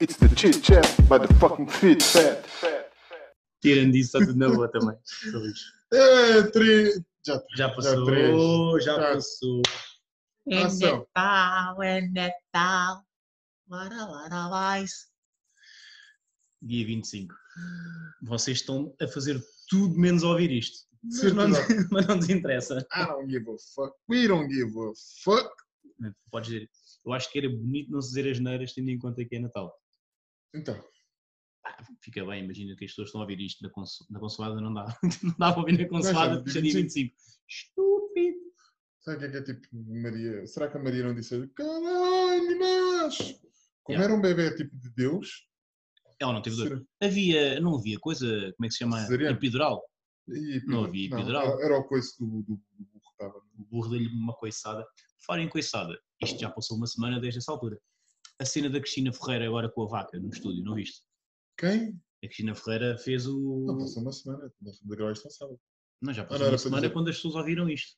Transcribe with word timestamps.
It's 0.00 0.16
the 0.16 0.28
chit 0.34 0.62
chat 0.62 0.86
by 1.10 1.18
the 1.18 1.28
fucking 1.34 1.66
fit 1.66 2.02
fat. 2.02 2.46
Tirando 3.62 3.92
disso, 3.92 4.16
está 4.16 4.26
tudo 4.26 4.38
na 4.38 4.48
boa 4.48 4.66
também. 4.70 4.96
É, 5.92 6.42
tri... 6.44 7.04
Já, 7.26 7.42
Já 7.54 7.68
passou, 7.68 8.06
três. 8.06 8.84
já, 8.84 8.96
Já. 8.96 9.12
passou. 9.12 9.62
É 10.48 10.62
Ação. 10.62 11.06
Natal, 11.14 11.82
é 11.82 12.00
Natal. 12.08 13.04
Lara, 13.68 14.06
lara, 14.06 14.48
vais. 14.48 15.10
Dia 16.62 16.86
25. 16.86 17.34
Vocês 18.22 18.56
estão 18.56 18.94
a 19.02 19.06
fazer 19.06 19.38
tudo 19.68 19.98
menos 19.98 20.22
ouvir 20.22 20.50
isto. 20.50 20.78
Mas 21.02 21.32
não, 21.34 21.52
Certeza. 21.52 21.88
mas 21.92 22.06
não 22.06 22.16
nos 22.16 22.30
interessa. 22.30 22.86
I 22.94 23.04
don't 23.04 23.30
give 23.30 23.50
a 23.50 23.56
fuck. 23.74 23.94
We 24.08 24.26
don't 24.26 24.50
give 24.50 24.72
a 24.78 24.92
fuck. 25.22 25.50
Podes 26.30 26.50
dizer. 26.50 26.70
Eu 27.04 27.12
acho 27.12 27.30
que 27.30 27.38
era 27.38 27.48
bonito 27.50 27.90
não 27.90 28.00
se 28.00 28.08
dizer 28.08 28.30
as 28.30 28.38
neiras 28.40 28.72
tendo 28.72 28.88
em 28.90 28.98
conta 28.98 29.22
que 29.24 29.36
é 29.36 29.38
Natal. 29.38 29.74
Então, 30.54 30.82
Ah, 31.64 31.76
Fica 32.02 32.24
bem, 32.24 32.44
imagina 32.44 32.74
que 32.76 32.84
as 32.84 32.90
pessoas 32.90 33.08
estão 33.08 33.20
a 33.20 33.24
ouvir 33.24 33.40
isto 33.40 33.62
na, 33.62 33.70
conso 33.70 34.06
na 34.10 34.18
consoada, 34.18 34.60
não 34.60 34.72
dá. 34.72 34.84
Não 35.22 35.34
dá 35.38 35.52
para 35.52 35.60
ouvir 35.60 35.72
na 35.78 36.42
porque 36.42 36.58
é 36.58 36.62
dia 36.62 36.72
25. 36.74 37.14
Estúpido. 37.48 38.38
sabe 39.00 39.16
o 39.16 39.20
que 39.20 39.26
é 39.26 39.30
que 39.30 39.36
é 39.50 39.54
tipo 39.54 39.68
Maria? 39.72 40.46
Será 40.46 40.68
que 40.70 40.76
a 40.78 40.82
Maria 40.82 41.04
não 41.04 41.14
disse 41.14 41.46
caralho, 41.48 42.42
meninas? 42.46 43.18
Como 43.82 43.98
Yeah. 43.98 44.04
era 44.04 44.14
um 44.14 44.20
bebê 44.20 44.54
tipo 44.56 44.76
de 44.76 44.90
Deus, 44.94 45.46
Ela 46.18 46.32
não 46.34 46.42
teve 46.42 46.56
dor. 46.56 46.68
será- 46.68 46.82
Havia, 47.02 47.60
não 47.60 47.76
havia 47.76 47.98
coisa, 47.98 48.26
como 48.56 48.64
é 48.64 48.68
que 48.68 48.72
se 48.72 48.78
chama? 48.78 49.00
Cesariana. 49.00 49.36
Epidural. 49.36 49.82
e- 50.28 50.62
Não 50.66 50.84
havia 50.84 51.06
epidural. 51.06 51.60
Era 51.60 51.76
o 51.78 51.84
coice 51.84 52.16
do, 52.18 52.42
do, 52.42 52.54
do 52.56 52.84
burro 52.84 53.00
que 53.00 53.10
estava. 53.12 53.38
O 53.58 53.64
burro 53.64 53.88
deu-lhe 53.90 54.06
uma 54.08 54.34
coiçada. 54.34 54.86
Fora 55.26 55.42
em 55.42 55.48
coiçada, 55.48 55.98
isto 56.22 56.38
já 56.38 56.50
passou 56.50 56.76
uma 56.76 56.86
semana 56.86 57.20
desde 57.20 57.38
essa 57.38 57.50
altura. 57.52 57.78
A 58.40 58.44
cena 58.44 58.70
da 58.70 58.80
Cristina 58.80 59.12
Ferreira 59.12 59.46
agora 59.46 59.68
com 59.70 59.82
a 59.84 59.86
vaca 59.88 60.18
no 60.18 60.30
estúdio, 60.30 60.64
não 60.64 60.74
viste? 60.74 61.02
Quem? 61.58 62.00
A 62.24 62.26
Cristina 62.26 62.54
Ferreira 62.54 62.96
fez 62.98 63.26
o. 63.26 63.64
Não, 63.66 63.78
passou 63.78 64.02
uma 64.02 64.12
semana. 64.12 64.52
Nós 64.60 64.80
gravar 64.82 65.12
isto 65.12 65.30
sábado. 65.30 65.60
Não, 66.02 66.12
já 66.12 66.22
Ah, 66.22 66.24
passou 66.24 66.38
não, 66.38 66.46
era 66.46 66.52
uma 66.54 66.58
semana 66.58 66.80
dizer- 66.82 66.92
quando 66.94 67.08
as 67.10 67.16
pessoas 67.16 67.34
ouviram 67.34 67.68
isto. 67.68 67.96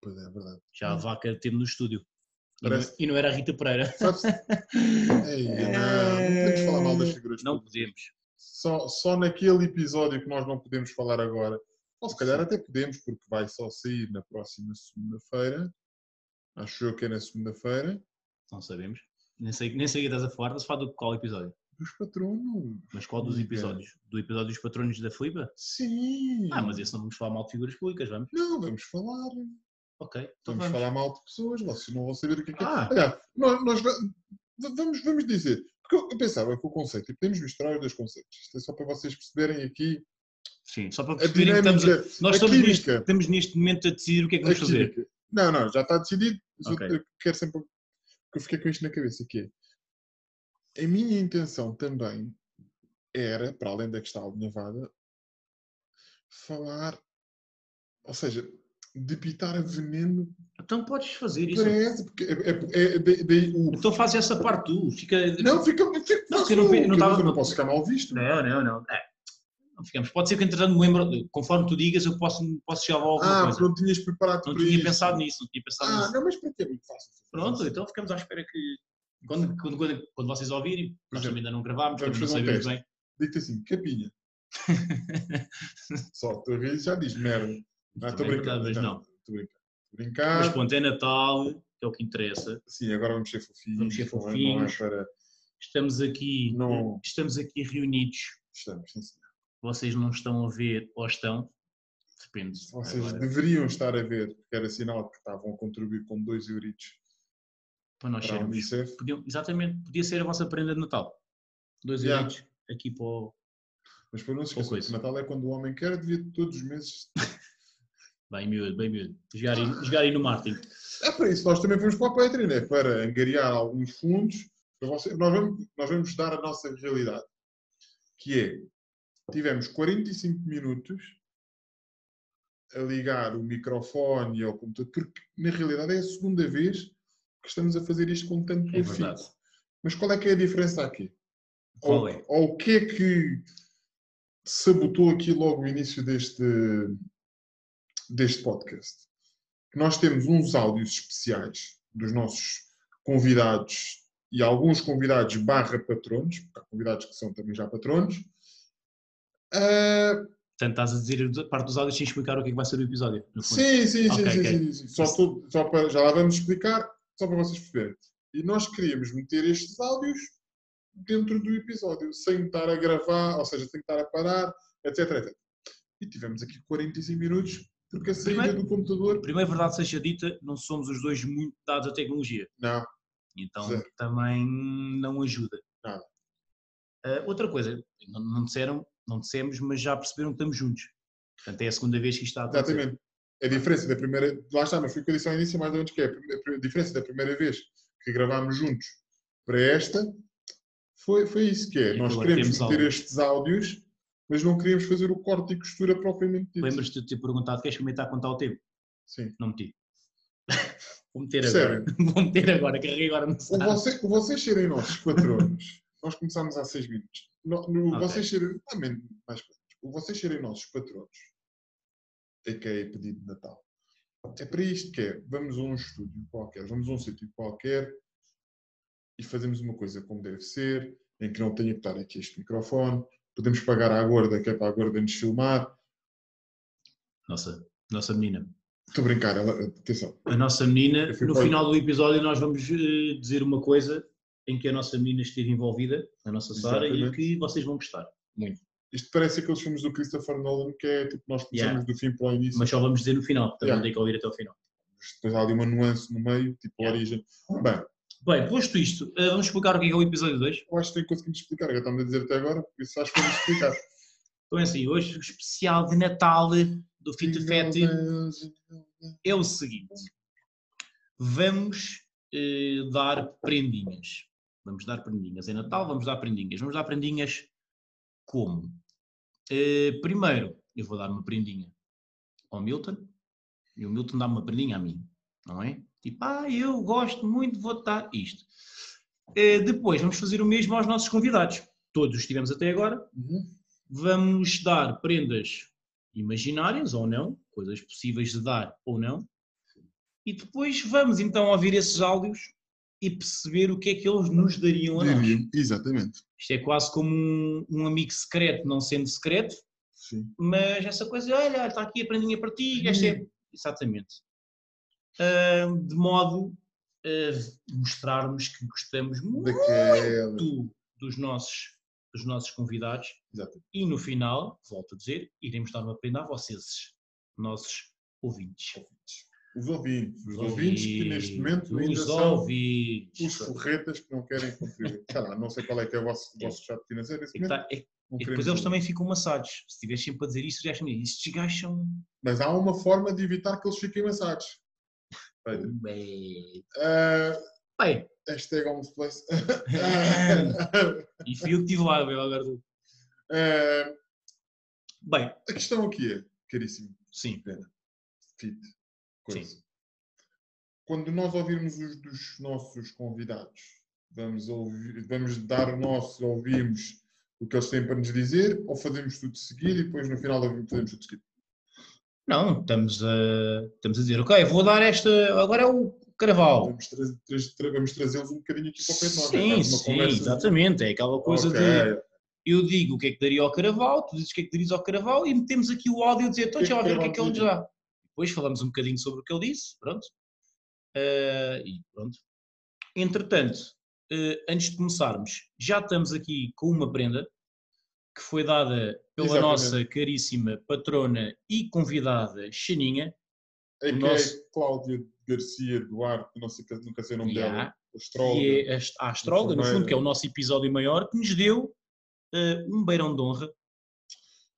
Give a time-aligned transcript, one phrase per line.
[0.00, 0.60] Pois é, é verdade.
[0.72, 2.00] Já a vaca esteve no estúdio.
[2.00, 3.92] E não, Parece- e não era a Rita Pereira.
[3.98, 4.22] Sabes?
[4.24, 8.00] Ei, não, não podemos falar mal das figuras Não podemos.
[8.36, 11.58] só, só naquele episódio que nós não podemos falar agora.
[12.00, 15.70] Ou se calhar até podemos, porque vai só sair na próxima segunda-feira.
[16.56, 18.02] Acho eu que é na segunda-feira.
[18.52, 19.00] Não sabemos.
[19.38, 21.52] Nem sei, nem sei que estás a falar, estás a falar do qual episódio?
[21.78, 22.78] Dos patronos.
[22.92, 23.96] Mas qual dos episódios?
[24.08, 25.50] Do episódio dos patronos da Flipa?
[25.56, 26.48] Sim.
[26.52, 28.28] Ah, mas esse não vamos falar mal de figuras públicas, vamos?
[28.32, 29.30] Não, vamos falar.
[30.00, 30.78] Ok, então Vamos vamos.
[30.78, 31.60] falar mal de pessoas.
[31.62, 32.66] Vocês não vão saber o que é que é.
[32.66, 32.88] Ah.
[32.90, 33.90] Aliás, nós, nós va-
[34.62, 35.64] va- vamos, vamos dizer.
[35.82, 38.36] Porque eu- pensava que o conceito, e podemos misturar os dois conceitos.
[38.42, 40.02] Isto é só para vocês perceberem aqui
[40.64, 44.24] Sim, só para perceberem que estamos a, Nós estamos neste, estamos neste momento a decidir
[44.24, 45.08] o que é que vamos fazer.
[45.32, 46.40] Não, não, já está decidido.
[46.58, 46.96] mas eu- Ok.
[46.96, 47.62] Eu quero sempre.
[48.34, 49.38] Que eu fiquei com isto na cabeça, que
[50.76, 50.84] é.
[50.84, 52.34] A minha intenção também
[53.14, 54.90] era, para além da que está alinhavada,
[56.28, 56.98] falar.
[58.02, 58.46] Ou seja,
[58.94, 60.28] debitar a veneno
[60.60, 61.62] Então podes fazer isso.
[61.62, 62.04] para essa.
[62.04, 63.72] Porque é, é, é, daí o.
[63.72, 64.90] Então faz essa parte tu.
[64.90, 65.16] Fica...
[65.42, 65.84] Não, fica.
[66.04, 68.14] fica Não, eu não não tava- não posso ficar mal visto.
[68.14, 68.64] não, não.
[68.64, 68.84] não.
[68.90, 69.13] É.
[69.76, 70.08] Não ficamos.
[70.10, 73.42] Pode ser que entretanto me lembro, conforme tu digas, eu posso, posso já alguma Ah,
[73.42, 73.58] coisa.
[73.58, 74.84] pronto, tinhas preparado Não tinha isso.
[74.84, 76.12] pensado nisso, não tinha pensado Ah, nisso.
[76.12, 77.10] não, mas para ti é muito fácil.
[77.30, 78.76] Pronto, então ficamos à espera que.
[79.26, 82.46] Quando, quando, quando, quando vocês ouvirem, nós também ainda não gravámos, vamos não fazer um
[82.46, 82.68] teste.
[82.68, 82.84] bem.
[83.18, 84.12] Digo-te assim, capinha.
[86.12, 87.52] Só tu a rir já diz merda.
[87.96, 88.64] Não, estou brincando.
[88.64, 89.00] mas não.
[89.00, 89.60] Estou brincando.
[89.92, 90.52] Estou Mas brincar.
[90.52, 92.60] pronto, é Natal, que é o que interessa.
[92.66, 93.78] Sim, agora vamos ser fofinhos.
[93.78, 94.32] Vamos ser não é- Não é
[94.68, 94.76] fofinhos.
[94.76, 95.06] para...
[95.60, 97.00] Estamos aqui, Não.
[97.02, 98.18] estamos aqui reunidos.
[98.54, 99.23] Estamos, sim, senhor.
[99.64, 101.50] Vocês não estão a ver ou estão?
[102.22, 102.58] Depende.
[102.70, 106.50] Vocês Agora, deveriam estar a ver, porque era sinal que estavam a contribuir com 2
[106.50, 106.98] euritos
[107.98, 108.96] para nós para a sermos.
[108.96, 111.18] Podiam- exatamente, podia ser a vossa prenda de Natal.
[111.82, 112.22] Dois Yeah.
[112.28, 113.34] euritos aqui para o.
[114.12, 117.10] Mas para não se esquecer, Natal é quando o homem quer, devia todos os meses.
[118.30, 119.16] Bem miúdo, bem miúdo.
[119.34, 120.56] Jogar aí, jogar aí no Martin.
[121.04, 124.50] É para isso, nós também fomos para o Patreon, é para angariar alguns fundos.
[124.80, 125.14] Para você...
[125.16, 127.24] nós, vamos, nós vamos dar a nossa realidade,
[128.18, 128.60] que é,
[129.32, 131.02] tivemos 45 minutos
[132.74, 136.84] a ligar o microfone ao computador, porque na realidade é a segunda vez
[137.42, 139.22] que estamos a fazer isto com tanto É verdade.
[139.82, 141.12] Mas qual é que é a diferença aqui?
[141.80, 142.24] Qual ou, é?
[142.28, 143.42] ou o que é que
[144.44, 146.42] sabotou aqui logo o início deste,
[148.08, 149.06] deste podcast?
[149.74, 152.62] Nós temos uns áudios especiais dos nossos
[153.02, 154.02] convidados
[154.32, 158.24] e alguns convidados barra patronos, porque há convidados que são também já patronos.
[159.54, 160.14] Ah,
[160.58, 162.64] Portanto, estás a dizer a parte dos áudios sem explicar o que é que vai
[162.64, 163.24] ser o episódio.
[163.42, 164.44] sim, sim, sim, Ok, sim, ok.
[164.58, 164.88] sim, sim.
[164.88, 166.88] Só, tô- só para, já lá vamos explicar,
[167.18, 167.96] só para vocês perceberem.
[168.34, 170.18] E nós queríamos meter estes áudios
[170.94, 174.52] dentro do episódio, sem estar a gravar, ou seja, sem estar a parar,
[174.84, 175.34] etc, etc.
[176.00, 179.20] E tivemos aqui 45 minutos, porque a saída Primeiro- do computador.
[179.22, 182.46] Primeiro, verdade seja dita, não somos os dois muito dados à tecnologia.
[182.60, 182.84] Não,
[183.36, 183.84] Então Zero.
[183.96, 184.46] também
[185.00, 185.58] não ajuda.
[185.84, 186.04] Nada.
[187.04, 190.82] Ah, outra coisa, não, não disseram, não dissemos, mas já perceberam que estamos juntos.
[191.36, 192.72] Portanto, é a segunda vez que isto está a acontecer.
[192.72, 193.00] exatamente.
[193.42, 194.40] A diferença da primeira.
[194.52, 196.06] Lá está, mas foi o que eu disse ao início, mais ou menos, que é
[196.06, 197.58] a a diferença da primeira vez
[198.02, 198.86] que gravámos juntos
[199.44, 200.02] para esta
[201.04, 201.94] foi, foi isso que é.
[201.96, 203.82] E Nós queremos meter estes áudios,
[204.28, 206.64] mas não queríamos fazer o corte e costura propriamente dito.
[206.64, 208.58] Lembras-te de ter perguntado, queres experimentar contar o tempo?
[209.06, 209.34] Sim.
[209.38, 209.74] Não meti.
[211.12, 211.76] Vou meter Percebem?
[211.78, 211.96] agora.
[212.14, 213.62] Vou meter agora, carreguei agora no O, start.
[213.70, 217.30] você, o vocês serem nossos patronos, nós começámos há seis minutos.
[217.44, 218.00] No, no, Ok.
[218.00, 218.58] Vocês serem.
[218.68, 219.42] Também mais.
[219.82, 221.18] O vocês serem nossos patronos,
[222.46, 223.64] é que é pedido de Natal.
[224.38, 225.20] É para isto que é.
[225.26, 227.92] Vamos a um estúdio qualquer, vamos a um sítio qualquer
[229.18, 232.38] e fazemos uma coisa como deve ser, em que não tenha que estar aqui este
[232.38, 233.04] microfone,
[233.34, 235.72] podemos pagar à gorda, que é para a gorda nos filmar.
[237.28, 238.48] Nossa, nossa menina.
[238.88, 240.18] Estou a brincar, ela, atenção.
[240.24, 244.06] A nossa menina, no final do episódio, nós vamos eh, dizer uma coisa
[244.46, 248.06] em que a nossa menina esteve envolvida, a nossa Sara, e que vocês vão gostar.
[248.36, 248.60] Muito.
[248.92, 251.84] Isto parece aqueles filmes do Christopher Nolan que é tipo, nós começamos Yeah.
[251.92, 253.76] do fim para o início, Mas só vamos dizer no final, portanto Yeah.
[253.76, 254.54] não tem que ouvir até ao final.
[255.16, 256.96] depois há ali uma nuance no meio, tipo a Yeah.
[256.98, 257.24] origem.
[257.62, 257.82] Bem,
[258.26, 260.64] Bem, posto isto, eh, vamos explicar o que é, que é o episódio 2.
[260.70, 263.20] eu acho que conseguimos explicar, já estamos a dizer até agora, por isso acho que
[263.20, 263.72] vamos explicar.
[264.46, 266.50] Então é assim, hoje o especial de Natal
[267.00, 267.82] do Fita Fete
[269.24, 269.92] é o seguinte.
[271.18, 272.02] Vamos
[272.32, 274.26] eh, dar prendinhas.
[274.64, 275.48] Vamos dar prendinhas.
[275.48, 276.60] É Natal, vamos dar prendinhas.
[276.60, 277.44] Vamos dar prendinhas
[278.24, 278.72] como?
[279.50, 281.70] Eh, primeiro, eu vou dar uma prendinha
[282.50, 282.96] ao Milton
[283.76, 285.04] e o Milton dá uma prendinha a mim,
[285.46, 285.82] não é?
[286.00, 288.44] Tipo, ah, eu gosto muito de votar isto.
[289.36, 291.62] Eh, depois, vamos fazer o mesmo aos nossos convidados.
[291.92, 293.06] Todos os tivemos até agora.
[293.14, 293.50] Uhum.
[293.88, 295.68] Vamos dar prendas
[296.14, 299.26] imaginárias ou não, coisas possíveis de dar ou não.
[300.24, 302.53] E depois vamos então ouvir esses áudios
[303.04, 305.20] e perceber o que é que eles nos dariam a nós.
[305.20, 306.22] Diriam, Exatamente.
[306.38, 309.54] Isto é quase como um, um amigo secreto, não sendo secreto,
[309.94, 310.32] Sim.
[310.38, 313.26] mas essa coisa, olha, está aqui a prendinha para ti, esta é...
[313.52, 314.22] Exatamente.
[315.18, 316.52] Ah, de modo
[317.04, 320.30] a mostrarmos que gostamos Daquela.
[320.30, 321.76] muito dos nossos,
[322.12, 323.62] dos nossos convidados Exato.
[323.72, 326.94] e no final, volto a dizer, iremos dar uma prenda a vocês,
[327.36, 327.92] nossos
[328.22, 328.74] ouvintes.
[329.56, 330.26] Os ouvintes.
[330.26, 333.40] Os ouvintes que neste momento ainda são ouvintes.
[333.40, 335.04] os forretas que não querem contribuir.
[335.10, 337.20] Sei lá, não sei qual é que é o vosso, o vosso estado financeiro.
[337.22, 339.48] nesse É que momento, tá- é- não e depois eles também ficam maçados.
[339.68, 341.86] Se estiveres sempre a dizer isso, já acham estes gajos são.
[342.22, 344.44] Mas há uma forma de evitar que eles fiquem maçados.
[345.46, 347.38] Olha, Bem, ah,
[347.80, 349.24] bem, hashtag homeless
[351.26, 352.42] e fui eu que estive lá, meu agora.
[353.30, 353.94] Ah,
[355.02, 357.42] Bem, a questão aqui é, caríssimo, sim,
[358.40, 358.56] fit,
[359.24, 359.56] coisa.
[360.86, 363.60] Quando nós ouvirmos os dos nossos convidados,
[364.10, 367.02] vamos, ouvir, vamos dar o nosso, ouvimos
[367.40, 370.16] o que eles têm para nos dizer, ou fazemos tudo de seguida e depois no
[370.16, 371.22] final fazemos tudo de seguida?
[372.26, 375.10] não, estamos a, estamos a dizer, ok, vou dar esta.
[375.42, 376.66] Agora é o Carnaval.
[376.66, 377.06] Vamos, tra-
[377.58, 379.24] tra- vamos trazê-los um bocadinho aqui para o pé de nós.
[379.26, 380.84] é Sim, uma sim, exatamente.
[380.84, 381.60] É aquela coisa Ok.
[381.60, 382.02] de
[382.46, 384.50] eu digo o que é que daria ao Caraval, tu dizes o que é que
[384.50, 386.96] darias ao Caraval e metemos aqui o áudio a dizer, então é já vai ver
[386.98, 387.66] o que é que ele nos dá.
[388.16, 390.06] Depois falamos um bocadinho sobre o que ele disse, pronto.
[390.96, 392.16] Eh, e pronto.
[392.94, 393.58] Entretanto,
[394.12, 397.28] eh, antes de começarmos, já estamos aqui com uma prenda
[398.16, 399.42] que foi dada pela Exatamente.
[399.50, 403.12] nossa caríssima patrona e convidada Xaninha.
[403.82, 407.58] É que nosso- é Cláudia Garcia Duarte, não sei, nunca sei o nome Yeah.
[407.58, 408.40] dela, astróloga.
[408.40, 411.18] que é a ast- a astróloga, no fundo, que é o nosso episódio maior, que
[411.18, 411.74] nos deu
[412.32, 413.52] eh, um beirão de honra.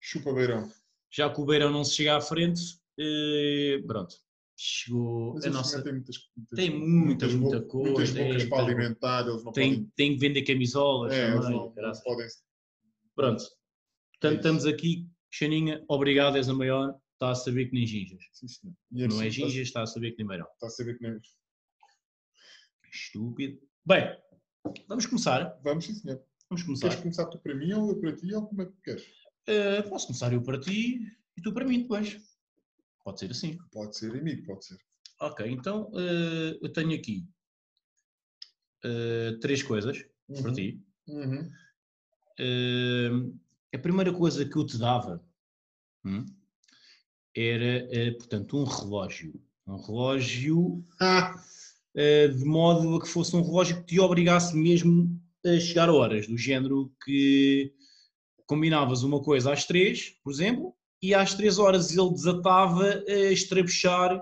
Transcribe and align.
Chupa 0.00 0.32
Beirão. 0.35 0.70
Já 1.11 1.32
que 1.32 1.41
o 1.41 1.44
beirão 1.47 1.70
não 1.70 1.82
se 1.85 1.94
chega 1.94 2.17
à 2.17 2.20
frente, 2.20 2.61
eh, 2.98 3.82
pronto, 3.87 4.14
chegou 4.56 5.34
Mas 5.34 5.44
a 5.44 5.50
nossa. 5.50 5.82
têm 5.82 5.93
muitas, 5.93 6.16
muitas, 6.37 6.56
Tem 6.56 6.70
muita, 6.70 7.26
bo- 7.28 7.32
muita 7.37 7.56
Muitas 7.58 7.70
coisa, 8.10 8.25
bocas 8.25 8.43
é, 8.43 8.46
para 8.46 8.56
tá. 8.58 8.64
alimentar, 8.64 9.28
eles 9.28 9.44
não 9.44 9.52
Tem, 9.52 9.70
podem. 9.75 9.93
tem 9.96 10.12
que 10.14 10.19
vender 10.20 10.43
camisolas 10.43 11.12
É, 11.12 11.26
também. 11.34 11.50
não, 11.50 11.50
não 11.50 11.72
podem. 11.72 12.26
Pronto, 13.14 13.43
É 13.43 13.46
portanto, 14.12 14.32
isso. 14.32 14.37
estamos 14.37 14.66
aqui. 14.66 15.08
Xaninha, 15.31 15.84
obrigado, 15.88 16.37
és 16.37 16.48
a 16.48 16.54
maior. 16.54 16.98
Está 17.14 17.31
a 17.31 17.34
saber 17.34 17.66
que 17.66 17.75
nem 17.75 17.87
ginjas. 17.87 18.22
Sim, 18.32 18.46
senhor. 18.48 18.75
E 18.93 19.06
Não 19.08 19.16
é 19.22 19.26
assim, 19.28 19.28
está- 19.28 19.49
ginjas, 19.49 19.66
está 19.69 19.82
a 19.82 19.87
saber 19.87 20.10
que 20.12 20.19
nem 20.19 20.26
beirão. 20.26 20.46
Está 20.54 20.66
a 20.66 20.70
saber 20.70 20.99
que 20.99 21.02
nem. 21.02 21.19
Estúpido. 22.92 23.59
Bem, 23.85 24.16
vamos 24.88 25.06
começar. 25.06 25.59
Vamos, 25.62 25.85
sim, 25.87 25.94
senhor. 25.94 26.23
Vamos 26.49 26.62
Queres 26.62 26.80
começar. 26.80 27.02
começar 27.02 27.26
tu 27.26 27.38
para 27.38 27.54
mim 27.54 27.73
ou 27.73 27.88
eu 27.90 28.00
para 28.00 28.14
ti 28.16 28.32
ou 28.35 28.47
como 28.47 28.62
é 28.62 28.66
que 28.66 28.73
queres? 28.85 29.04
Eh, 29.47 29.82
posso 29.82 30.06
começar 30.06 30.32
eu 30.32 30.42
para 30.42 30.59
ti 30.61 31.00
e 31.37 31.42
tu 31.42 31.52
para 31.52 31.64
mim 31.64 31.82
depois. 31.82 32.18
Pode 33.06 33.20
ser 33.20 33.30
assim. 33.30 33.56
Pode 33.70 33.96
ser 33.96 34.10
amigo, 34.18 34.44
pode 34.44 34.64
ser. 34.66 34.76
Ok, 35.20 35.48
então 35.48 35.92
eh, 35.94 36.58
eu 36.60 36.72
tenho 36.72 36.92
aqui 36.92 37.25
eh, 38.84 39.38
três 39.40 39.62
coisas 39.62 40.04
para 40.26 40.48
Uhum. 40.48 40.52
ti. 40.52 40.84
Uhum. 41.06 41.48
Eh, 42.36 43.10
a 43.72 43.78
primeira 43.78 44.12
coisa 44.12 44.44
que 44.44 44.56
eu 44.56 44.66
te 44.66 44.76
dava 44.76 45.25
hum, 46.04 46.26
era, 47.32 48.12
portanto, 48.18 48.56
um 48.58 48.64
relógio. 48.64 49.40
Um 49.68 49.76
relógio 49.76 50.84
Ah, 51.00 51.40
de 51.94 52.44
modo 52.44 52.96
a 52.96 53.00
que 53.00 53.08
fosse 53.08 53.36
um 53.36 53.42
relógio 53.42 53.76
que 53.82 53.94
te 53.94 54.00
obrigasse 54.00 54.56
mesmo 54.56 55.16
a 55.44 55.60
chegar 55.60 55.88
horas, 55.88 56.26
do 56.26 56.36
género 56.36 56.92
que 57.04 57.72
combinavas 58.46 59.04
uma 59.04 59.22
coisa 59.22 59.52
às 59.52 59.64
três, 59.64 60.10
por 60.25 60.32
exemplo, 60.32 60.76
e 61.06 61.14
às 61.14 61.34
três 61.34 61.58
horas 61.58 61.96
ele 61.96 62.10
desatava 62.10 63.04
a 63.06 63.32
estrabuchar 63.32 64.20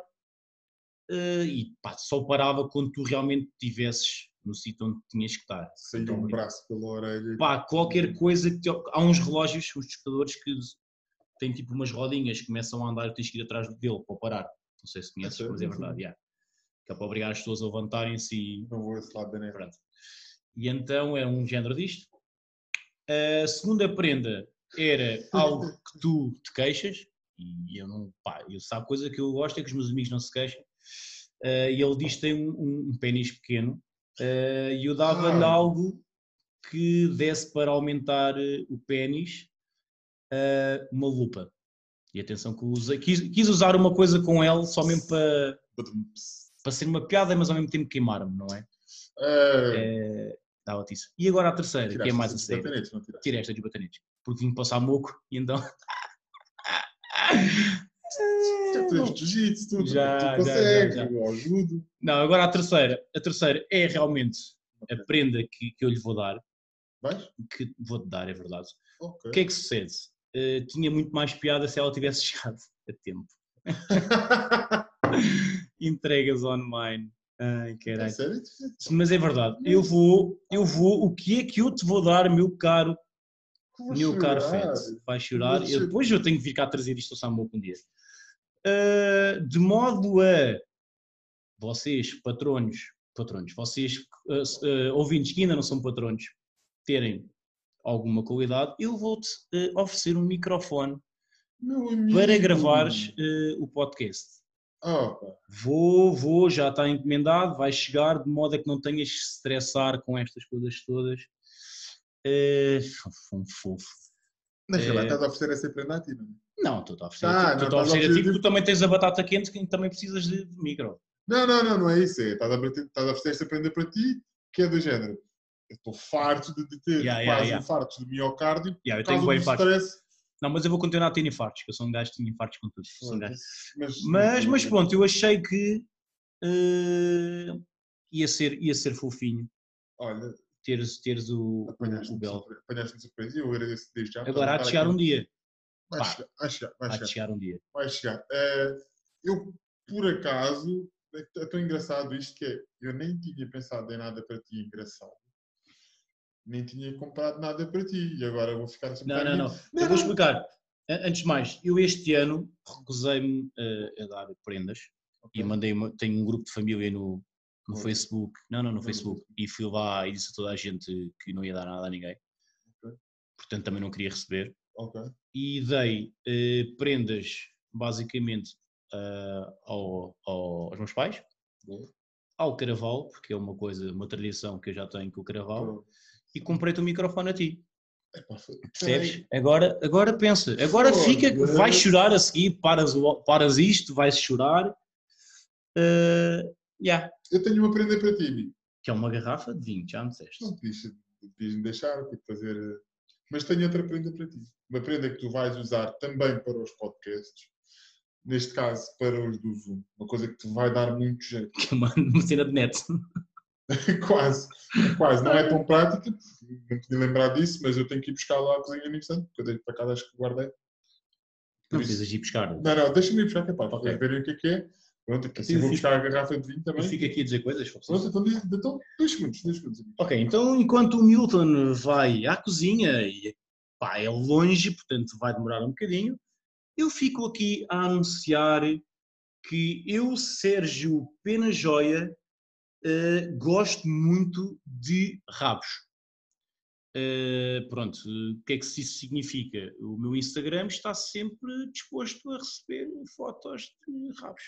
eh, 1.10 1.44
e 1.44 1.76
pá, 1.80 1.96
só 1.96 2.22
parava 2.24 2.68
quando 2.68 2.92
tu 2.92 3.02
realmente 3.02 3.48
estivesses 3.52 4.28
no 4.44 4.54
sítio 4.54 4.86
onde 4.86 5.00
tinhas 5.08 5.34
que 5.34 5.42
estar. 5.42 5.72
saiu 5.74 6.02
Então, 6.02 6.16
um 6.16 6.26
braço 6.26 6.68
pela 6.68 6.86
orelha. 6.86 7.38
Pá, 7.38 7.60
qualquer 7.60 8.14
coisa 8.18 8.50
que 8.50 8.68
há 8.68 9.00
uns 9.00 9.18
relógios, 9.18 9.72
uns 9.74 9.86
despertadores 9.86 10.36
que 10.42 10.54
têm 11.38 11.54
tipo 11.54 11.72
umas 11.72 11.90
rodinhas 11.90 12.40
que 12.40 12.48
começam 12.48 12.86
a 12.86 12.90
andar 12.90 13.06
e 13.06 13.14
tens 13.14 13.30
que 13.30 13.38
ir 13.38 13.42
atrás 13.42 13.66
dele 13.78 14.04
para 14.06 14.16
parar. 14.16 14.42
Não 14.42 14.86
sei 14.86 15.02
se 15.02 15.14
conheces, 15.14 15.38
sério? 15.38 15.52
mas 15.52 15.62
é 15.62 15.66
verdade, 15.66 16.00
yeah. 16.00 16.18
que 16.84 16.92
é 16.92 16.96
para 16.96 17.06
obrigar 17.06 17.30
as 17.30 17.38
pessoas 17.38 17.62
a 17.62 17.64
levantarem-se 17.64 18.36
e 18.36 18.66
Não 18.70 18.82
vou 18.82 18.98
esse 18.98 19.16
lado 19.16 19.32
da 19.32 19.38
neve. 19.38 19.70
E 20.54 20.68
então 20.68 21.16
é 21.16 21.26
um 21.26 21.46
género 21.46 21.74
disto. 21.74 22.06
A 23.08 23.46
segunda 23.46 23.88
prenda 23.94 24.46
era 24.78 25.28
algo 25.33 25.71
que 25.71 25.99
tu 26.00 26.33
te 26.43 26.52
queixas, 26.52 27.07
e 27.38 27.78
eu 27.81 27.87
não, 27.88 28.12
pá, 28.23 28.45
eu 28.49 28.61
sabe 28.61 28.87
coisa 28.87 29.11
que 29.11 29.21
eu 29.21 29.33
gosto 29.33 29.59
é 29.59 29.62
que 29.62 29.69
os 29.69 29.75
meus 29.75 29.90
amigos 29.90 30.11
não 30.11 30.19
se 30.21 30.31
queixam. 30.31 30.62
Ah, 31.45 31.71
e 31.71 31.83
ele 31.83 31.97
diz 31.97 32.14
que 32.16 32.21
tem 32.23 32.35
um, 32.35 32.50
um, 32.50 32.90
um 32.93 32.99
pênis 32.99 33.33
pequeno, 33.33 33.83
ah, 34.21 34.71
e 34.73 34.85
eu 34.87 34.95
dava-lhe 34.95 35.43
Ah. 35.43 35.49
algo 35.49 36.00
que 36.71 37.09
desse 37.16 37.52
para 37.52 37.71
aumentar 37.71 38.38
eh, 38.38 38.64
o 38.71 38.78
pênis, 38.87 39.49
ah, 40.33 40.87
uma 40.93 41.09
lupa. 41.09 41.52
E 42.14 42.21
atenção 42.21 42.54
que 42.57 42.62
eu 42.62 42.69
usei, 42.69 42.99
quis, 42.99 43.21
quis 43.21 43.49
usar 43.49 43.75
uma 43.76 43.93
coisa 43.93 44.23
com 44.23 44.43
ele 44.45 44.64
só 44.66 44.85
mesmo 44.87 45.09
para, 45.09 45.59
para 46.62 46.73
ser 46.73 46.87
uma 46.87 47.07
piada, 47.07 47.35
mas 47.35 47.50
ao 47.50 47.57
mesmo 47.57 47.69
tempo 47.69 47.88
queimar-me, 47.88 48.37
não 48.37 48.47
é? 48.54 48.64
É, 49.19 50.28
É, 50.31 50.38
dá 50.64 50.75
notícia. 50.75 51.11
E 51.19 51.28
agora 51.28 51.49
a 51.49 51.52
terceira, 51.52 51.88
que 51.88 51.95
é 51.95 51.97
tiraste 51.99 52.16
mais 52.16 52.33
a 52.33 52.38
sério. 52.38 52.62
tiraste? 52.62 53.21
Tirei 53.21 53.40
esta 53.40 53.52
dos 53.52 53.62
batanetes. 53.62 54.00
Porque 54.25 54.45
vim 54.45 54.54
passar 54.54 54.81
moco 54.81 55.14
e 55.31 55.38
então. 55.38 55.57
Já 58.75 58.87
tens 58.88 59.19
jiu-jitsu, 59.19 59.69
tu, 59.78 59.87
Já, 59.87 60.19
tu 60.19 60.37
consegues, 60.38 60.95
já, 60.95 61.04
já. 61.04 61.11
eu 61.11 61.28
ajudo. 61.28 61.85
Não, 62.00 62.14
agora 62.14 62.45
a 62.45 62.49
terceira. 62.49 63.00
A 63.14 63.21
terceira 63.21 63.64
é 63.71 63.87
realmente 63.87 64.38
a 64.90 64.97
prenda 65.04 65.38
que, 65.50 65.71
que 65.73 65.85
eu 65.85 65.88
lhe 65.88 65.99
vou 66.00 66.14
dar. 66.14 66.40
Vais? 67.02 67.23
Que 67.57 67.73
vou-te 67.78 68.09
dar, 68.09 68.28
é 68.28 68.33
verdade. 68.33 68.69
Ok. 69.00 69.31
O 69.31 69.33
que 69.33 69.40
é 69.40 69.45
que 69.45 69.52
sucede? 69.52 69.93
Eh, 70.35 70.61
tinha 70.62 70.90
muito 70.90 71.11
mais 71.12 71.33
piada 71.35 71.69
se 71.69 71.78
ela 71.78 71.93
tivesse 71.93 72.25
chegado 72.26 72.57
a 72.88 72.93
tempo. 73.02 73.26
Entregas 75.81 76.43
online. 76.45 77.11
Ai, 77.38 77.73
É 77.73 77.76
caralho. 77.85 78.11
sério? 78.12 78.43
Mas 78.90 79.11
é 79.12 79.19
verdade. 79.19 79.57
Eu 79.64 79.83
vou, 79.83 80.38
eu 80.50 80.64
vou. 80.64 81.04
O 81.04 81.14
que 81.14 81.40
é 81.40 81.45
que 81.45 81.61
eu 81.61 81.71
te 81.75 81.85
vou 81.85 82.02
dar, 82.02 82.31
meu 82.31 82.50
caro, 82.57 82.97
Caro 84.21 84.40
chorar. 84.40 84.40
Fed? 84.40 85.00
Vai 85.07 85.21
chorar. 85.21 85.59
Vou 85.59 85.69
Eu, 85.69 85.73
chorar. 85.73 85.87
depois 85.87 86.11
eu 86.11 86.23
tenho 86.23 86.37
que 86.37 86.43
vir 86.43 86.54
cá 86.54 86.66
trazer 86.66 86.97
isto 86.97 87.12
ao 87.12 87.19
Samuco 87.19 87.57
um 87.57 87.61
dia. 87.61 87.75
Ah, 88.66 89.38
de 89.47 89.59
modo 89.59 90.21
a 90.23 90.59
vocês, 91.59 92.14
patronos, 92.23 92.93
patronos, 93.14 93.52
vocês, 93.54 94.07
ah, 94.31 94.43
ah, 94.62 94.95
ouvintes 94.95 95.33
que 95.33 95.43
ainda 95.43 95.54
não 95.54 95.62
são 95.62 95.83
patronos, 95.83 96.25
terem 96.85 97.28
alguma 97.85 98.25
qualidade, 98.25 98.75
eu 98.78 98.97
vou-te 98.97 99.28
ah, 99.54 99.83
oferecer 99.83 100.16
um 100.16 100.23
microfone 100.23 100.99
para 102.12 102.38
gravares 102.38 103.12
o 103.59 103.66
podcast. 103.69 104.43
Pá. 104.83 105.16
Vou, 105.62 106.14
vou, 106.14 106.50
já 106.50 106.69
está 106.69 106.87
encomendado, 106.87 107.57
vai 107.57 107.73
chegar, 107.73 108.23
de 108.23 108.28
modo 108.28 108.54
a 108.54 108.59
que 108.59 108.66
não 108.66 108.78
tenhas 108.78 109.11
que 109.11 109.16
se 109.16 109.37
estressar 109.37 110.02
com 110.02 110.19
estas 110.19 110.45
coisas 110.45 110.85
todas. 110.85 111.21
Fofo, 113.02 113.37
um 113.37 113.45
fofo. 113.47 113.87
Mas 114.69 114.83
É. 114.83 115.02
estás 115.02 115.23
a 115.23 115.26
oferecer 115.26 115.50
essa 115.50 115.71
prenda 115.71 115.97
a 115.97 116.00
ti, 116.00 116.14
não 116.14 116.25
é? 116.25 116.28
Não, 116.62 116.81
estou 116.81 116.97
a 117.00 117.07
oferecer 117.07 117.26
Ah, 117.26 117.52
a 117.52 117.57
ti, 117.57 117.69
não, 117.71 117.78
a 117.78 117.83
oferecer 117.83 118.14
ti 118.14 118.23
porque 118.23 118.38
tu 118.38 118.43
também 118.43 118.64
tens 118.64 118.83
a 118.83 118.88
batata 118.88 119.23
quente 119.25 119.50
que 119.50 119.66
também 119.66 119.90
precisas 119.90 120.25
de, 120.25 120.45
de 120.45 120.57
micro. 120.62 120.99
Não, 121.28 121.47
não, 121.47 121.62
não, 121.64 121.78
não 121.78 121.90
é 121.90 121.99
isso. 122.00 122.21
É, 122.23 122.33
estás, 122.33 122.50
a, 122.50 122.57
bater- 122.57 122.85
estás 122.87 123.07
a 123.09 123.11
oferecer 123.11 123.31
esta 123.31 123.47
prenda 123.47 123.71
para 123.71 123.90
ti, 123.90 124.23
que 124.52 124.62
é 124.62 124.69
do 124.69 124.81
género. 124.81 125.19
Eu 125.71 125.76
estou 125.76 125.93
farto 125.95 126.54
de, 126.54 126.66
de 126.69 126.81
ter 126.81 127.00
Yeah, 127.02 127.21
yeah, 127.21 127.25
quase 127.25 127.49
yeah. 127.50 127.64
infartos 127.64 127.97
de 127.99 128.07
miocárdio 128.07 128.76
Yeah, 128.87 129.00
eu 129.02 129.04
tenho 129.07 129.26
bem 129.26 129.38
stress. 129.38 130.02
Não, 130.43 130.50
mas 130.50 130.64
eu 130.64 130.71
vou 130.71 130.78
continuar 130.78 131.07
a 131.09 131.11
ter 131.11 131.26
infartos, 131.26 131.62
que 131.62 131.71
eu 131.71 131.75
sou 131.75 131.87
um 131.87 131.93
gajo 131.93 132.11
que 132.11 132.19
tenho 132.19 132.28
infartos 132.28 132.59
com 132.59 132.69
tudo. 132.71 132.87
Sou 132.87 133.14
um 133.14 133.19
gajo. 133.19 133.35
Mas, 133.76 134.02
Mas, 134.04 134.45
mas 134.45 134.64
pronto, 134.66 134.93
eu 134.95 135.02
achei 135.02 135.40
que 135.40 135.83
eh, 136.43 137.47
ia, 138.12 138.28
ser, 138.28 138.61
ia 138.62 138.75
ser 138.75 138.95
fofinho 138.95 139.49
Olha, 139.99 140.35
teres, 140.64 140.99
teres 141.00 141.28
o, 141.30 141.40
o, 141.40 141.64
o 141.66 141.71
apanhaste-me 141.71 143.00
surpresa 143.00 143.37
e 143.37 143.40
eu 143.40 143.50
agradeço 143.52 143.90
desde 143.94 144.12
já. 144.14 144.23
Agora 144.26 144.54
há 144.54 144.56
de 144.56 144.62
a 144.62 144.66
chegar 144.66 144.88
um 144.88 144.97
dia. 144.97 145.28
Vai 145.90 145.99
Pá. 146.00 146.04
chegar, 146.06 146.28
vai 146.40 146.50
chegar, 146.50 146.73
vai 146.80 146.88
Há 146.88 146.92
de 146.92 146.97
chegar. 146.99 147.06
chegar 147.09 147.30
um 147.30 147.38
dia. 147.38 147.61
Vai 147.73 147.88
chegar. 147.88 148.25
Eh, 148.33 148.76
eu, 149.25 149.54
por 149.87 150.06
acaso, 150.06 150.90
é 151.14 151.42
é 151.42 151.47
tão 151.47 151.61
engraçado 151.61 152.14
isto 152.14 152.35
que 152.37 152.44
é, 152.44 152.59
eu 152.80 152.92
nem 152.94 153.18
tinha 153.21 153.49
pensado 153.50 153.92
em 153.92 153.99
nada 153.99 154.23
para 154.26 154.40
ti 154.40 154.56
engraçado. 154.64 155.12
Nem 156.47 156.64
tinha 156.64 156.97
comprado 156.99 157.40
nada 157.40 157.66
para 157.71 157.85
ti. 157.85 158.16
E 158.18 158.25
agora 158.25 158.56
vou 158.56 158.68
ficar 158.68 158.88
um 158.92 158.94
Não, 159.06 159.06
não, 159.06 159.37
bocadinho- 159.37 159.49
não. 159.73 159.80
Eu 159.83 159.87
vou 159.88 159.97
explicar. 159.97 160.37
A- 160.90 161.06
Antes 161.09 161.23
de 161.23 161.26
mais, 161.26 161.61
eu 161.64 161.78
este 161.78 162.14
ano 162.14 162.52
recusei-me 162.78 163.50
eh, 163.59 164.02
a 164.02 164.06
dar 164.06 164.26
prendas 164.44 164.78
e 164.78 165.40
Ok. 165.40 165.44
mandei 165.44 165.73
uma, 165.73 165.90
tenho 165.97 166.21
um 166.21 166.25
grupo 166.26 166.44
de 166.44 166.52
família 166.52 166.90
no, 166.90 167.23
no 167.66 167.75
Ok. 167.75 167.83
Facebook, 167.85 168.33
não, 168.50 168.62
não, 168.62 168.73
no 168.73 168.83
Facebook, 168.83 169.25
e 169.38 169.49
fui 169.49 169.64
lá 169.66 170.06
e 170.06 170.12
disse 170.12 170.30
a 170.33 170.35
toda 170.35 170.50
a 170.50 170.56
gente 170.56 170.87
que 171.23 171.33
não 171.33 171.44
ia 171.44 171.54
dar 171.54 171.64
nada 171.66 171.87
a 171.87 171.90
ninguém. 171.90 172.16
Portanto, 173.37 173.64
também 173.64 173.80
não 173.80 173.90
queria 173.90 174.11
receber. 174.11 174.54
E 175.35 175.61
dei 175.62 176.12
eh, 176.26 176.64
prendas, 176.78 177.49
basicamente, 177.73 178.54
ah, 178.92 179.52
ao- 179.64 180.16
ao- 180.26 180.68
aos 180.71 180.78
meus 180.78 180.92
pais, 180.92 181.23
ao 182.38 182.56
Caraval, 182.56 183.09
porque 183.09 183.33
é 183.33 183.37
uma 183.37 183.56
coisa, 183.56 183.90
uma 183.92 184.09
tradição 184.09 184.59
que 184.61 184.71
eu 184.71 184.75
já 184.75 184.87
tenho 184.87 185.11
com 185.11 185.21
o 185.21 185.25
Caraval, 185.25 185.85
e 186.35 186.40
comprei-te 186.40 186.80
um 186.80 186.85
microfone 186.85 187.30
a 187.30 187.35
ti. 187.35 187.62
Percebes? 188.78 189.26
Agora, 189.33 189.78
agora 189.83 190.16
pensa, 190.16 190.56
agora 190.62 190.92
fica, 190.92 191.28
vais 191.56 191.75
chorar 191.76 192.12
a 192.12 192.18
seguir, 192.18 192.52
paras, 192.61 192.94
o- 192.94 193.23
paras 193.25 193.59
isto, 193.59 193.94
vais 193.94 194.18
chorar. 194.18 194.71
Uh, 195.76 196.54
yeah. 196.84 197.10
Eu 197.32 197.42
tenho 197.42 197.64
uma 197.64 197.72
prenda 197.72 197.98
para 197.98 198.14
ti, 198.16 198.26
amigo. 198.28 198.54
Que 198.82 198.90
é 198.90 198.92
uma 198.94 199.10
garrafa 199.10 199.54
de 199.54 199.64
vinho, 199.64 199.86
já 199.88 200.02
me 200.04 200.10
disseste. 200.10 200.42
Não 200.44 200.54
podias, 200.54 200.76
podias 201.20 201.54
me 201.54 201.62
deixar, 201.62 202.04
tipo, 202.06 202.22
fazer. 202.26 202.56
eh, 202.56 202.76
Mas 203.30 203.44
tenho 203.44 203.62
outra 203.64 203.82
prenda 203.82 204.12
para 204.12 204.26
ti. 204.28 204.42
Uma 204.70 204.80
prenda 204.80 205.08
que 205.10 205.16
tu 205.16 205.30
vais 205.30 205.56
usar 205.56 205.92
também 205.94 206.38
para 206.42 206.58
os 206.58 206.70
podcasts. 206.72 207.48
Neste 208.24 208.54
caso, 208.54 208.86
para 208.98 209.28
os 209.28 209.38
do 209.38 209.54
Zoom. 209.54 209.82
Uma 209.98 210.06
coisa 210.06 210.28
que 210.28 210.36
te 210.36 210.48
vai 210.52 210.72
dar 210.72 210.96
muito 210.96 211.22
jeito. 211.24 211.50
Que 211.52 211.74
é 211.74 211.76
uma, 211.76 211.92
uma 211.96 212.22
cena 212.22 212.44
de 212.44 212.52
net. 212.52 212.78
quase. 214.06 214.48
Quase. 214.96 215.24
Não 215.24 215.32
é 215.32 215.48
tão 215.48 215.64
prática. 215.64 216.10
Não 216.10 216.78
podia 216.80 216.98
lembrar 216.98 217.28
disso, 217.28 217.60
mas 217.62 217.76
eu 217.76 217.86
tenho 217.86 218.00
que 218.02 218.10
ir 218.10 218.14
buscar 218.14 218.38
lá 218.38 218.56
a 218.56 218.62
cozinha 218.62 218.88
no 218.88 218.96
instante, 218.96 219.26
porque 219.26 219.40
eu 219.40 219.44
dei 219.46 219.58
para 219.58 219.74
cá, 219.74 219.84
acho 219.84 220.10
que 220.10 220.16
guardei. 220.16 220.46
Não 220.46 220.52
Por 221.70 221.80
isso- 221.80 221.88
precisas 221.88 222.12
ir 222.12 222.18
buscar. 222.18 222.54
Não, 222.62 222.76
não, 222.76 222.92
deixa-me 222.92 223.20
ir 223.20 223.24
buscar, 223.24 223.44
que 223.44 223.50
é 223.50 223.54
para 223.54 223.74
Ok. 223.76 223.96
verem 223.96 224.20
o 224.20 224.24
que 224.24 224.30
é 224.30 224.34
que 224.34 224.48
é. 224.48 224.68
Pronto, 225.06 225.30
que 225.30 225.40
assim 225.40 225.54
Eu 225.54 225.61
vou 225.61 225.70
buscar 225.70 225.92
a 225.92 225.99
garrafa 225.99 226.38
de 226.38 226.46
vinho 226.46 226.61
Eu 226.61 226.64
também. 226.64 226.88
fico 226.88 227.04
aqui 227.04 227.20
a 227.20 227.25
dizer 227.25 227.42
coisas. 227.42 227.68
se 227.68 227.87
Pronto, 227.87 228.08
então, 228.08 228.25
então, 228.26 228.80
dois 228.99 229.12
segundos, 229.12 229.42
dois 229.42 229.56
segundos. 229.56 229.84
Ok, 229.99 230.18
então 230.18 230.56
enquanto 230.61 230.99
o 230.99 231.04
Milton 231.04 231.75
vai 231.75 232.26
à 232.26 232.37
cozinha 232.37 233.02
e 233.02 233.37
pá, 233.78 233.99
é 233.99 234.08
longe, 234.08 234.70
portanto 234.70 235.18
vai 235.18 235.34
demorar 235.34 235.62
um 235.62 235.68
bocadinho, 235.68 236.18
eu 236.76 236.88
fico 236.88 237.26
aqui 237.26 237.66
a 237.70 237.82
anunciar 237.84 238.62
que 239.49 239.84
eu, 239.87 240.16
Sérgio 240.16 241.06
Pena 241.23 241.52
Joia, 241.52 242.11
eh, 242.82 243.28
gosto 243.37 243.87
muito 243.87 244.58
de 244.66 245.20
rabos. 245.28 245.66
Eh, 246.96 247.66
pronto, 247.68 247.99
o 247.99 248.42
que 248.46 248.54
é 248.54 248.58
que 248.58 248.64
isso 248.64 248.99
significa? 248.99 249.75
O 249.80 249.99
meu 249.99 250.16
Instagram 250.16 250.66
está 250.66 250.94
sempre 250.94 251.70
disposto 251.73 252.30
a 252.30 252.38
receber 252.38 252.88
fotos 253.16 253.75
de 253.87 254.20
rabos. 254.20 254.42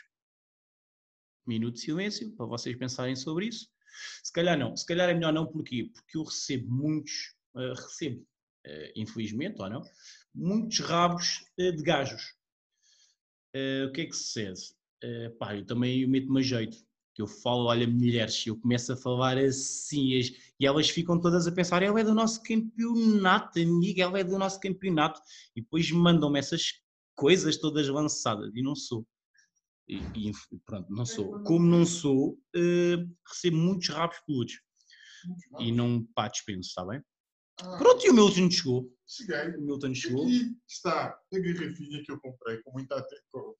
Minuto 1.46 1.74
de 1.74 1.80
silêncio 1.80 2.30
para 2.36 2.46
vocês 2.46 2.76
pensarem 2.76 3.14
sobre 3.16 3.46
isso. 3.46 3.68
Se 4.22 4.32
calhar 4.32 4.58
não, 4.58 4.76
se 4.76 4.84
calhar 4.84 5.08
é 5.08 5.14
melhor 5.14 5.32
não, 5.32 5.46
porquê? 5.46 5.90
Porque 5.94 6.18
eu 6.18 6.22
recebo 6.24 6.70
muitos, 6.70 7.34
eh, 7.56 7.72
recebo, 7.74 8.26
eh, 8.66 8.92
infelizmente 8.96 9.60
ou 9.62 9.70
não, 9.70 9.82
muitos 10.34 10.80
rabos 10.80 11.44
eh, 11.58 11.72
de 11.72 11.82
gajos. 11.82 12.22
O 13.88 13.92
que 13.92 14.02
é 14.02 14.06
que 14.06 14.12
sucede? 14.12 14.60
Pá, 15.38 15.56
eu 15.56 15.64
também 15.64 16.06
meto-me 16.06 16.40
a 16.40 16.42
jeito. 16.42 16.76
Eu 17.16 17.26
falo, 17.26 17.64
olha, 17.68 17.86
mulheres, 17.88 18.46
eu 18.46 18.54
começo 18.60 18.92
a 18.92 18.96
falar 18.96 19.38
assim, 19.38 20.18
as- 20.18 20.30
e 20.60 20.66
elas 20.66 20.90
ficam 20.90 21.18
todas 21.18 21.46
a 21.46 21.52
pensar, 21.52 21.82
ela 21.82 21.98
é 21.98 22.04
do 22.04 22.12
nosso 22.14 22.42
campeonato, 22.42 23.58
amiga, 23.58 24.02
ela 24.02 24.18
é 24.20 24.24
do 24.24 24.38
nosso 24.38 24.60
campeonato. 24.60 25.18
E 25.54 25.62
depois 25.62 25.90
mandam-me 25.90 26.38
essas 26.38 26.74
coisas 27.14 27.56
todas 27.56 27.88
lançadas, 27.88 28.54
e 28.54 28.60
não 28.62 28.74
sou. 28.74 29.06
E, 29.88 29.96
e, 29.98 30.32
pronto, 30.64 30.90
não 30.92 31.06
sou. 31.06 31.42
Como 31.44 31.64
não 31.66 31.86
sou, 31.86 32.38
eh, 32.54 32.96
recebo 33.28 33.56
muitos 33.56 33.88
rabos 33.88 34.18
peludos. 34.26 34.60
E 35.60 35.70
não, 35.72 36.04
pá, 36.14 36.28
dispenso, 36.28 36.68
está 36.68 36.84
bem? 36.84 37.00
Ah, 37.60 37.76
Pronto, 37.78 38.04
e 38.04 38.10
o 38.10 38.14
Milton 38.14 38.50
chegou. 38.50 38.92
cheguei. 39.06 39.56
O 39.56 39.60
Milton 39.62 39.94
chegou. 39.94 40.24
Aqui 40.26 40.56
está 40.68 41.06
a 41.32 41.38
garrafinha 41.38 42.02
que 42.04 42.10
eu 42.12 42.20
comprei 42.20 42.58
com 42.62 42.72
muita 42.72 43.04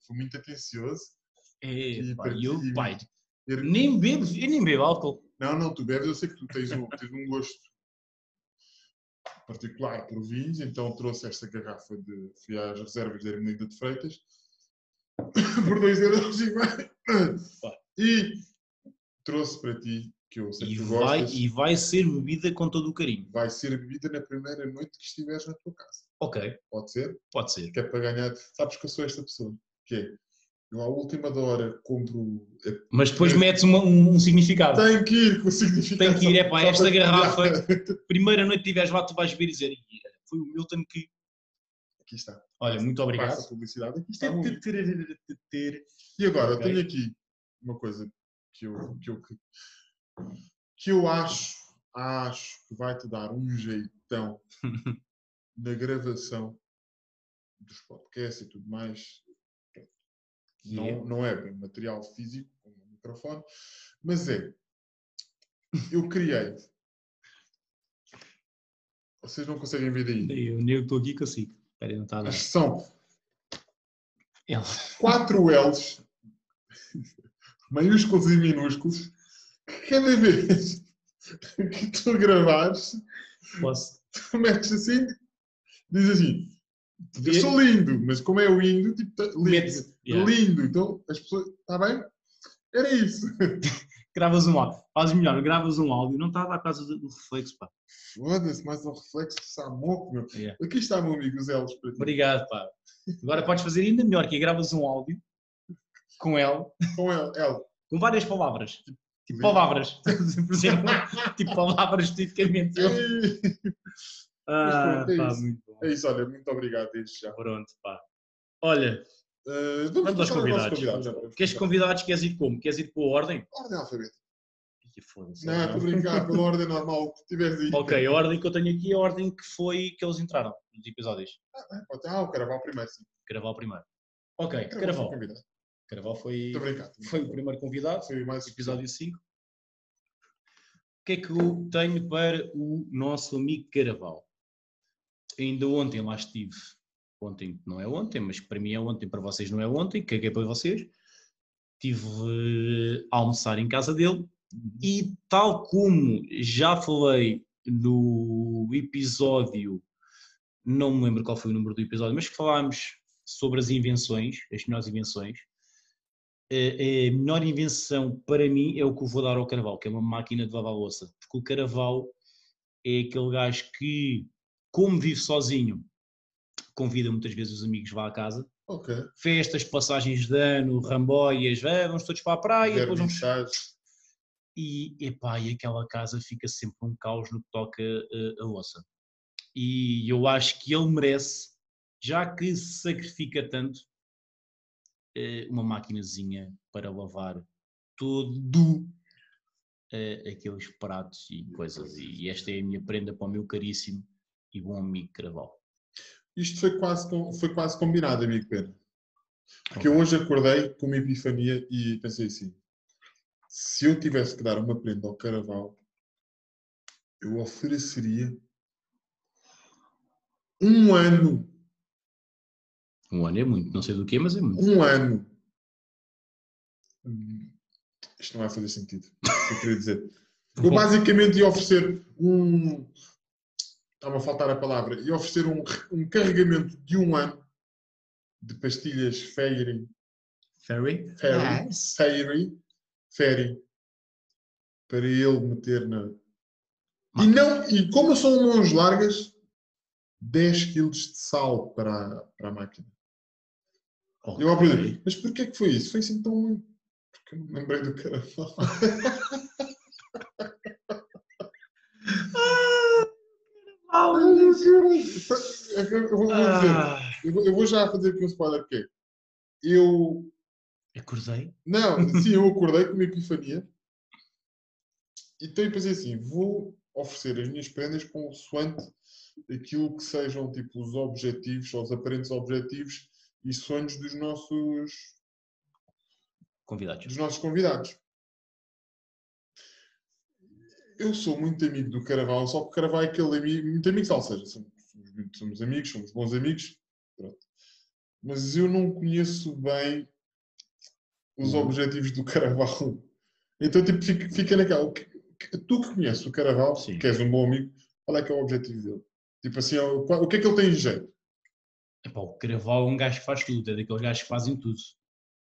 fui 0.05 0.17
muito 0.17 0.37
atencioso. 0.37 1.01
É, 1.63 1.69
E 1.99 2.15
pá, 2.15 2.27
eu, 2.29 2.59
pai, 2.75 2.97
Eu- 3.47 3.63
nem 3.63 3.99
bebo, 3.99 4.25
eu 4.25 4.49
nem 4.49 4.63
bebo 4.63 4.83
álcool. 4.83 5.23
Não, 5.39 5.57
não, 5.57 5.73
tu 5.73 5.83
bebes, 5.85 6.07
eu 6.07 6.15
sei 6.15 6.29
que 6.29 6.35
tu 6.35 6.45
tens 6.47 6.71
um, 6.71 6.87
tens 6.89 7.11
um 7.11 7.27
gosto 7.29 7.59
particular 9.47 10.05
por 10.07 10.21
vinhos, 10.23 10.59
então 10.59 10.95
trouxe 10.95 11.27
esta 11.27 11.47
garrafa 11.47 11.97
de. 11.97 12.31
fui 12.45 12.57
às 12.57 12.79
reservas 12.79 13.23
da 13.23 13.29
Ermelida 13.31 13.65
de 13.67 13.77
Freitas 13.77 14.21
por 15.67 15.79
2 15.79 15.99
euros 16.01 16.39
e. 16.41 16.53
E 17.99 18.33
trouxe 19.25 19.59
para 19.61 19.79
ti, 19.79 20.11
que 20.29 20.39
eu 20.39 20.53
sei 20.53 20.67
E 20.67 20.71
que 20.73 20.77
tu 20.77 20.85
vai, 20.85 21.21
gostas, 21.21 21.39
e 21.39 21.47
vai 21.47 21.75
ser 21.75 22.05
bebida 22.05 22.51
com 22.53 22.69
todo 22.69 22.89
o 22.89 22.93
carinho. 22.93 23.27
vai 23.31 23.49
ser 23.49 23.71
bebida 23.77 24.09
na 24.09 24.21
primeira 24.21 24.65
noite 24.71 24.91
que 24.99 25.05
estiveres 25.05 25.47
na 25.47 25.53
tua 25.55 25.73
casa. 25.73 25.99
Ok, 26.19 26.55
Pode 26.71 26.91
ser? 26.91 27.17
pode 27.31 27.51
ser. 27.53 27.71
Que 27.71 27.79
é 27.79 27.83
para 27.83 27.99
ganhar. 27.99 28.33
Sabes 28.53 28.77
que 28.77 28.85
eu 28.85 28.89
sou 28.89 29.05
esta 29.05 29.21
pessoa, 29.23 29.53
que 29.85 29.95
é. 29.95 30.11
Eu 30.71 30.81
à 30.81 30.87
última 30.87 31.31
da 31.31 31.39
hora 31.39 31.79
compro. 31.83 32.45
Mas 32.91 33.09
depois 33.09 33.31
metes 33.33 33.63
uma- 33.63 33.81
um, 33.83 34.09
um 34.15 34.19
significado. 34.19 34.81
Tem 34.83 35.01
que 35.03 35.15
ir 35.15 35.41
com 35.41 35.47
o 35.47 35.51
significado. 35.51 35.97
Tem 36.11 36.19
que 36.19 36.27
ir, 36.27 36.37
é 36.37 36.43
pá, 36.43 36.61
esta 36.61 36.89
garrafa. 36.89 37.65
Primeira 38.07 38.43
noite 38.45 38.63
que 38.63 38.69
estiveres 38.69 38.91
lá, 38.91 39.03
tu 39.05 39.13
vais 39.15 39.31
ver 39.31 39.45
e 39.45 39.51
dizer, 39.51 39.71
"Ih, 39.71 39.77
foi 40.29 40.39
o 40.39 40.45
Milton 40.45 40.83
que. 40.89 41.07
Aqui 42.07 42.15
está. 42.15 42.41
Olha, 42.61 42.81
muito 42.81 43.03
obrigado. 43.03 43.31
Passa 43.31 43.45
a 43.45 43.49
publicidade. 43.49 43.99
Aqui 43.99 44.11
está. 44.11 44.31
muito. 44.31 44.69
E 46.17 46.25
agora, 46.25 46.51
eu 46.51 46.55
Ok. 46.55 46.63
tenho 46.63 46.79
aqui 46.79 47.13
uma 47.61 47.77
coisa 47.77 48.09
que 48.53 48.65
eu, 48.65 48.97
que 48.99 49.09
eu, 49.09 49.21
que 50.77 50.89
eu 50.89 51.05
acho, 51.05 51.57
acho 51.93 52.65
que 52.65 52.75
vai-te 52.75 53.09
dar 53.09 53.33
um 53.33 53.49
jeitão 53.49 54.39
na 55.57 55.73
gravação 55.73 56.57
dos 57.59 57.81
podcasts 57.81 58.47
e 58.47 58.49
tudo 58.49 58.69
mais. 58.69 59.21
Não, 60.63 60.85
é? 60.85 61.03
não 61.03 61.25
é 61.25 61.35
bem 61.35 61.55
material 61.55 62.01
físico, 62.15 62.49
como 62.63 62.73
o 62.73 62.87
microfone, 62.87 63.43
mas 64.01 64.29
é. 64.29 64.53
Eu 65.91 66.07
criei. 66.07 66.55
Vocês 69.21 69.45
não 69.45 69.59
conseguem 69.59 69.91
ver 69.91 70.05
daí. 70.05 70.47
Eu 70.47 70.61
nem 70.61 70.81
estou 70.81 70.99
aqui 70.99 71.13
consigo. 71.13 71.57
Espera 71.77 71.91
aí, 71.91 71.97
não 71.97 72.05
está 72.05 72.19
a 72.19 72.23
dar. 72.23 72.33
São 72.33 72.83
Ele. 74.47 74.63
quatro 74.97 75.47
L's, 75.47 76.01
maiúsculos 77.69 78.31
e 78.31 78.37
minúsculos, 78.37 79.11
que 79.67 79.89
cada 79.89 80.15
vez 80.15 80.81
que 81.71 81.91
tu 81.91 82.17
gravares, 82.17 82.99
Posso. 83.61 83.99
tu 84.11 84.39
metes 84.39 84.71
assim, 84.71 85.05
diz 85.91 86.09
assim, 86.09 86.49
eu 87.23 87.33
sou 87.35 87.61
lindo, 87.61 87.99
mas 87.99 88.21
como 88.21 88.39
é 88.39 88.49
o 88.49 88.59
lindo, 88.59 88.95
tipo, 88.95 89.11
tá- 89.11 89.25
lindo, 89.35 89.95
yeah. 90.07 90.25
lindo, 90.25 90.63
então 90.63 91.03
as 91.07 91.19
pessoas, 91.19 91.47
está 91.47 91.77
bem? 91.77 92.03
Era 92.73 92.91
isso. 92.91 93.27
Gravas 94.17 94.47
um 94.47 94.59
áudio. 94.59 94.79
Fazes 94.95 95.15
melhor, 95.15 95.39
gravas 95.43 95.77
um 95.77 95.93
áudio. 95.93 96.17
Não 96.17 96.29
está 96.29 96.41
a 96.41 96.47
dar 96.47 96.57
causa 96.57 96.83
do 96.83 97.07
reflexo, 97.07 97.55
pá. 97.59 97.69
Foda-se, 98.15 98.65
mais 98.65 98.83
um 98.83 98.91
reflexo 98.91 99.37
de 99.39 99.45
Samoco, 99.45 100.11
meu. 100.11 100.25
Yeah. 100.33 100.57
Aqui 100.59 100.79
está, 100.79 100.99
meu 100.99 101.13
amigo, 101.13 101.37
os 101.37 101.47
L's 101.47 101.75
para 101.75 101.91
ti. 101.91 101.97
Obrigado, 101.97 102.47
pá. 102.47 102.67
Agora 103.21 103.45
podes 103.45 103.63
fazer 103.63 103.81
ainda 103.81 104.03
melhor, 104.03 104.27
que 104.27 104.35
é 104.35 104.39
gravas 104.39 104.73
um 104.73 104.87
áudio 104.87 105.21
com 106.17 106.39
ele, 106.39 106.65
Com 106.95 107.13
L, 107.13 107.31
L. 107.35 107.59
com 107.91 107.99
várias 107.99 108.25
palavras. 108.25 108.83
Tipo 109.27 109.39
palavras. 109.39 110.01
Por 110.01 110.09
exemplo, 110.51 110.85
tipo 111.37 111.53
palavras 111.53 112.09
tipicamente. 112.09 112.81
Ah, 114.47 115.03
pronto, 115.05 115.11
é 115.11 115.17
pá, 115.17 115.27
isso. 115.27 115.57
É 115.83 115.91
isso, 115.91 116.07
olha, 116.07 116.27
muito 116.27 116.47
obrigado 116.49 116.89
desde 116.91 117.19
já. 117.19 117.31
Pronto, 117.33 117.71
pá. 117.83 118.01
Olha, 118.63 118.99
Uh, 119.47 119.93
vamos 119.93 120.19
aos 120.19 120.29
convidados. 120.29 120.77
convidado, 120.77 121.03
já 121.03 121.13
podemos 121.13 121.35
Queres 121.35 121.53
convidados? 121.53 122.03
Queres 122.03 122.23
ir 122.23 122.37
como? 122.37 122.59
Queres 122.59 122.79
ir 122.79 122.91
por 122.91 123.15
ordem? 123.15 123.47
Ordem 123.53 123.77
alfabética. 123.77 124.17
Não, 125.15 125.65
estou 125.65 125.75
a 125.75 125.77
brincar, 125.77 126.27
pela 126.27 126.41
ordem 126.41 126.67
normal 126.67 127.13
que 127.13 127.25
tiveres 127.27 127.59
aí. 127.59 127.71
Ok, 127.73 128.05
a 128.05 128.11
ordem 128.11 128.39
que 128.39 128.47
eu 128.47 128.51
tenho 128.51 128.75
aqui 128.75 128.91
é 128.91 128.95
a 128.95 128.99
ordem 128.99 129.33
que 129.33 129.43
foi 129.55 129.91
que 129.91 130.03
eles 130.03 130.19
entraram 130.19 130.53
nos 130.73 130.87
episódios. 130.87 131.39
Ah, 132.05 132.21
o 132.23 132.31
Caraval 132.31 132.61
primeiro, 132.61 132.89
sim. 132.89 133.03
Caraval 133.27 133.55
primeiro. 133.55 133.83
Ok, 134.39 134.59
Caraval 134.59 134.71
foi 134.71 134.79
Caraval. 134.81 135.09
convidado. 135.11 135.39
Caraval 135.87 136.15
foi, 136.15 136.53
foi 137.09 137.21
o 137.21 137.31
primeiro 137.31 137.59
convidado, 137.61 138.05
Foi 138.05 138.25
mais 138.25 138.47
episódio 138.47 138.87
5. 138.87 139.17
O 139.17 139.21
que 141.05 141.13
é 141.13 141.17
que 141.17 141.29
eu 141.29 141.69
tenho 141.71 142.09
para 142.09 142.51
o 142.53 142.85
nosso 142.91 143.37
amigo 143.37 143.69
Caraval? 143.71 144.27
Ainda 145.39 145.67
ontem 145.67 146.01
lá 146.01 146.15
estive. 146.15 146.51
Ontem 147.21 147.59
não 147.65 147.81
é 147.81 147.87
ontem, 147.87 148.19
mas 148.19 148.39
para 148.39 148.59
mim 148.59 148.73
é 148.73 148.79
ontem, 148.79 149.09
para 149.09 149.21
vocês 149.21 149.49
não 149.49 149.59
é 149.59 149.67
ontem, 149.67 150.03
caguei 150.03 150.29
para 150.29 150.45
vocês. 150.45 150.87
Estive 151.73 152.07
eh, 152.07 153.07
a 153.11 153.17
almoçar 153.17 153.59
em 153.59 153.67
casa 153.67 153.93
dele 153.93 154.27
e 154.81 155.13
tal 155.27 155.63
como 155.63 156.21
já 156.39 156.77
falei 156.77 157.45
no 157.65 158.69
episódio, 158.71 159.81
não 160.65 160.93
me 160.93 161.03
lembro 161.03 161.23
qual 161.23 161.37
foi 161.37 161.51
o 161.51 161.53
número 161.53 161.75
do 161.75 161.81
episódio, 161.81 162.15
mas 162.15 162.29
que 162.29 162.35
falámos 162.35 162.97
sobre 163.25 163.59
as 163.59 163.69
invenções, 163.69 164.39
as 164.53 164.65
melhores 164.65 164.87
invenções. 164.87 165.37
A, 166.49 167.11
melhor 167.11 167.45
invenção 167.45 168.21
para 168.25 168.49
mim 168.49 168.79
é 168.79 168.85
o 168.85 168.95
que 168.95 169.03
eu 169.03 169.07
vou 169.07 169.21
dar 169.21 169.35
ao 169.35 169.45
Carnaval, 169.45 169.77
que 169.77 169.87
é 169.87 169.91
uma 169.91 170.01
máquina 170.01 170.47
de 170.47 170.53
lavar 170.53 170.71
louça. 170.71 171.13
Porque 171.19 171.37
o 171.37 171.43
Carnaval 171.43 172.07
é 172.85 173.01
aquele 173.01 173.31
gajo 173.31 173.69
que, 173.77 174.25
como 174.71 174.99
vive 174.99 175.19
sozinho, 175.19 175.83
convida 176.77 177.11
muitas 177.11 177.33
vezes 177.33 177.55
os 177.55 177.63
amigos 177.63 177.91
lá 177.91 178.07
à 178.07 178.11
casa. 178.11 178.47
Ok. 178.67 178.93
Festas, 179.15 179.63
passagens 179.63 180.27
de 180.27 180.37
ano, 180.37 180.79
ramboias, 180.79 181.65
"Ah, 181.65 181.87
vamos 181.87 182.03
todos 182.03 182.21
para 182.21 182.33
a 182.33 182.37
praia, 182.37 182.75
depois 182.81 182.99
vamos 182.99 183.13
e, 184.55 184.95
epá, 184.99 185.39
e 185.39 185.53
aquela 185.53 185.87
casa 185.87 186.19
fica 186.19 186.47
sempre 186.47 186.77
um 186.81 186.95
caos 186.95 187.29
no 187.31 187.39
que 187.41 187.47
toca 187.51 187.81
eh, 187.81 188.35
a 188.39 188.43
louça. 188.43 188.83
E 189.55 190.11
eu 190.11 190.27
acho 190.27 190.59
que 190.63 190.73
ele 190.73 190.89
merece, 190.89 191.49
já 192.01 192.25
que 192.35 192.55
se 192.55 192.81
sacrifica 192.81 193.47
tanto, 193.47 193.79
eh, 195.15 195.47
uma 195.49 195.63
maquinazinha 195.63 196.51
para 196.71 196.89
lavar 196.91 197.39
todo 197.95 198.87
eh, 199.91 200.31
aqueles 200.31 200.67
pratos 200.77 201.27
e 201.29 201.43
coisas. 201.55 201.95
E 201.97 202.29
esta 202.29 202.51
é 202.51 202.59
a 202.59 202.63
minha 202.63 202.81
prenda 202.81 203.13
para 203.13 203.27
o 203.27 203.31
meu 203.31 203.45
caríssimo 203.45 204.03
e 204.53 204.59
bom 204.61 204.77
amigo 204.77 205.11
Craval. 205.13 205.56
Isto 206.37 206.59
foi 206.59 206.77
quase, 206.77 207.09
foi 207.39 207.51
quase 207.51 207.79
combinado, 207.79 208.23
amigo 208.23 208.47
Pedro. 208.47 208.75
Porque 209.69 209.87
eu 209.87 209.97
hoje 209.97 210.15
acordei 210.15 210.69
com 210.75 210.85
uma 210.85 210.97
epifania 210.97 211.67
e 211.71 211.97
pensei 211.97 212.27
assim: 212.27 212.55
se 213.49 213.85
eu 213.85 213.99
tivesse 213.99 214.37
que 214.37 214.43
dar 214.43 214.59
uma 214.59 214.79
prenda 214.79 215.07
ao 215.07 215.15
Caraval, 215.15 215.75
eu 217.23 217.39
ofereceria 217.39 218.37
um 220.61 220.93
ano. 220.93 221.51
Um 223.11 223.25
ano 223.25 223.39
é 223.39 223.43
muito, 223.43 223.73
não 223.73 223.81
sei 223.81 223.95
do 223.95 224.05
que, 224.05 224.19
mas 224.19 224.35
é 224.35 224.41
muito. 224.41 224.61
Um 224.61 224.83
ano. 224.83 225.25
Isto 228.19 228.33
não 228.33 228.41
vai 228.41 228.49
fazer 228.49 228.67
sentido. 228.69 229.07
Eu 229.51 229.59
queria 229.61 229.75
dizer? 229.77 230.11
Eu 230.57 230.69
basicamente 230.71 231.37
ia 231.37 231.47
oferecer 231.47 232.05
um. 232.19 232.85
Está-me 234.07 234.17
a 234.17 234.19
faltar 234.25 234.49
a 234.49 234.55
palavra. 234.55 234.99
Ia 235.01 235.15
oferecer 235.15 235.45
um, 235.45 235.63
um 235.91 236.07
carregamento 236.07 236.77
de 236.77 236.95
um 236.97 237.13
ano 237.15 237.43
de 238.41 238.53
pastilhas 238.55 239.21
Fairy. 239.21 239.85
Ferry? 240.59 241.13
Fairy. 241.17 241.65
Yes. 241.67 241.93
Fairy. 241.95 242.57
Fairy. 243.11 243.61
Para 244.87 245.05
ele 245.05 245.39
meter 245.41 245.87
na. 245.89 246.09
E, 247.19 247.27
não, 247.27 247.67
e 247.69 247.89
como 247.91 248.15
são 248.15 248.41
mãos 248.43 248.71
largas, 248.71 249.35
10 250.21 250.65
kg 250.73 250.89
de 250.91 251.17
sal 251.17 251.71
para, 251.71 251.91
a- 251.93 252.21
para 252.37 252.49
a 252.49 252.51
máquina. 252.53 252.87
Eu 254.39 254.47
Ok. 254.49 254.71
aprendi. 254.71 255.01
Mas 255.03 255.15
porquê 255.15 255.47
que 255.47 255.57
foi 255.57 255.69
isso? 255.69 255.91
Foi 255.91 255.99
assim 255.99 256.21
tão. 256.21 256.63
Porque 257.11 257.35
eu 257.35 257.39
não 257.39 257.45
me 257.47 257.59
lembrei 257.59 257.81
do 257.81 257.93
carnaval. 257.95 258.55
Eu 264.65 264.83
vou- 264.83 265.99
eu 265.99 266.17
vou 266.17 266.27
dizer. 266.27 266.69
Ah, 266.75 266.99
Eu 267.23 267.33
vou- 267.33 267.45
eu 267.45 267.53
vou 267.53 267.65
já 267.65 267.89
fazer 267.91 268.09
aqui 268.11 268.23
um 268.23 268.27
spoiler 268.27 268.67
que 268.67 268.75
é. 268.77 268.85
Eu. 269.63 270.31
acordei. 270.95 271.53
Não, 271.65 271.97
sim, 272.21 272.33
eu 272.33 272.47
acordei 272.47 272.85
com 272.85 272.93
uma 272.93 273.03
epifania. 273.03 273.67
Então 275.41 275.63
eu 275.63 275.71
pensei 275.71 275.91
assim: 275.91 276.17
vou 276.21 276.75
oferecer 276.93 277.39
as 277.39 277.49
minhas 277.49 277.67
prendas 277.69 278.03
consoante 278.03 278.83
aquilo 279.51 279.95
que 279.95 280.03
sejam 280.03 280.51
tipo 280.51 280.81
os 280.81 280.95
objetivos, 280.95 281.71
ou 281.73 281.83
os 281.83 281.91
aparentes 281.91 282.31
objetivos 282.31 283.09
e 283.45 283.53
sonhos 283.53 283.97
dos 283.97 284.15
nossos, 284.15 285.15
Convidados. 286.65 287.05
dos 287.05 287.17
nossos 287.17 287.37
convidados. 287.37 287.95
Eu 290.99 291.13
sou 291.13 291.39
muito 291.39 291.63
amigo 291.65 291.89
do 291.89 292.03
Caraval, 292.03 292.47
só 292.47 292.61
que 292.61 292.67
o 292.67 292.69
Caraval 292.71 293.03
é 293.03 293.05
aquele 293.05 293.37
amigo, 293.37 293.67
muito 293.67 293.89
amigo, 293.89 294.13
ou 294.13 294.21
seja, 294.21 294.45
somos, 294.45 294.69
somos 295.35 295.61
amigos, 295.61 295.89
somos 295.91 296.11
bons 296.11 296.33
amigos, 296.33 296.75
pronto. 297.15 297.37
mas 298.23 298.55
eu 298.57 298.67
não 298.67 298.91
conheço 298.91 299.55
bem 299.55 300.07
os 301.37 301.53
Uhum. 301.53 301.61
objetivos 301.61 302.11
do 302.11 302.23
Caraval. 302.23 302.97
Então, 303.61 303.83
tipo, 303.83 304.01
fica, 304.03 304.29
fica 304.29 304.57
naquela. 304.57 304.91
que- 304.91 305.05
que- 305.05 305.57
Tu 305.57 305.81
que 305.81 305.93
conheces 305.93 306.25
o 306.25 306.31
Caraval, 306.31 306.75
Sim. 306.75 306.97
que 306.97 307.05
és 307.07 307.19
um 307.19 307.29
bom 307.29 307.45
amigo, 307.45 307.71
qual 308.05 308.17
é 308.17 308.23
que 308.23 308.31
é 308.31 308.35
o 308.35 308.39
objetivo 308.41 308.81
dele? 308.81 309.01
Tipo 309.41 309.59
assim, 309.59 309.77
o, 309.77 309.99
o 310.01 310.27
que 310.27 310.37
é 310.37 310.39
que 310.41 310.47
ele 310.47 310.55
tem 310.55 310.69
de 310.71 310.77
jeito? 310.77 311.13
Epá, 312.05 312.19
o 312.21 312.33
Caraval 312.33 312.87
é 312.87 312.91
um 312.91 312.97
gajo 312.97 313.19
que 313.19 313.25
faz 313.25 313.43
tudo, 313.43 313.69
é 313.71 313.75
daqueles 313.75 314.01
gajos 314.01 314.23
que 314.23 314.27
fazem 314.29 314.55
tudo. 314.57 314.79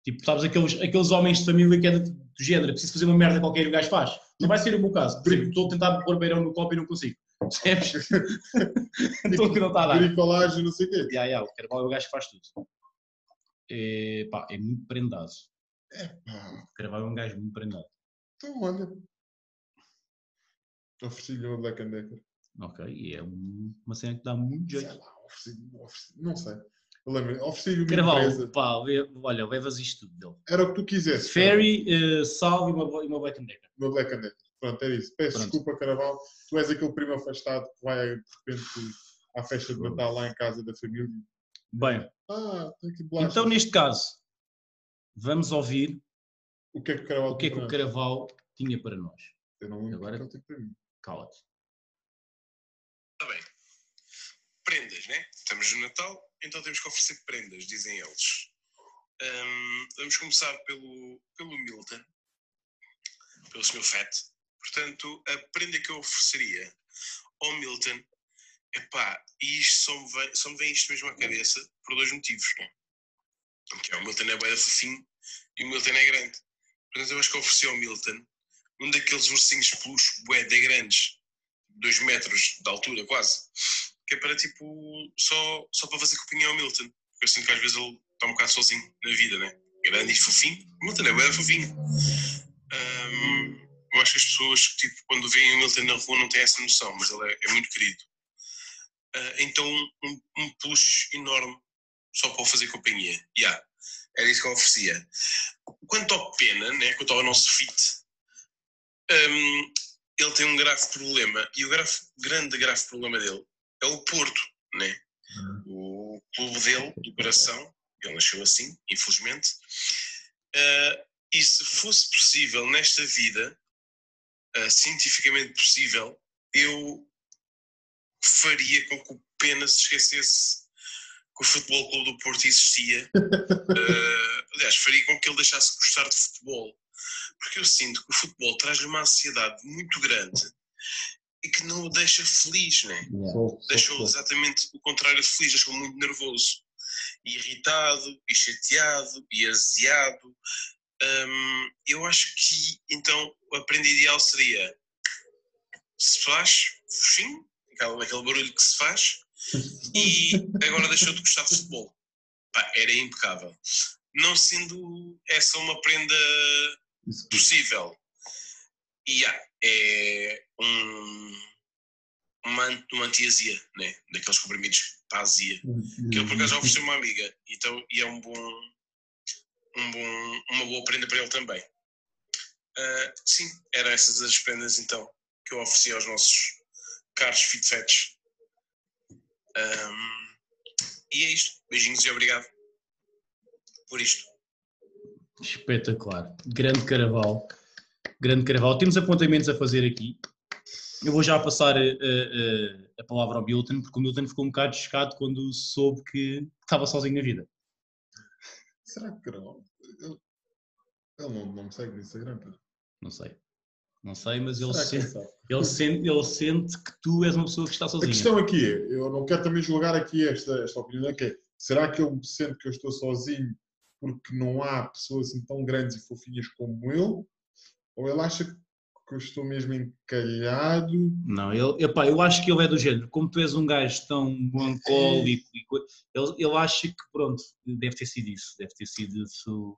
Tipo, 0.04 0.26
sabes 0.26 0.44
aqueles, 0.44 0.82
aqueles 0.82 1.12
homens 1.12 1.40
de 1.40 1.46
família 1.46 1.80
que 1.80 1.88
é 1.88 2.00
do, 2.00 2.10
do 2.12 2.44
género, 2.44 2.70
é 2.70 2.72
preciso 2.72 2.94
fazer 2.94 3.06
uma 3.06 3.18
merda 3.18 3.40
qualquer 3.40 3.66
e 3.66 3.68
o 3.68 3.72
gajo 3.72 3.90
faz. 3.90 4.12
Não 4.42 4.48
vai 4.48 4.58
ser 4.58 4.76
o 4.76 4.80
meu 4.80 4.92
caso. 4.92 5.22
Por 5.24 5.32
exemplo, 5.32 5.50
estou 5.50 5.68
a 5.68 5.70
tentar 5.70 6.02
pôr 6.04 6.18
beirão 6.20 6.42
no 6.44 6.54
copo 6.54 6.74
e 6.74 6.78
não 6.78 6.86
consigo. 6.86 7.18
Percebes? 7.40 7.94
Estou 9.26 9.52
que 9.52 9.60
não 9.60 9.68
está 9.68 9.84
a 9.84 9.88
dar. 9.88 9.98
Bricolagem, 10.00 10.64
não 10.64 10.72
sei 10.72 10.88
o 10.88 10.90
quê. 10.90 11.08
Ya, 11.14 11.26
ya, 11.26 11.44
o 11.44 11.54
Caraval 11.54 11.80
é 11.82 11.84
o 11.86 11.90
gajo 11.90 12.06
que 12.06 12.12
faz 12.12 12.28
tudo. 12.28 12.68
É, 13.70 14.28
pá, 14.32 14.48
é 14.50 14.58
muito 14.58 14.86
prendado. 14.86 15.30
Pá, 16.26 16.64
O 16.64 16.74
Caraval 16.74 17.02
é 17.02 17.04
um 17.06 17.16
gajo 17.16 17.38
muito 17.38 17.54
prendado. 17.54 17.86
então, 18.38 18.62
olha. 18.62 18.90
Ofereci-lhe 21.04 21.46
uma 21.46 21.58
Black 21.58 21.82
and 21.82 21.90
Decker. 21.90 22.20
Ok, 22.62 22.86
e 22.88 23.16
é 23.16 23.22
um- 23.24 23.74
uma 23.86 23.96
cena 23.96 24.18
que 24.18 24.24
dá 24.24 24.36
muito 24.36 24.72
Sei 24.72 24.82
jeito. 24.82 24.98
lá, 25.00 25.16
ofereci, 25.26 25.70
ofereci, 25.74 26.14
não 26.22 26.36
sei. 26.36 26.54
Eu 27.06 27.12
lembro, 27.14 27.44
ofereci-lhe 27.44 27.82
uma 27.84 27.88
Carvalho, 27.90 28.24
empresa. 28.32 28.48
pá, 28.50 28.78
olha, 28.78 29.46
levas 29.46 29.78
isto 29.78 30.08
tudo 30.08 30.18
dele. 30.20 30.42
Era 30.50 30.64
o 30.64 30.68
que 30.70 30.76
tu 30.76 30.86
quisesse. 30.86 31.30
Ferry, 31.30 31.86
eh, 31.88 32.24
Salve 32.24 32.72
e 32.72 32.76
uma, 32.76 32.86
uma 32.86 33.20
Black 33.20 33.42
and 33.42 33.46
Decker. 33.46 33.70
No 33.78 33.92
Black 33.92 34.14
and 34.14 34.22
Decker. 34.22 34.38
Pronto, 34.62 34.82
é 34.84 34.96
isso. 34.96 35.14
Peço 35.18 35.38
Pronto. 35.38 35.52
desculpa, 35.52 35.80
Caraval. 35.80 36.18
Tu 36.50 36.58
és 36.58 36.70
aquele 36.70 36.94
primo 36.94 37.14
afastado 37.16 37.66
que 37.66 37.84
vai, 37.84 38.16
de 38.16 38.24
repente, 38.48 38.64
à 39.36 39.44
festa 39.44 39.76
de 39.76 39.82
Natal 39.82 40.14
lá 40.14 40.30
em 40.30 40.34
casa 40.36 40.64
da 40.64 40.74
família. 40.78 41.10
Bem, 41.74 42.10
Ah, 42.30 42.72
então 43.24 43.50
neste 43.50 43.70
caso, 43.72 44.02
vamos 45.16 45.52
ouvir 45.52 46.02
O 46.72 46.82
que 46.82 46.92
é 46.94 46.98
que 46.98 47.04
o 47.04 47.08
Caraval 47.08 47.32
o 47.32 47.38
que 47.38 47.48
é 47.48 47.50
que 47.50 47.56
o 47.56 47.60
para 47.60 47.68
nós? 47.68 47.72
Caraval 47.72 48.28
tinha 48.56 48.82
para 48.82 48.96
nós. 48.96 49.22
Eu 49.60 49.70
não 49.70 49.84
lembro 49.84 49.96
Agora- 50.08 50.16
o 50.16 50.20
que 50.20 50.24
é 50.24 50.30
que 50.30 50.36
ele 50.38 50.46
tem 50.46 50.56
para 50.56 50.60
mim. 50.60 50.74
Cala-te. 51.02 51.38
Está 53.20 53.34
bem. 53.34 53.42
Prendas, 54.64 55.08
né? 55.08 55.26
Estamos 55.54 55.74
no 55.74 55.82
Natal, 55.82 56.32
então 56.44 56.64
temos 56.64 56.80
que 56.80 56.88
oferecer 56.88 57.22
prendas, 57.28 57.68
dizem 57.68 58.00
eles. 58.00 58.50
Hum, 59.22 59.88
vamos 59.98 60.18
começar 60.18 60.58
pelo, 60.64 61.22
pelo 61.38 61.56
Milton, 61.60 62.04
pelo 63.52 63.64
Sr. 63.64 63.84
Fett. 63.84 64.10
Portanto, 64.58 65.24
a 65.28 65.38
prenda 65.52 65.80
que 65.80 65.92
eu 65.92 66.00
ofereceria 66.00 66.76
ao 67.40 67.54
Milton, 67.58 68.04
epá, 68.76 69.24
e 69.40 69.60
isto 69.60 69.84
só 69.84 70.00
me, 70.02 70.12
vem, 70.12 70.36
só 70.36 70.50
me 70.50 70.58
vem 70.58 70.72
isto 70.72 70.92
mesmo 70.92 71.10
à 71.10 71.16
cabeça 71.18 71.64
por 71.86 71.96
dois 71.98 72.12
motivos, 72.12 72.52
né? 72.58 72.70
Que 73.84 73.94
é 73.94 73.98
o 73.98 74.04
Milton 74.04 74.24
é 74.24 74.38
da 74.38 74.58
fofinho 74.58 75.08
e 75.58 75.66
o 75.66 75.70
Milton 75.70 75.92
é 75.92 76.06
grande. 76.06 76.40
Portanto, 76.92 77.12
eu 77.12 77.20
acho 77.20 77.32
que 77.32 77.38
ofereci 77.38 77.68
ao 77.68 77.78
Milton 77.78 78.26
um 78.82 78.90
daqueles 78.90 79.30
ursinhos 79.30 79.70
peluche 79.70 80.24
bué 80.24 80.46
de 80.46 80.62
grandes, 80.62 81.20
2 81.70 82.00
metros 82.00 82.58
de 82.60 82.70
altura 82.70 83.06
quase, 83.06 83.52
que 84.14 84.18
é 84.18 84.20
para 84.20 84.36
tipo, 84.36 85.12
só, 85.18 85.68
só 85.72 85.88
para 85.88 86.00
fazer 86.00 86.18
companhia 86.18 86.48
ao 86.48 86.56
Milton. 86.56 86.84
Porque 86.84 87.24
eu 87.24 87.28
sinto 87.28 87.46
que 87.46 87.52
às 87.52 87.60
vezes 87.60 87.78
ele 87.78 88.00
está 88.14 88.28
um 88.28 88.32
bocado 88.32 88.52
sozinho 88.52 88.96
na 89.04 89.12
vida, 89.12 89.40
né? 89.40 89.56
Grande 89.84 90.14
e 90.14 90.16
fofinho. 90.16 90.66
Milton 90.82 91.08
é 91.08 91.14
bem 91.14 91.34
fofinho. 91.34 91.76
Ahm, 92.72 93.68
eu 93.94 94.02
acho 94.02 94.14
que 94.14 94.18
as 94.18 94.26
pessoas, 94.26 94.62
tipo, 94.78 94.96
quando 95.08 95.30
veem 95.30 95.56
o 95.56 95.58
Milton 95.60 95.84
na 95.84 95.94
rua 95.94 96.20
não 96.20 96.30
têm 96.30 96.42
essa 96.42 96.62
noção, 96.62 96.96
mas 96.96 97.10
ele 97.10 97.32
é, 97.32 97.38
é 97.44 97.52
muito 97.52 97.70
querido. 97.70 98.04
Ah, 99.16 99.36
então, 99.40 99.68
um, 99.68 100.22
um 100.38 100.54
peluche 100.62 101.16
enorme 101.16 101.58
só 102.14 102.30
para 102.30 102.42
o 102.42 102.46
fazer 102.46 102.68
companhia. 102.68 103.20
Yeah, 103.38 103.64
era 104.18 104.30
isso 104.30 104.42
que 104.42 104.48
eu 104.48 104.54
oferecia. 104.54 105.08
Quanto 105.88 106.14
ao 106.14 106.32
Pena, 106.36 106.72
né? 106.74 106.94
quanto 106.94 107.14
ao 107.14 107.24
nosso 107.24 107.50
fit, 107.52 107.76
ahm, 109.12 109.74
ele 110.20 110.32
tem 110.32 110.46
um 110.46 110.56
grave 110.56 110.88
problema 110.94 111.50
e 111.58 111.66
o 111.66 111.70
grave, 111.70 111.92
grande 112.20 112.58
grave 112.58 112.84
problema 112.88 113.20
dele 113.20 113.46
é 113.84 113.88
o 113.88 114.04
Porto, 114.04 114.42
né? 114.76 115.00
O 115.66 116.22
clube 116.36 116.60
dele, 116.62 116.94
do 116.98 117.16
coração, 117.16 117.76
ele 118.04 118.14
nasceu 118.14 118.42
assim, 118.42 118.78
infelizmente. 118.90 119.50
Ah, 120.56 121.06
e 121.34 121.44
se 121.44 121.64
fosse 121.64 122.10
possível 122.10 122.70
nesta 122.70 123.06
vida, 123.06 123.58
ah, 124.56 124.70
cientificamente 124.70 125.54
possível, 125.54 126.20
eu 126.54 127.08
faria 128.24 128.88
com 128.88 129.04
que 129.04 129.14
o 129.14 129.24
Pena 129.38 129.68
se 129.68 129.82
esquecesse 129.82 130.64
que 131.36 131.44
o 131.44 131.46
Futebol 131.46 131.90
Clube 131.90 132.12
do 132.12 132.18
Porto 132.20 132.46
existia. 132.46 133.10
Ah, 133.16 134.46
aliás, 134.56 134.76
faria 134.78 135.06
com 135.06 135.20
que 135.20 135.30
ele 135.30 135.36
deixasse 135.36 135.72
de 135.72 135.78
gostar 135.78 136.08
de 136.08 136.16
futebol 136.16 136.78
porque 137.40 137.60
eu 137.60 137.66
sinto 137.66 138.04
que 138.06 138.12
o 138.12 138.14
futebol 138.14 138.58
traz-lhe 138.58 138.86
uma 138.86 139.02
ansiedade 139.02 139.66
muito 139.66 140.00
grande 140.00 140.42
e 141.44 141.50
que 141.50 141.64
não 141.66 141.84
o 141.86 141.90
deixa 141.90 142.24
feliz, 142.26 142.84
né? 142.84 143.08
Só- 143.32 143.58
Deixou 143.68 144.04
exatamente 144.04 144.70
o 144.74 144.80
contrário 144.80 145.22
de 145.22 145.28
feliz, 145.28 145.54
deixou 145.54 145.74
muito 145.74 145.98
nervoso, 145.98 146.64
e 147.26 147.36
irritado, 147.36 148.22
e 148.30 148.36
chateado, 148.36 149.28
e 149.32 149.46
aziado. 149.48 150.36
Hum, 151.02 151.70
eu 151.88 152.06
acho 152.06 152.34
que 152.36 152.80
então 152.90 153.36
a 153.54 153.62
prenda 153.66 153.88
ideal 153.88 154.20
seria 154.20 154.76
se 155.98 156.20
faz, 156.24 156.66
fofinho, 156.90 157.46
aquele, 157.74 158.04
aquele 158.04 158.24
barulho 158.24 158.54
que 158.54 158.62
se 158.62 158.78
faz, 158.78 159.20
e 159.96 160.32
agora 160.66 160.88
deixou 160.88 161.14
de 161.14 161.20
gostar 161.20 161.44
de 161.44 161.50
futebol. 161.58 161.94
Pá, 162.54 162.72
era 162.76 162.94
impecável. 162.94 163.56
Não 164.16 164.36
sendo 164.36 165.20
essa 165.30 165.58
uma 165.58 165.82
prenda 165.82 166.16
possível. 167.32 167.98
E 169.08 169.26
há, 169.26 169.48
é 169.64 170.46
um, 170.60 171.42
uma, 172.46 172.86
uma 172.94 173.06
antiazia, 173.06 173.62
né? 173.78 173.96
daqueles 174.14 174.40
comprimidos 174.40 174.98
para 175.10 175.20
a 175.20 175.22
azia. 175.22 175.60
Que 176.12 176.20
ele 176.20 176.28
por 176.28 176.36
acaso 176.36 176.50
já 176.50 176.58
ofereceu 176.58 176.84
uma 176.84 176.96
amiga, 176.96 177.36
então, 177.48 177.86
e 177.92 178.02
é 178.02 178.06
um 178.06 178.20
bom, 178.20 178.62
um 179.78 179.92
bom, 179.92 180.42
uma 180.52 180.66
boa 180.66 180.84
prenda 180.86 181.08
para 181.08 181.18
ele 181.18 181.30
também. 181.30 181.64
Ah, 182.78 183.14
sim, 183.26 183.50
eram 183.74 183.92
essas 183.92 184.22
as 184.22 184.40
prendas 184.40 184.80
então 184.80 185.08
que 185.46 185.54
eu 185.54 185.60
ofereci 185.60 185.92
aos 185.92 186.06
nossos 186.08 186.64
caros 187.16 187.42
fitfetes. 187.42 188.18
Ahm, 189.56 190.36
e 191.12 191.26
é 191.26 191.30
isto. 191.32 191.62
Beijinhos 191.70 192.04
e 192.06 192.10
obrigado 192.10 192.46
por 193.90 194.02
isto. 194.02 194.24
Espetacular. 195.42 196.36
Grande 196.48 196.84
Caraval. 196.86 197.48
Grande 198.24 198.46
Caraval. 198.46 198.78
Temos 198.78 198.96
apontamentos 198.96 199.50
a 199.50 199.58
fazer 199.58 199.86
aqui. 199.86 200.18
Eu 201.04 201.12
vou 201.12 201.22
já 201.22 201.38
passar 201.38 201.76
eh, 201.76 201.98
eh, 202.02 202.90
a 202.98 203.04
palavra 203.04 203.38
ao 203.38 203.44
Milton, 203.46 203.82
porque 203.82 204.00
o 204.00 204.02
Milton 204.02 204.26
ficou 204.26 204.46
um 204.46 204.48
bocado 204.48 204.74
chocado 204.74 205.14
quando 205.18 205.52
soube 205.52 206.02
que 206.10 206.48
estava 206.62 206.88
sozinho 206.88 207.16
na 207.16 207.22
vida. 207.22 207.46
Será 208.82 209.12
que 209.12 209.20
Caraval? 209.24 209.66
Ele, 209.82 210.18
ele 211.20 211.30
não, 211.34 211.54
não 211.54 211.64
me 211.66 211.74
segue 211.74 211.92
no 211.92 212.00
Instagram. 212.00 212.40
Não 213.02 213.12
sei. 213.12 213.36
Não 214.02 214.16
sei, 214.16 214.40
mas 214.40 214.62
ele 214.62 214.74
sente, 214.74 215.18
ele, 215.50 215.66
sente, 215.66 216.10
ele 216.10 216.24
sente 216.24 216.82
que 216.82 216.92
tu 217.02 217.26
és 217.26 217.36
uma 217.36 217.46
pessoa 217.46 217.68
que 217.68 217.74
está 217.74 217.86
A 217.86 217.90
sozinha. 217.90 218.12
questão 218.12 218.38
aqui 218.38 218.66
é, 218.66 218.96
eu 218.96 219.10
não 219.10 219.26
quero 219.26 219.44
também 219.44 219.62
julgar 219.62 219.96
aqui 219.96 220.26
esta, 220.28 220.64
esta 220.64 220.80
opinião, 220.80 221.14
que 221.14 221.26
é, 221.26 221.38
será 221.58 221.90
que 221.92 222.02
eu 222.02 222.18
sinto 222.24 222.58
que 222.58 222.68
eu 222.70 222.72
estou 222.72 222.92
sozinho 222.92 223.54
porque 224.00 224.36
não 224.36 224.62
há 224.64 224.88
pessoas 224.88 225.30
assim 225.30 225.46
tão 225.46 225.64
grandes 225.66 225.98
e 225.98 226.08
fofinhas 226.08 226.48
como 226.50 226.92
eu? 226.92 227.28
Ou 227.96 228.10
ele 228.10 228.22
acha 228.22 228.46
que 228.46 229.14
eu 229.14 229.18
estou 229.18 229.46
mesmo 229.46 229.74
encalhado? 229.74 230.92
Não, 231.26 231.54
ele, 231.54 231.84
epá, 231.84 232.08
eu 232.08 232.20
acho 232.22 232.44
que 232.44 232.52
ele 232.52 232.64
é 232.64 232.68
do 232.68 232.78
género. 232.78 233.10
Como 233.10 233.30
tu 233.30 233.40
és 233.40 233.54
um 233.54 233.66
gajo 233.66 234.08
tão 234.08 234.32
melancólico, 234.32 235.44
co- 235.68 235.86
ele, 236.16 236.34
ele 236.38 236.58
acha 236.58 236.88
que, 236.88 236.96
pronto, 237.12 237.44
deve 237.66 237.96
ter 237.96 238.06
sido 238.06 238.30
isso. 238.30 238.56
Deve 238.58 238.74
ter 238.74 238.86
sido 238.86 239.18
isso. 239.22 239.78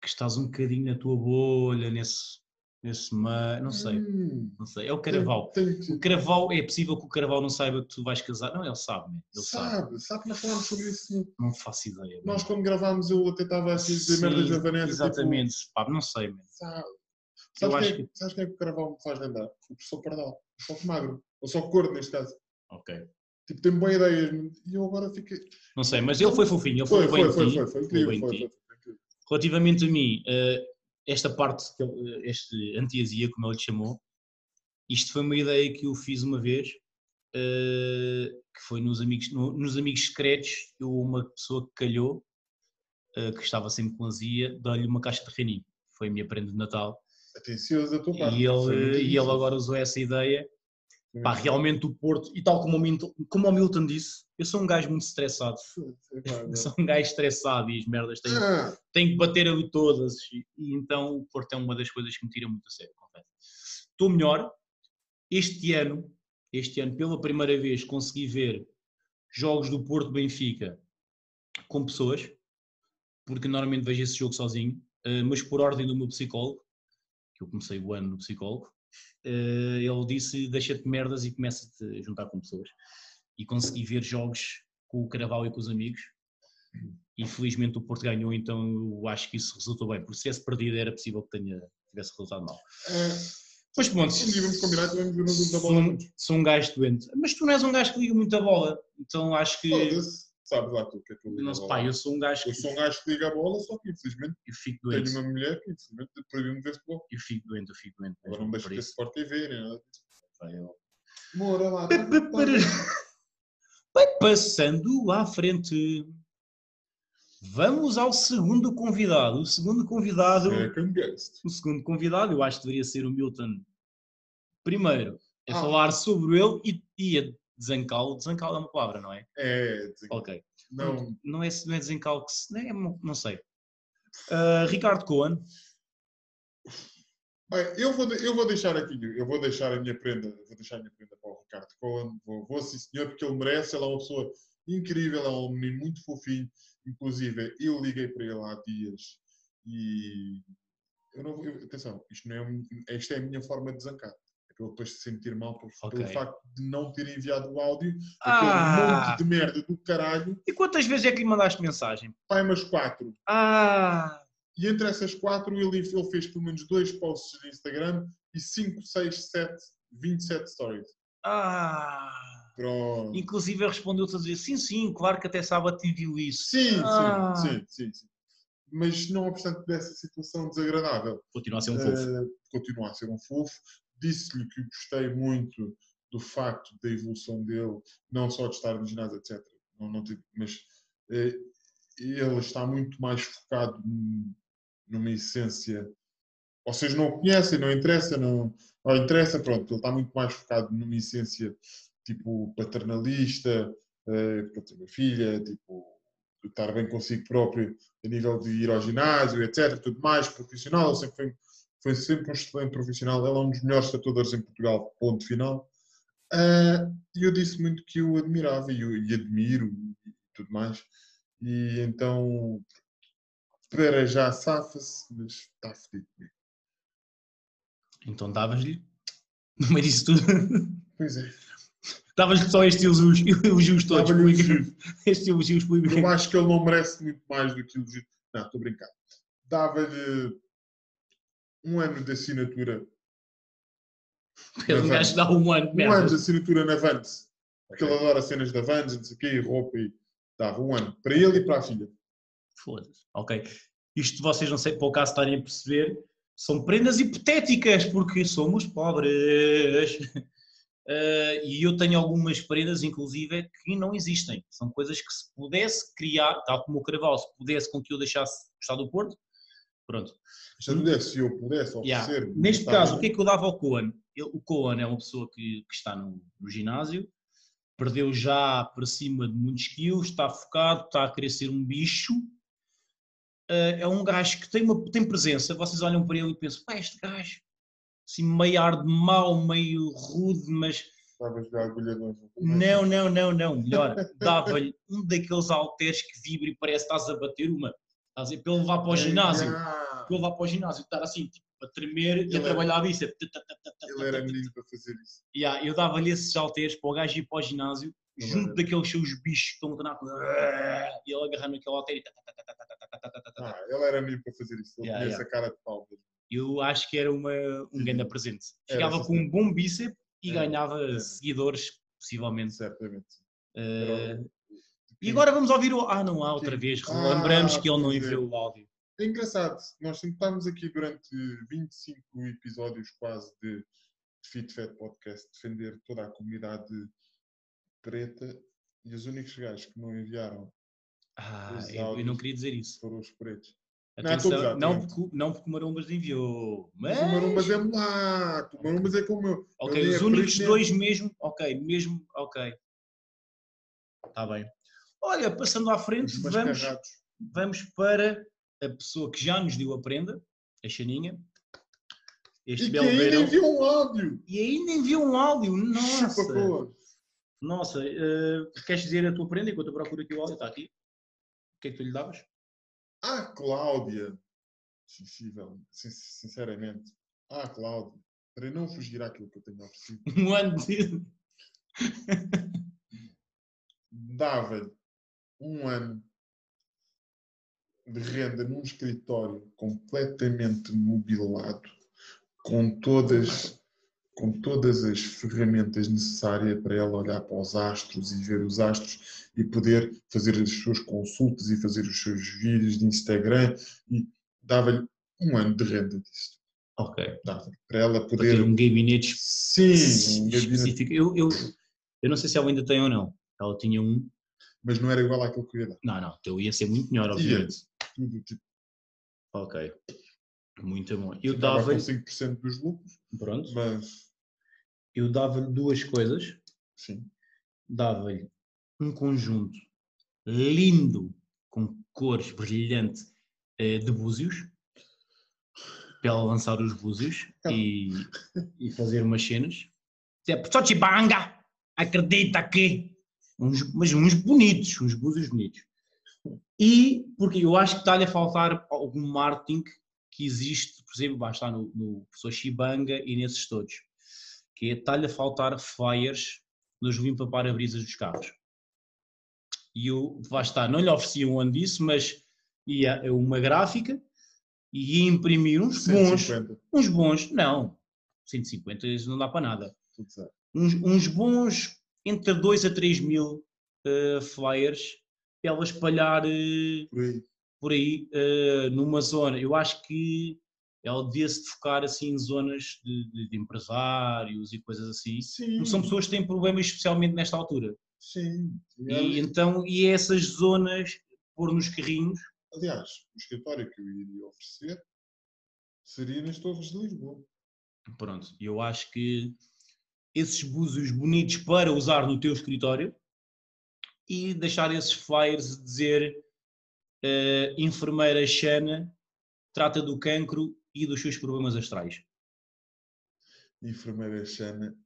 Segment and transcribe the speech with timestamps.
[0.00, 2.40] Que estás um bocadinho na tua bolha, nesse,
[2.82, 3.62] nesse meio.
[3.62, 4.88] Não sei, Hum, não sei.
[4.88, 8.20] É o tem- O Caraval, é possível que o Caraval não saiba que tu vais
[8.20, 8.52] casar.
[8.54, 9.20] Não, ele sabe, né?
[9.34, 9.70] ele sabe.
[9.80, 11.32] sabe, sabe que nós falámos sobre isso.
[11.38, 12.20] Não faço ideia.
[12.24, 14.86] Nós quando gravámos eu até estava assim a dizer merdas da Vanessa.
[14.86, 16.42] tipo, Exatamente, pá, não sei, mano.
[16.46, 16.84] sabe,
[17.60, 19.44] Eu sabes, acho quem, é- sabes quem é que o Caraval me faz lembrar?
[19.46, 20.28] O professor Pardal.
[20.30, 21.24] O professor Magro.
[21.40, 22.34] Ou só Corno, neste caso.
[22.70, 22.94] Ok.
[23.46, 24.32] Tipo, tem boas ideias.
[24.66, 25.36] E eu agora fiquei...
[25.76, 28.20] Não sei, mas ele foi fofinho, ele Foi, foi, bem foi, foi, foi, foi incrível.
[28.20, 28.94] Foi, foi, foi.
[29.30, 30.64] Relativamente a mim, eh,
[31.06, 34.00] esta parte, eh, este antiazia, como ele lhe chamou,
[34.88, 36.68] isto foi uma ideia que eu fiz uma vez,
[37.34, 42.24] eh, que foi nos amigos, no- nos amigos secretos, eu, uma pessoa que calhou,
[43.16, 45.64] eh, que estava sempre com azia, dei-lhe uma caixa de reninho.
[45.96, 46.98] Foi a minha prenda de Natal.
[47.36, 48.36] Atencioso da tua parte.
[48.36, 50.46] E ele, e ele agora usou essa ideia.
[51.20, 54.46] Pá, muito- realmente o Porto, e tal como o, Milton, como o Milton disse, eu
[54.46, 55.56] sou um gajo muito estressado.
[56.50, 60.14] Eu sou um gajo estressado e as merdas têm, Ah, tem que bater ali todas.
[60.32, 62.92] E, e então o Porto é uma das coisas que me tira muito a sério,
[62.96, 63.26] confesso.
[63.90, 64.50] Estou melhor.
[65.30, 66.10] Este ano,
[66.52, 68.66] este ano, pela primeira vez, consegui ver
[69.30, 70.78] jogos do Porto Benfica
[71.68, 72.30] com pessoas,
[73.26, 76.62] porque normalmente vejo esse jogo sozinho, eh, mas por ordem do meu psicólogo,
[77.34, 78.70] que eu comecei o ano no psicólogo,
[79.24, 82.68] ele disse: deixa-te de merdas e começa-te a juntar com pessoas.
[83.38, 86.00] E consegui ver jogos com o Carnaval e com os amigos.
[87.18, 90.00] E felizmente o Porto ganhou, então eu acho que isso resultou bem.
[90.00, 92.58] Porque se tivesse perdido era possível que tenha, tivesse resultado mal.
[92.88, 93.42] É,
[93.74, 97.08] Pois pronto, vamos combinar vamos ver no da sou, bola um- sou um gajo doente.
[97.16, 98.78] Mas tu não és um gajo que liga muito a bola.
[98.98, 99.70] Então acho que.
[100.56, 102.18] Sabes lá tu o que é que eu ligo Não sei, pá, eu sou um
[102.18, 104.88] gajo que Eu sou um gajo que liga a bola, só que infelizmente eu fico
[104.90, 105.16] tenho doente.
[105.16, 107.06] uma mulher que infelizmente proibiu-me de ver futebol.
[107.10, 108.16] Eu fico doente, eu fico doente.
[108.26, 108.90] Agora não mesmo, deixo isso.
[108.90, 110.02] Sport TV, nem nada disso.
[110.38, 110.76] Pá, eu-
[111.34, 111.88] Mora lá.
[113.94, 116.06] Vai passando à frente.
[117.42, 119.40] Vamos ao segundo convidado.
[119.40, 120.48] O segundo convidado,
[121.44, 123.60] o segundo convidado, eu acho que deveria ser o Milton.
[124.62, 125.60] Primeiro, a Ah.
[125.60, 128.16] falar sobre ele e, e a desancá-lo.
[128.16, 129.26] Desancá-lo é uma palavra, não é?
[129.36, 130.44] É, dizer- Ok.
[130.70, 132.52] não, Não é, não é desancá-lo que se.
[132.52, 133.40] Não, é, não sei.
[134.30, 135.44] Ah, Ricardo Cohen.
[137.50, 140.76] Bem, eu vou, eu vou deixar aqui, eu vou deixar a minha prenda, vou deixar
[140.76, 143.84] a minha prenda para o Ricardo Cohen, vou, vou sim senhor, porque ele merece, ele
[143.84, 144.32] é uma pessoa
[144.66, 146.50] incrível, é um menino muito fofinho,
[146.86, 149.18] inclusive eu liguei para ele há dias
[149.66, 150.40] e
[151.12, 152.36] eu não, eu- atenção, isto, não
[152.88, 154.14] é, isto é a minha forma de zancar.
[154.58, 156.12] É ele depois se sentir mal por, pelo Ok.
[156.14, 158.30] facto de não ter enviado o áudio, Ah!
[158.30, 162.14] aquele monte de merda do caralho, E quantas vezes é que lhe mandaste mensagem?
[162.28, 163.14] pai, mas quatro.
[163.28, 164.22] Ah!
[164.58, 168.82] E entre essas quatro, ele, ele fez pelo menos dois posts no Instagram e 5,
[168.82, 169.54] 6, 7,
[169.92, 170.88] 27 stories.
[171.24, 172.10] Ah!
[172.54, 173.16] Pronto.
[173.16, 176.44] Inclusive respondeu-te a dizer sim, sim, claro que até sábado te viu isso.
[176.50, 177.34] Sim, Ah.
[177.34, 178.06] sim, sim, sim, sim.
[178.70, 182.02] Mas não obstante dessa situação desagradável, Continua a ser um fofo.
[182.02, 183.52] eh, continua a ser um fofo.
[184.02, 185.76] Disse-lhe que gostei muito
[186.10, 189.42] do facto da evolução dele, não só de estar no ginásio, etc.
[189.80, 190.04] Não, não
[190.36, 190.60] mas
[191.10, 191.34] eh,
[191.98, 194.34] ele está muito mais focado num-
[194.88, 195.88] numa essência.
[196.66, 200.72] Vocês não o conhecem, não interessa, não, não interessa, pronto, ele está muito mais focado
[200.72, 201.56] numa essência
[202.04, 203.72] tipo paternalista,
[204.08, 205.84] eh, para ter uma filha, tipo,
[206.44, 209.78] estar bem consigo próprio a nível de ir ao ginásio, etc.
[209.80, 211.34] Tudo mais, profissional, ele sempre foi,
[211.82, 215.68] foi sempre um excelente profissional, ele é um dos melhores tatuadores em Portugal, ponto final.
[216.32, 219.66] Ah, E eu disse muito que o admirava e, e admiro
[220.06, 220.82] e tudo mais.
[221.42, 222.64] E então,
[223.68, 226.32] para já safa-se, mas está fedido comigo.
[228.06, 228.84] Então davas-lhe,
[229.58, 230.20] no meio disso tudo,
[230.96, 231.30] Pois é.
[232.16, 234.08] davas-lhe só estes elogios, elogios todos.
[234.08, 234.50] Dava-lhe públicos.
[234.50, 234.76] elogio.
[235.06, 235.96] Estes elogios públicos.
[235.96, 238.06] Eu acho que ele não merece muito mais do que elogio.
[238.34, 238.88] Não, estou a brincar.
[239.46, 240.40] Dava-lhe
[241.64, 242.84] um ano de assinatura.
[244.68, 247.30] Um gajo dá um ano Um ano de assinatura na Vans.
[247.68, 249.92] Porque ele adora cenas da Vans, não sei o quê, roupa e
[250.38, 250.96] dava um ano.
[251.02, 251.88] Para ele e para a filha.
[252.56, 253.02] Foda-se.
[253.14, 253.44] Ok.
[253.94, 255.98] Isto vocês não sei, para o caso estarem a perceber,
[256.36, 259.98] são prendas hipotéticas, porque somos pobres.
[260.88, 264.44] Eh, e eu tenho algumas prendas, inclusive, que não existem.
[264.50, 267.98] São coisas que se pudesse criar, tal como o Carvalho, se pudesse com que eu
[267.98, 269.16] deixasse gostar do Porto,
[269.86, 270.12] pronto.
[270.60, 272.04] Se eu pudesse, se eu pudesse Yeah.
[272.04, 272.34] oferecer.
[272.36, 273.92] Neste caso, o que é que eu dava ao Coan?
[274.16, 277.08] Ele- o Coan é uma pessoa que, que está no, no ginásio,
[277.76, 282.12] perdeu já para cima de muitos quilos, está focado, está a querer ser um bicho.
[283.50, 285.54] Eh, é um gajo que tem, uma, tem presença.
[285.54, 287.40] Vocês olham para ele e pensam, pá, este gajo,
[288.08, 290.84] assim, meio ar de mau, meio rude, mas
[292.36, 293.62] não, não, não, não.
[293.62, 297.72] Melhor, dava-lhe um daqueles halteres que vibra e parece que estás a bater uma.
[298.12, 298.42] Estás a?
[298.42, 299.50] Para ele levar para o ginásio.
[299.50, 302.82] Para ele levar para o ginásio, estar assim, tipo, a tremer e a trabalhar era,
[302.82, 303.16] a bíceps.
[303.82, 305.24] Ele era menino para fazer isso.
[305.64, 309.48] Eu dava-lhe esses halteres para o gajo ir para o ginásio, junto daqueles seus bichos
[309.48, 309.98] que estão a treinar.
[311.06, 312.02] E ele agarrando aquele halter e.
[313.68, 314.74] Ele era menino para fazer isso.
[314.78, 315.88] Ele tinha essa cara de pau.
[316.30, 317.32] Eu acho que era uma,
[317.72, 318.44] um grande presente.
[318.70, 322.54] Ficava com um bom bíceps e ganhava seguidores, possivelmente.
[322.54, 323.06] Certamente
[325.02, 325.88] e agora vamos ouvir o.
[325.88, 326.58] Ah, não há outra Sim.
[326.60, 326.82] vez.
[326.88, 328.06] Ah, Relembramos que ele não pois é.
[328.06, 328.68] enviou o áudio.
[329.00, 331.08] É engraçado, nós estamos aqui durante
[331.50, 333.64] 25 episódios quase de
[334.24, 336.72] Fit Fat Podcast defender toda a comunidade
[337.82, 338.38] preta
[338.84, 340.52] e os únicos gajos que não enviaram
[341.16, 342.78] Ah, eu, eu não queria dizer isso.
[342.78, 343.56] foram os pretos.
[343.98, 346.70] Não, Atenção, não, a porque, não porque o Marombas enviou.
[346.74, 349.48] Mas o Marumbas é mulato, o Marumbas é como eu.
[349.58, 351.14] ok, Ele nem os é únicos dois mesmo.
[351.20, 352.06] Ok, mesmo.
[352.16, 352.54] Ok.
[354.06, 354.46] Está bem.
[355.02, 356.60] Olha, passando à frente, Os vamos,
[357.20, 358.24] vamos para
[358.62, 360.22] a pessoa que já nos deu a prenda,
[360.64, 361.18] a Xaninha.
[362.46, 363.22] Este E que belo ainda verão.
[363.22, 364.22] enviou um áudio.
[364.26, 365.52] E ainda enviou um áudio.
[365.56, 366.72] Nossa!
[367.40, 370.34] Nossa, eh, queres dizer a tua prenda enquanto eu procuro aqui o áudio?
[370.34, 370.64] Está aqui.
[371.56, 372.24] O que é que tu lhe davas?
[373.02, 374.16] Ah, Cláudia.
[374.86, 376.92] Sensível, sin- sinceramente.
[377.30, 378.00] Ah, Cláudia.
[378.34, 380.02] Para não fugir àquilo que eu tenho oferecido.
[380.18, 381.04] Um ano de.
[383.90, 384.70] dava-lhe
[385.42, 386.02] um ano
[387.86, 391.68] de renda num escritório completamente mobilado,
[392.44, 393.60] com todas,
[394.14, 399.30] com todas as ferramentas necessárias para ela olhar para os astros e ver os astros
[399.36, 403.54] e poder fazer as suas consultas e fazer os seus vídeos de Instagram
[403.90, 404.06] e
[404.42, 404.86] dava-lhe
[405.20, 406.40] um ano de renda disso.
[406.78, 407.04] Ok.
[407.24, 408.42] Dava para ela Para ter poder.
[408.42, 410.92] um gabinete Sim, um gabinete, específico.
[410.92, 411.28] Eu, eu,
[412.02, 413.14] eu não sei se ela ainda tem ou não.
[413.40, 414.08] Ela tinha um.
[414.62, 415.78] Mas não era igual àquilo que eu ia dar.
[415.84, 416.16] Não, não.
[416.20, 417.12] Então ia ser muito melhor, Ia.
[417.14, 417.56] obviamente.
[417.94, 418.40] Tudo tipo,
[419.34, 419.72] Ok.
[420.60, 421.18] Muito bom.
[421.22, 421.78] Eu com dava-lhe.
[421.80, 423.50] 5% dos lucros, Pronto.
[423.54, 424.12] mas
[424.94, 426.36] Eu dava-lhe duas coisas.
[426.76, 427.04] sim.
[427.68, 428.28] Dava-lhe
[428.80, 429.58] um conjunto
[430.26, 431.14] lindo,
[431.48, 433.14] com cores brilhantes,
[433.58, 434.46] eh, de búzios.
[436.02, 437.88] Para ela lançar os búzios e,
[438.58, 439.68] e fazer umas cenas.
[440.24, 441.38] Tipo, Xochibanga!
[441.76, 442.91] Acredita que.
[443.38, 445.62] Uns, mas uns bonitos, uns búzios bonitos.
[446.58, 449.64] E porque eu acho que está-lhe a faltar algum marketing
[450.10, 453.82] que existe, por exemplo, vai estar no, no professor Shibanga e nesses todos,
[454.54, 456.42] que é está-lhe a faltar flyers
[456.80, 458.32] nos limpa para-brisas dos carros.
[459.74, 462.22] E eu, vai estar, não lhe oferecia um ano disso, mas
[462.66, 464.00] ia a uma gráfica
[464.72, 467.76] e ia imprimir uns bons, 150, uns bons, não,
[468.26, 469.76] 150 isso não dá para nada.
[470.54, 473.44] Uns, uns bons entre 2 a 3 mil
[473.86, 474.80] eh, flyers
[475.42, 477.24] para ela espalhar eh, Por aí.
[477.60, 479.38] por aí eh, numa zona.
[479.38, 480.38] Eu acho que
[480.84, 485.20] ela devia-se focar assim em zonas de, de- de empresários e coisas assim.
[485.20, 487.76] Sim, Porque São pessoas que têm problemas especialmente nesta altura.
[488.00, 488.52] sim.
[488.78, 490.98] E então, e essas zonas,
[491.36, 492.18] pôr nos carrinhos,
[492.54, 494.78] Aliás, o escritório que eu iria oferecer
[495.84, 497.24] seria nas Torres de Lisboa.
[497.96, 499.34] pronto, eu acho que
[500.14, 502.94] esses búzios bonitos para usar no teu escritório
[504.08, 506.14] e deixar esses flyers a dizer
[507.02, 508.92] eh, enfermeira Xana
[509.52, 512.02] trata do cancro e dos seus problemas astrais.
[513.62, 514.76] Enfermeira Xana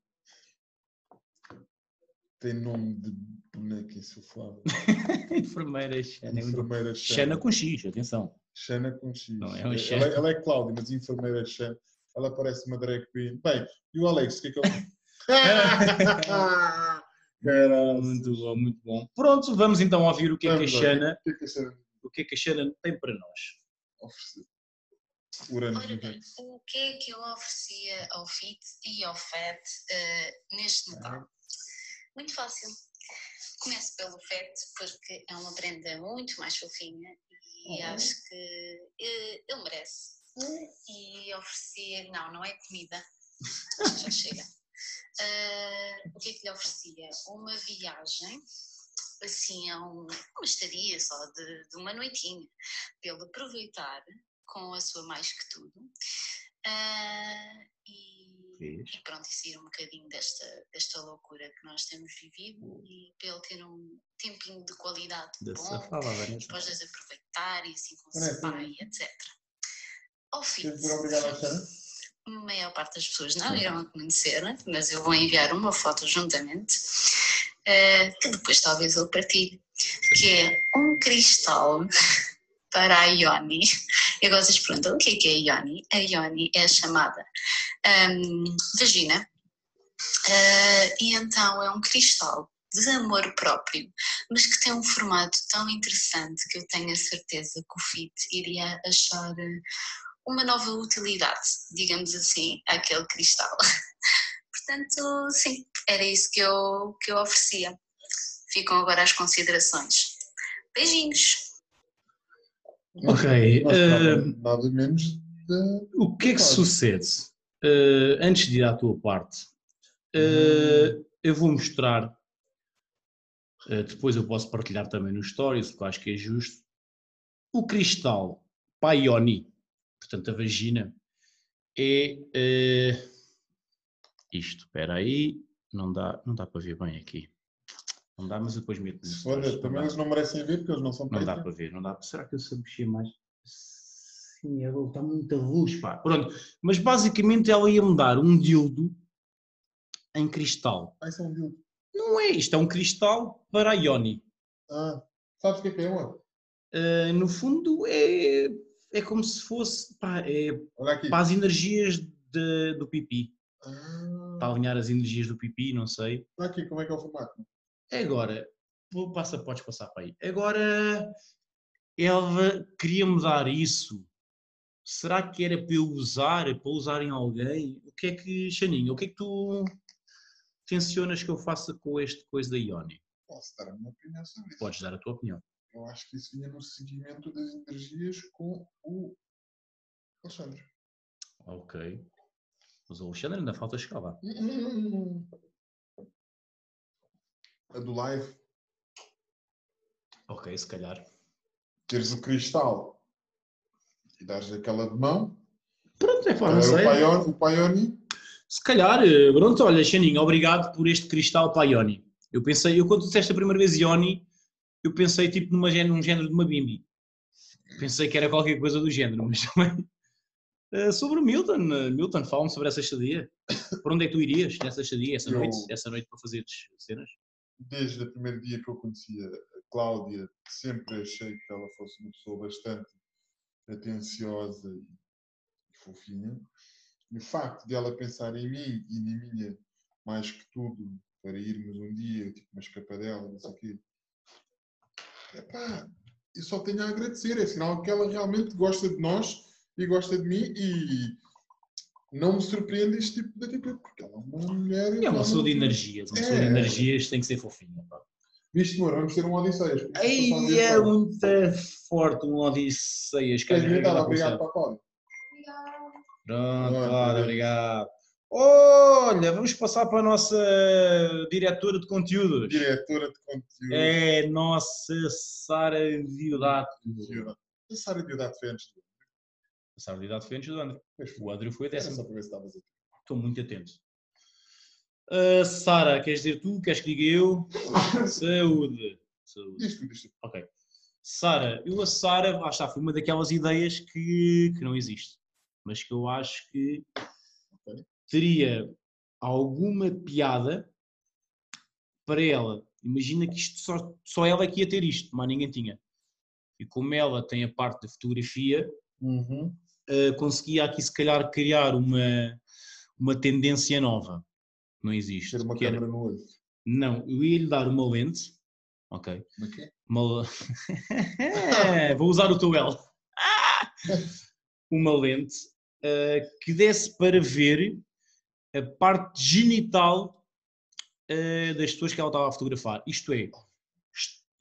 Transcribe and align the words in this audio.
tem 2.38 2.54
nome 2.54 2.94
de 2.94 3.10
boneca 3.54 3.98
insuflável. 3.98 4.62
enfermeira 5.32 6.02
Xana. 6.02 6.40
é. 6.40 6.42
Enfermeira 6.44 6.94
Xana 6.94 7.16
Xana. 7.16 7.38
com 7.38 7.50
X, 7.50 7.86
atenção. 7.86 8.34
Xana 8.54 8.92
com 8.92 9.14
X. 9.14 9.38
Não, 9.38 9.48
é 9.48 9.62
um 9.64 9.68
ela, 9.68 9.78
Xana. 9.78 10.06
ela 10.06 10.30
é 10.30 10.34
Cláudia, 10.42 10.74
mas 10.76 10.90
enfermeira 10.90 11.44
Xana. 11.44 11.76
Ela 12.16 12.34
parece 12.34 12.66
uma 12.66 12.78
drag 12.78 13.06
queen. 13.12 13.40
Bem, 13.42 13.66
e 13.94 14.00
o 14.00 14.06
Alex, 14.06 14.38
o 14.38 14.42
que 14.42 14.48
é 14.48 14.52
que 14.52 14.58
ele. 14.60 14.68
Caralho. 17.44 18.02
Muito 18.02 18.32
bom, 18.34 18.56
muito 18.56 18.80
bom. 18.84 19.06
Pronto, 19.14 19.54
vamos 19.56 19.80
então 19.80 20.02
ouvir 20.04 20.32
o 20.32 20.38
que 20.38 20.46
é 20.48 20.50
que 20.50 20.54
a 20.54 20.58
Vamos 20.58 20.72
lá. 20.74 20.80
Xana, 20.80 21.18
O 21.20 21.22
que 21.24 21.30
é 21.30 21.34
que 21.34 21.44
a 21.44 21.48
Xana 21.48 21.78
o 22.02 22.10
que 22.10 22.20
é 22.20 22.24
que 22.24 22.34
a 22.34 22.38
Xana 22.38 22.72
tem 22.82 22.98
para 22.98 23.12
nós. 23.14 23.40
Urano 25.50 25.78
Ora 25.78 25.96
bem, 25.96 26.20
o 26.38 26.60
que 26.60 26.78
é 26.78 26.96
que 26.98 27.10
eu 27.10 27.18
oferecia 27.20 28.08
ao 28.12 28.26
FIT 28.26 28.58
e 28.86 29.04
ao 29.04 29.14
FET 29.14 29.60
eh, 29.90 30.34
neste 30.52 30.90
Natal? 30.92 31.28
Muito 32.14 32.32
fácil. 32.32 32.70
Começo 33.60 33.96
pelo 33.96 34.18
FET 34.20 34.52
porque 34.78 35.24
é 35.28 35.36
uma 35.36 35.54
prenda 35.54 36.00
muito 36.00 36.38
mais 36.40 36.56
fofinha 36.56 37.10
e 37.66 37.82
Uhum. 37.82 37.94
acho 37.94 38.22
que 38.24 38.80
eh, 39.00 39.44
ele 39.48 39.62
merece. 39.64 40.16
E 40.88 41.34
oferecia, 41.34 42.10
não, 42.12 42.32
não 42.32 42.44
é 42.44 42.56
comida, 42.68 43.04
já 44.02 44.10
chega. 44.10 44.42
Eh, 45.20 46.08
o 46.14 46.18
que 46.18 46.30
é 46.30 46.32
que 46.34 46.42
lhe 46.44 46.50
oferecia? 46.50 47.08
Uma 47.28 47.56
viagem, 47.56 48.42
assim, 49.22 49.70
a 49.70 49.80
um- 49.80 50.06
uma 50.06 50.44
estadia 50.44 50.98
só 51.00 51.26
de, 51.32 51.68
de 51.68 51.76
uma 51.76 51.92
noitinha, 51.94 52.46
para 53.00 53.12
ele 53.12 53.22
aproveitar 53.24 54.04
com 54.46 54.74
a 54.74 54.80
sua 54.80 55.02
mais 55.04 55.32
que 55.32 55.48
tudo. 55.50 55.72
Ah, 56.66 57.54
e, 57.86 58.26
e 58.98 59.02
pronto, 59.04 59.28
e 59.28 59.32
sair 59.34 59.58
um 59.58 59.64
bocadinho 59.64 60.08
desta, 60.08 60.66
desta 60.72 61.00
loucura 61.02 61.48
que 61.48 61.64
nós 61.66 61.84
temos 61.86 62.12
vivido 62.20 62.82
e 62.84 63.14
para 63.18 63.28
ele 63.30 63.40
ter 63.42 63.64
um 63.64 64.00
tempinho 64.18 64.64
de 64.64 64.74
qualidade 64.76 65.30
bom, 65.42 65.52
depois 66.38 66.64
de 66.66 66.84
aproveitar 66.84 67.66
e 67.66 67.72
assim 67.72 67.96
com 67.96 68.08
o 68.08 68.12
Olha, 68.22 68.32
seu 68.32 68.40
pai, 68.40 68.74
etc. 68.80 69.08
Ao 70.32 70.42
fim, 70.42 70.62
A 72.26 72.30
maior 72.30 72.72
parte 72.72 72.96
das 72.96 73.08
pessoas 73.08 73.36
não 73.36 73.54
irão 73.54 73.84
conhecer, 73.86 74.42
mas 74.66 74.90
eu 74.90 75.02
vou 75.02 75.14
enviar 75.14 75.52
uma 75.52 75.72
foto 75.72 76.06
juntamente, 76.06 76.74
eh, 77.64 78.10
que 78.20 78.28
depois 78.30 78.60
talvez 78.60 78.96
eu 78.96 79.08
partilhe, 79.08 79.62
que 80.16 80.30
é 80.30 80.60
um 80.76 80.98
cristal 80.98 81.86
para 82.72 82.98
a 83.00 83.06
Ioni. 83.06 83.60
E 84.20 84.26
agora 84.26 84.42
vocês 84.42 84.58
perguntam, 84.58 84.94
o 84.94 84.98
que 84.98 85.10
é 85.10 85.16
que 85.16 85.28
é 85.28 85.52
a 85.52 85.58
Ioni? 85.58 85.82
A 85.92 85.98
Ioni 85.98 86.50
é 86.54 86.64
a 86.64 86.68
chamada 86.68 87.24
hum, 88.10 88.56
vagina, 88.78 89.28
Eh, 90.28 90.96
e 91.00 91.14
então 91.14 91.62
é 91.62 91.70
um 91.70 91.80
cristal 91.80 92.50
de 92.72 92.88
amor 92.90 93.34
próprio, 93.34 93.90
mas 94.30 94.46
que 94.46 94.60
tem 94.60 94.72
um 94.72 94.82
formato 94.82 95.38
tão 95.50 95.68
interessante 95.70 96.42
que 96.50 96.58
eu 96.58 96.66
tenho 96.66 96.92
a 96.92 96.96
certeza 96.96 97.62
que 97.62 97.80
o 97.80 97.80
FIT 97.80 98.12
iria 98.32 98.80
achar 98.84 99.32
eh, 99.38 99.60
uma 100.26 100.44
nova 100.44 100.70
utilidade, 100.72 101.40
digamos 101.72 102.14
assim, 102.14 102.60
àquele 102.66 103.06
cristal. 103.06 103.56
Portanto, 104.52 105.30
sim, 105.30 105.64
era 105.88 106.02
isso 106.04 106.30
que 106.32 106.40
eu, 106.40 106.96
que 107.00 107.12
eu 107.12 107.18
oferecia. 107.18 107.78
Ficam 108.50 108.78
agora 108.78 109.02
as 109.02 109.12
considerações. 109.12 110.16
Beijinhos! 110.74 111.46
Ok, 113.04 113.62
nada 114.38 114.70
menos 114.70 115.16
da. 115.46 115.54
O 115.94 116.16
que 116.16 116.28
é 116.28 116.32
que 116.32 116.40
Pode. 116.40 116.54
sucede? 116.54 117.06
Eh, 117.62 118.18
antes 118.20 118.46
de 118.46 118.58
ir 118.58 118.64
à 118.64 118.74
tua 118.74 118.98
parte, 118.98 119.48
eh, 120.14 120.98
eu 121.22 121.34
vou 121.34 121.52
mostrar, 121.52 122.16
depois 123.68 124.16
eu 124.16 124.26
posso 124.26 124.50
partilhar 124.50 124.88
também 124.88 125.12
no 125.12 125.22
Stories, 125.22 125.70
porque 125.70 125.82
eu 125.82 125.86
acho 125.88 126.00
que 126.00 126.14
é 126.14 126.16
justo, 126.16 126.64
o 127.52 127.66
cristal 127.66 128.42
Paioni, 128.80 129.46
portanto 130.08 130.30
a 130.30 130.34
vagina, 130.34 130.94
é 131.78 132.18
eh, 132.32 133.08
isto. 134.32 134.64
Espera 134.64 134.94
aí, 134.94 135.44
não 135.72 135.92
dá, 135.92 136.22
não 136.24 136.34
dá 136.34 136.46
para 136.46 136.60
ver 136.60 136.76
bem 136.76 136.96
aqui. 136.96 137.28
Não 138.18 138.26
dá, 138.26 138.40
mas 138.40 138.54
depois 138.54 138.78
meto 138.78 139.06
Stories. 139.06 139.46
for, 139.46 139.54
Não 139.54 139.62
também 139.62 139.80
eles 139.82 139.96
não 139.96 140.08
merecem 140.08 140.44
ver 140.44 140.58
porque 140.58 140.72
eles 140.72 140.82
não 140.82 140.92
são 140.92 141.08
Não 141.10 141.24
dá 141.24 141.36
para 141.36 141.50
ver, 141.50 141.72
não 141.72 141.82
dá. 141.82 142.00
Será 142.00 142.24
que 142.24 142.34
eu 142.34 142.38
sei 142.38 142.58
mexer 142.58 142.86
mais? 142.86 143.08
Sim, 143.44 144.64
está 144.64 145.02
muita 145.02 145.36
luz, 145.36 145.80
pá. 145.80 145.98
Pronto, 145.98 146.34
mas 146.62 146.78
basicamente 146.78 147.50
ela 147.50 147.70
ia-me 147.70 147.96
dar 147.96 148.18
um 148.18 148.38
dildo 148.38 148.94
em 150.14 150.28
cristal. 150.28 150.96
Ah, 151.00 151.08
isso 151.08 151.22
é 151.22 151.26
um 151.26 151.32
dildo. 151.32 151.56
Não 151.94 152.20
é, 152.20 152.28
isto 152.28 152.54
é 152.54 152.58
um 152.58 152.66
cristal 152.66 153.46
para 153.50 153.72
a 153.72 153.74
Ioni. 153.74 154.22
Ah, 154.70 155.02
sabes 155.38 155.60
o 155.60 155.62
que 155.62 155.68
é 155.68 155.70
que 155.72 155.82
é, 155.82 155.94
mano? 155.94 156.20
Ah, 156.74 157.12
no 157.12 157.28
fundo 157.28 157.86
é, 157.86 158.48
é 158.92 159.02
como 159.02 159.22
se 159.22 159.40
fosse 159.42 159.96
pá, 159.98 160.20
é 160.20 160.52
para 161.08 161.18
as 161.18 161.30
energias 161.30 161.98
de- 161.98 162.74
do 162.78 162.86
pipi. 162.88 163.34
Ah, 163.64 164.36
Para 164.38 164.52
alinhar 164.52 164.76
as 164.76 164.88
energias 164.90 165.26
do 165.26 165.36
pipi, 165.36 165.72
não 165.72 165.86
sei. 165.86 166.26
aqui 166.38 166.66
como 166.66 166.80
é 166.80 166.84
que 166.86 166.92
é 166.92 166.94
o 166.94 166.98
formato. 167.00 167.44
É 167.90 168.00
agora, 168.02 168.46
passa, 169.14 169.42
podes 169.42 169.62
passar 169.62 169.88
para 169.88 170.04
aí. 170.04 170.16
Agora, 170.22 171.10
ela 171.98 172.64
queria 172.78 173.06
mudar 173.06 173.48
isso. 173.48 174.04
Será 174.84 175.28
que 175.30 175.44
era 175.44 175.64
para 175.64 175.74
eu 175.74 175.84
usar, 175.84 176.44
para 176.60 176.70
usar 176.70 177.02
em 177.02 177.10
alguém? 177.10 177.80
O 177.86 177.92
que 177.92 178.06
é 178.08 178.14
que, 178.14 178.50
Xaninho, 178.50 178.92
o 178.92 178.96
que 178.96 179.06
é 179.06 179.08
que 179.08 179.14
tu 179.16 179.64
tensionas 180.66 181.22
que 181.22 181.28
eu 181.30 181.36
faça 181.36 181.74
com 181.74 182.00
este 182.00 182.24
coisa 182.30 182.50
da 182.50 182.56
Ioni? 182.58 183.00
Posso 183.28 183.56
dar 183.56 183.68
a 183.70 183.74
minha 183.74 183.90
opinião 183.90 184.24
sobre 184.24 184.50
isso. 184.50 184.58
Podes 184.58 184.80
dar 184.80 184.94
a 184.94 184.98
tua 184.98 185.14
opinião. 185.14 185.42
Eu 185.76 185.84
acho 185.88 186.08
que 186.08 186.16
isso 186.16 186.30
vinha 186.34 186.48
no 186.48 186.62
seguimento 186.62 187.30
das 187.30 187.52
energias 187.52 188.22
com 188.32 188.66
o 188.82 189.14
Alexandre. 190.24 190.64
Ok. 191.44 192.02
Mas 192.88 193.00
o 193.02 193.06
Alexandre 193.08 193.38
ainda 193.40 193.52
falta 193.52 193.76
chegar 193.76 193.98
lá. 194.00 194.18
Hum, 194.24 195.26
A 197.74 197.78
do 197.78 197.92
live, 197.92 198.34
Ok, 200.28 200.56
se 200.56 200.66
calhar. 200.66 201.04
teres 201.86 202.10
o 202.12 202.20
cristal 202.22 203.00
e 204.20 204.24
dares 204.24 204.50
aquela 204.50 204.88
de 204.88 204.96
mão. 204.96 205.36
Pronto, 205.98 206.26
é 206.28 206.34
pá, 206.34 206.46
Era 206.46 206.54
não 206.54 206.60
o 206.60 206.62
sei. 206.62 206.84
Paion- 206.84 207.20
o 207.28 207.32
Paioni. 207.34 207.98
Se 208.48 208.62
calhar, 208.62 209.04
eh, 209.04 209.30
pronto, 209.32 209.62
olha, 209.62 209.84
Xaninho, 209.84 210.20
obrigado 210.22 210.74
por 210.74 210.88
este 210.88 211.06
cristal 211.06 211.52
para 211.52 211.62
a 211.62 211.64
Ioni. 211.66 212.04
Eu 212.32 212.42
pensei, 212.42 212.80
eu 212.80 212.86
quando 212.88 213.02
disseste 213.02 213.30
a 213.30 213.34
primeira 213.34 213.58
vez 213.58 213.76
Ioni, 213.76 214.25
eu 214.86 214.94
pensei 214.94 215.28
tipo 215.28 215.52
numa, 215.52 215.70
gé- 215.70 215.84
num 215.84 216.02
género 216.02 216.28
de 216.28 216.34
uma 216.34 216.46
bimbi. 216.46 216.84
Pensei 217.78 218.08
que 218.08 218.16
era 218.16 218.28
qualquer 218.30 218.58
coisa 218.58 218.80
do 218.80 218.90
género, 218.90 219.24
mas 219.28 219.42
também. 219.52 219.88
Eh, 220.72 220.90
sobre 220.92 221.20
o 221.20 221.22
Milton, 221.24 221.72
eh, 221.72 221.90
Milton, 221.90 222.24
fala-me 222.24 222.50
sobre 222.50 222.68
essa 222.68 222.80
estadia. 222.80 223.30
Por 223.82 223.92
onde 223.92 224.04
é 224.04 224.08
que 224.08 224.14
tu 224.14 224.20
irias 224.20 224.58
nessa 224.58 224.80
estadia, 224.82 225.16
essa 225.16 225.30
Eu- 225.30 225.38
noite, 225.38 225.56
essa 225.70 225.90
noite 225.90 226.06
para 226.08 226.18
fazer 226.18 226.44
cenas? 226.78 227.08
Desde 227.58 228.02
o 228.02 228.12
primeiro 228.12 228.40
dia 228.40 228.62
que 228.62 228.68
eu 228.70 228.76
conhecia 228.76 229.26
a 229.26 229.30
Cláudia, 229.70 230.28
sempre 230.48 231.00
achei 231.02 231.32
que 231.36 231.52
ela 231.52 231.68
fosse 231.76 232.02
uma 232.02 232.10
pessoa 232.12 232.38
bastante 232.40 232.90
atenciosa 233.68 234.68
e 234.70 235.78
fofinha. 235.84 236.40
E 237.10 237.18
o 237.18 237.20
facto 237.20 237.66
de 237.66 237.74
ela 237.74 237.96
pensar 237.96 238.34
em 238.36 238.50
mim 238.50 238.84
e 238.90 239.00
na 239.00 239.26
minha, 239.26 239.56
mais 240.04 240.30
que 240.30 240.44
tudo, 240.52 240.88
para 241.22 241.38
irmos 241.38 241.76
um 241.78 241.94
dia, 241.94 242.32
tipo 242.32 242.48
uma 242.52 242.60
escapadela, 242.60 243.28
não 243.30 243.38
sei 243.38 243.50
o 243.50 243.54
quê. 243.54 243.78
Epá, 245.36 245.86
eu 246.34 246.42
só 246.42 246.58
tenho 246.60 246.82
a 246.82 246.88
agradecer. 246.88 247.38
É 247.38 247.46
sinal 247.46 247.82
que 247.82 247.90
ela 247.90 248.10
realmente 248.10 248.54
gosta 248.56 248.88
de 248.88 248.96
nós 248.98 249.44
e 249.78 249.86
gosta 249.86 250.16
de 250.18 250.28
mim 250.28 250.52
e 250.56 251.16
não 252.12 252.34
me 252.36 252.42
surpreende 252.42 252.98
este 252.98 253.22
tipo 253.22 253.38
de 253.38 253.46
atitude, 253.46 253.78
porque 253.80 254.02
ela 254.04 254.12
é 254.12 254.16
uma 254.16 254.54
mulher. 254.54 255.02
É 255.02 255.10
uma 255.10 255.18
pessoa 255.20 255.44
de 255.44 255.50
energias, 255.50 256.10
uma 256.10 256.16
pessoa 256.20 256.38
de 256.38 256.44
É. 256.44 256.46
energias 256.48 257.08
tem 257.08 257.20
que 257.20 257.26
ser 257.26 257.36
fofinha. 257.36 257.84
pá. 257.90 258.00
Viste, 258.54 258.80
amor, 258.80 258.94
vamos 258.94 259.14
ter 259.14 259.24
um 259.24 259.34
Odisseias. 259.34 259.86
Ei, 260.02 260.32
é 260.60 260.78
muito 260.80 261.18
forte 261.88 262.24
um 262.24 262.36
Odisseias. 262.36 263.44
Queres 263.44 263.64
lá 263.64 263.68
Obrigado 263.68 264.04
começar. 264.04 264.38
para 264.38 264.46
a 264.46 264.50
Cláudia. 264.50 264.80
Pronto, 266.24 266.74
é. 266.74 267.20
obrigado. 267.20 267.88
Olha, 268.30 269.32
vamos 269.32 269.54
passar 269.54 269.86
para 269.86 270.00
a 270.00 270.02
nossa 270.02 270.36
diretora 271.30 271.78
de 271.78 271.86
conteúdos. 271.86 272.48
Diretora 272.48 273.08
de 273.08 273.18
conteúdo. 273.24 273.72
É 273.74 274.26
nossa 274.28 274.94
Sara 275.10 276.02
Diodato. 276.04 276.70
A 277.70 277.74
Sara 277.74 278.02
Diodato 278.02 278.38
foi 278.38 278.50
antes 278.50 278.66
do 278.74 278.82
A 279.76 279.80
Sara 279.80 279.98
Diodato 279.98 280.26
foi 280.26 280.36
antes 280.38 280.48
do 280.48 280.60
André. 280.60 280.80
O 281.20 281.30
André 281.30 281.50
foi 281.50 281.66
a 281.66 281.68
Era 281.68 281.76
décima. 281.76 281.96
só 281.96 282.04
para 282.04 282.14
ver 282.14 282.22
se 282.22 282.28
estavas 282.28 282.56
a 282.56 282.60
Estou 283.00 283.16
muito 283.16 283.40
atento. 283.40 283.72
Ah, 285.10 285.44
Sara, 285.44 286.02
queres 286.02 286.22
dizer 286.22 286.40
tu? 286.40 286.60
Queres 286.60 286.80
que 286.80 286.94
diga 286.94 287.16
eu? 287.18 287.48
Saúde. 288.08 288.98
Saúde. 289.24 289.56
Diz. 289.58 290.10
Ok. 290.22 290.44
Sara, 291.00 291.62
eu 291.64 291.80
a 291.80 291.86
Sara, 291.86 292.36
lá 292.36 292.48
está, 292.48 292.66
foi 292.66 292.82
uma 292.82 292.92
daquelas 292.92 293.30
ideias 293.30 293.78
que, 293.78 294.52
que 294.58 294.64
não 294.64 294.74
existe, 294.74 295.16
mas 295.64 295.84
que 295.84 295.94
eu 295.94 296.08
acho 296.08 296.50
que. 296.50 296.82
Teria 298.08 298.68
alguma 299.20 299.90
piada 299.90 300.70
para 302.06 302.22
ela. 302.22 302.62
Imagina 302.82 303.26
que 303.26 303.36
isto 303.36 303.60
só, 303.60 303.94
só 304.04 304.26
ela 304.26 304.44
é 304.44 304.46
que 304.46 304.60
ia 304.60 304.68
ter 304.68 304.84
isto, 304.84 305.14
mas 305.14 305.26
ninguém 305.26 305.50
tinha. 305.50 305.78
E 306.58 306.64
como 306.64 306.94
ela 306.94 307.26
tem 307.26 307.44
a 307.44 307.52
parte 307.52 307.82
da 307.82 307.88
fotografia, 307.88 308.68
eh, 309.88 310.12
conseguia 310.12 310.64
aqui 310.64 310.80
se 310.80 310.92
calhar 310.92 311.30
criar 311.30 311.74
uma, 311.74 312.40
uma 312.98 313.20
tendência 313.20 313.80
nova. 313.80 314.24
Não 314.82 314.92
existe. 314.92 315.32
Ter 315.32 315.42
uma 315.42 315.58
câmera 315.58 315.86
no 315.86 315.98
olho. 315.98 316.24
Não, 316.64 317.04
eu 317.08 317.22
ia 317.22 317.38
lhe 317.38 317.48
dar 317.48 317.68
uma 317.68 317.88
lente, 317.88 318.32
ok, 318.90 319.14
é? 319.14 319.72
uma... 319.88 320.24
Vou 321.98 322.08
usar 322.08 322.30
o 322.30 322.38
teu 322.38 322.54
L. 322.54 322.76
Uma 324.68 324.98
lente 324.98 325.36
eh, 325.80 326.28
que 326.42 326.52
desse 326.52 326.96
para 326.98 327.20
ver 327.20 327.78
a 328.54 328.62
parte 328.62 329.22
genital 329.22 330.24
eh, 331.08 331.54
das 331.54 331.72
pessoas 331.72 331.94
que 331.94 332.00
ela 332.00 332.10
estava 332.10 332.28
a 332.28 332.32
fotografar. 332.32 332.82
Isto 332.86 333.12
é, 333.12 333.30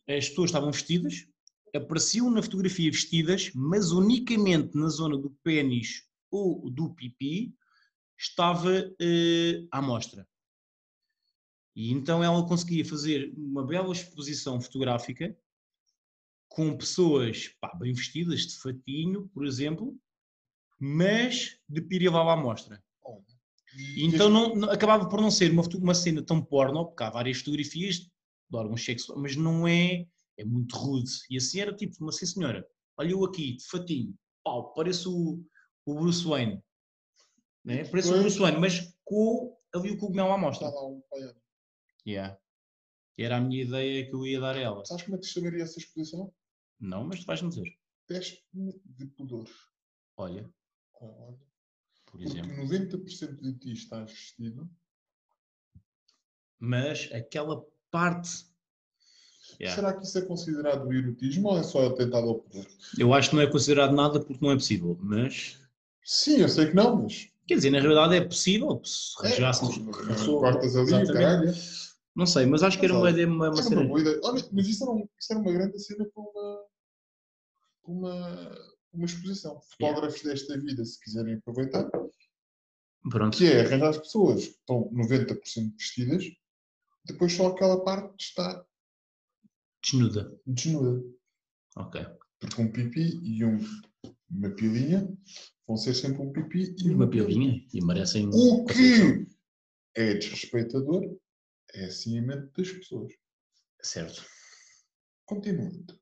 as 0.07 0.29
pessoas 0.29 0.49
estavam 0.49 0.71
vestidas, 0.71 1.27
apareciam 1.75 2.29
na 2.29 2.41
fotografia 2.41 2.91
vestidas, 2.91 3.51
mas 3.53 3.91
unicamente 3.91 4.75
na 4.75 4.87
zona 4.87 5.17
do 5.17 5.29
pênis 5.43 6.03
ou 6.31 6.69
do 6.69 6.93
pipi 6.93 7.55
estava 8.17 8.71
eh, 8.99 9.65
à 9.71 9.81
mostra. 9.81 10.27
E 11.75 11.91
então 11.91 12.23
ela 12.23 12.47
conseguia 12.47 12.85
fazer 12.85 13.33
uma 13.35 13.65
bela 13.65 13.91
exposição 13.91 14.61
fotográfica 14.61 15.37
com 16.47 16.77
pessoas 16.77 17.49
pá, 17.59 17.75
bem 17.75 17.93
vestidas, 17.93 18.41
de 18.41 18.57
fatinho, 18.59 19.27
por 19.33 19.45
exemplo, 19.45 19.99
mas 20.79 21.59
de 21.67 21.81
pirilau 21.81 22.29
à 22.29 22.37
mostra. 22.37 22.81
E 23.77 24.05
então 24.05 24.29
não, 24.29 24.69
acabava 24.69 25.07
por 25.09 25.21
não 25.21 25.29
ser 25.29 25.51
uma, 25.51 25.63
uma 25.63 25.93
cena 25.93 26.21
tão 26.21 26.41
porno, 26.41 26.85
porque 26.85 27.03
há 27.03 27.09
várias 27.09 27.39
fotografias 27.39 27.97
de 27.97 28.09
órgãos 28.53 28.83
sexuais, 28.83 29.21
mas 29.21 29.35
não 29.35 29.67
é, 29.67 30.07
é 30.37 30.45
muito 30.45 30.75
rude. 30.77 31.11
E 31.29 31.37
assim 31.37 31.59
era 31.59 31.75
tipo, 31.75 31.95
uma 31.99 32.11
sim 32.11 32.25
senhora, 32.25 32.67
olha 32.97 33.11
eu 33.11 33.25
aqui, 33.25 33.57
de 33.57 33.65
fatinho, 33.65 34.15
pau, 34.43 34.73
parece 34.73 35.07
o, 35.07 35.43
o 35.85 35.95
Bruce 35.95 36.25
Wayne. 36.25 36.63
Né? 37.63 37.83
Parece 37.85 38.09
o 38.09 38.11
Pois. 38.11 38.21
Bruce 38.21 38.39
Wayne, 38.39 38.59
mas 38.59 38.95
com 39.03 39.57
ali 39.73 39.91
o 39.91 39.97
cogumelo 39.97 40.31
à 40.31 40.37
mostra. 40.37 40.67
Está 40.67 40.79
lá 40.79 40.87
um. 40.87 41.01
Yeah. 42.07 42.39
Era 43.17 43.37
a 43.37 43.41
minha 43.41 43.63
ideia 43.63 44.05
que 44.05 44.13
eu 44.13 44.25
ia 44.25 44.39
dar 44.39 44.55
a 44.55 44.59
ela. 44.59 44.85
Sabes 44.85 45.03
como 45.03 45.15
é 45.15 45.19
que 45.19 45.25
se 45.25 45.33
chamaria 45.33 45.63
essa 45.63 45.79
exposição? 45.79 46.33
Não, 46.79 47.05
mas 47.05 47.21
tu 47.21 47.25
vais-me 47.25 47.49
dizer. 47.49 47.75
Teste-me 48.07 48.79
de 48.85 49.05
pudor. 49.07 49.49
Olha, 50.17 50.49
Olha, 51.01 51.37
por 52.17 52.23
porque 52.23 52.39
exemplo. 52.39 52.63
90% 52.65 53.41
de 53.41 53.53
ti 53.59 53.73
estás 53.73 54.11
vestido. 54.11 54.69
Mas 56.59 57.09
aquela 57.13 57.63
parte. 57.91 58.45
Yeah. 59.59 59.75
Será 59.75 59.93
que 59.93 60.03
isso 60.05 60.17
é 60.17 60.21
considerado 60.21 60.91
erotismo 60.91 61.49
ou 61.49 61.57
é 61.59 61.63
só 61.63 61.85
atentado 61.87 62.27
ao 62.27 62.39
pudor? 62.39 62.65
Eu 62.97 63.13
acho 63.13 63.29
que 63.29 63.35
não 63.35 63.43
é 63.43 63.47
considerado 63.47 63.93
nada 63.95 64.19
porque 64.19 64.43
não 64.43 64.51
é 64.51 64.55
possível. 64.55 64.97
Mas. 65.01 65.59
Sim, 66.03 66.37
eu 66.41 66.49
sei 66.49 66.67
que 66.67 66.73
não, 66.75 67.03
mas. 67.03 67.29
Quer 67.47 67.55
dizer, 67.55 67.69
na 67.69 67.79
realidade 67.79 68.15
é 68.15 68.21
possível. 68.25 68.81
Se 68.83 69.23
É, 69.25 69.29
rasgássemos. 69.29 69.77
cortas 70.25 70.75
ali, 70.75 70.85
Exatamente. 70.87 71.13
caralho. 71.13 71.53
Não 72.15 72.25
sei, 72.25 72.45
mas 72.45 72.63
acho 72.63 72.79
que 72.79 72.85
era 72.85 72.93
uma, 72.97 73.09
uma, 73.11 73.49
uma 73.49 73.61
cena. 73.61 73.81
uma 73.81 73.87
boa 73.89 73.99
ideia. 74.01 74.19
Olha, 74.23 74.43
mas 74.51 74.67
isso 74.67 74.83
era, 74.83 74.91
um- 74.93 75.09
isso 75.19 75.33
era 75.33 75.39
uma 75.41 75.51
grande 75.51 75.79
cena 75.79 76.05
para 76.05 76.23
uma, 76.23 76.65
uma, 77.83 78.57
uma 78.93 79.05
exposição. 79.05 79.59
Fotógrafos 79.61 80.21
desta 80.23 80.57
vida, 80.59 80.83
se 80.85 80.99
quiserem 81.01 81.35
aproveitar, 81.35 81.87
Pronto. 83.09 83.37
que 83.37 83.45
é 83.45 83.61
arranjar 83.61 83.89
as 83.89 83.97
pessoas 83.97 84.45
que 84.47 84.51
estão 84.53 84.89
90% 84.91 85.73
vestidas, 85.77 86.25
depois 87.05 87.33
só 87.33 87.47
aquela 87.47 87.83
parte 87.83 88.15
está 88.25 88.65
Desnuda. 89.83 90.39
desnuda. 90.45 91.03
Ok. 91.77 92.01
Porque 92.39 92.61
um 92.61 92.71
pipi 92.71 93.19
e 93.23 93.45
um- 93.45 93.59
uma 94.29 94.49
pilinha 94.55 95.07
vão 95.67 95.77
ser 95.77 95.93
sempre 95.93 96.21
um 96.21 96.31
pipi 96.31 96.75
e 96.79 96.87
E 96.87 96.93
uma 96.95 97.09
pilinha. 97.09 97.63
E 97.73 97.83
merecem. 97.85 98.27
O 98.33 98.65
que 98.65 99.27
é 99.95 100.13
desrespeitador 100.15 101.17
é 101.73 101.85
assim 101.85 102.17
a 102.17 102.21
mente 102.23 102.51
das 102.57 102.71
pessoas. 102.71 103.13
Certo. 103.83 104.25
Continuando. 105.25 105.99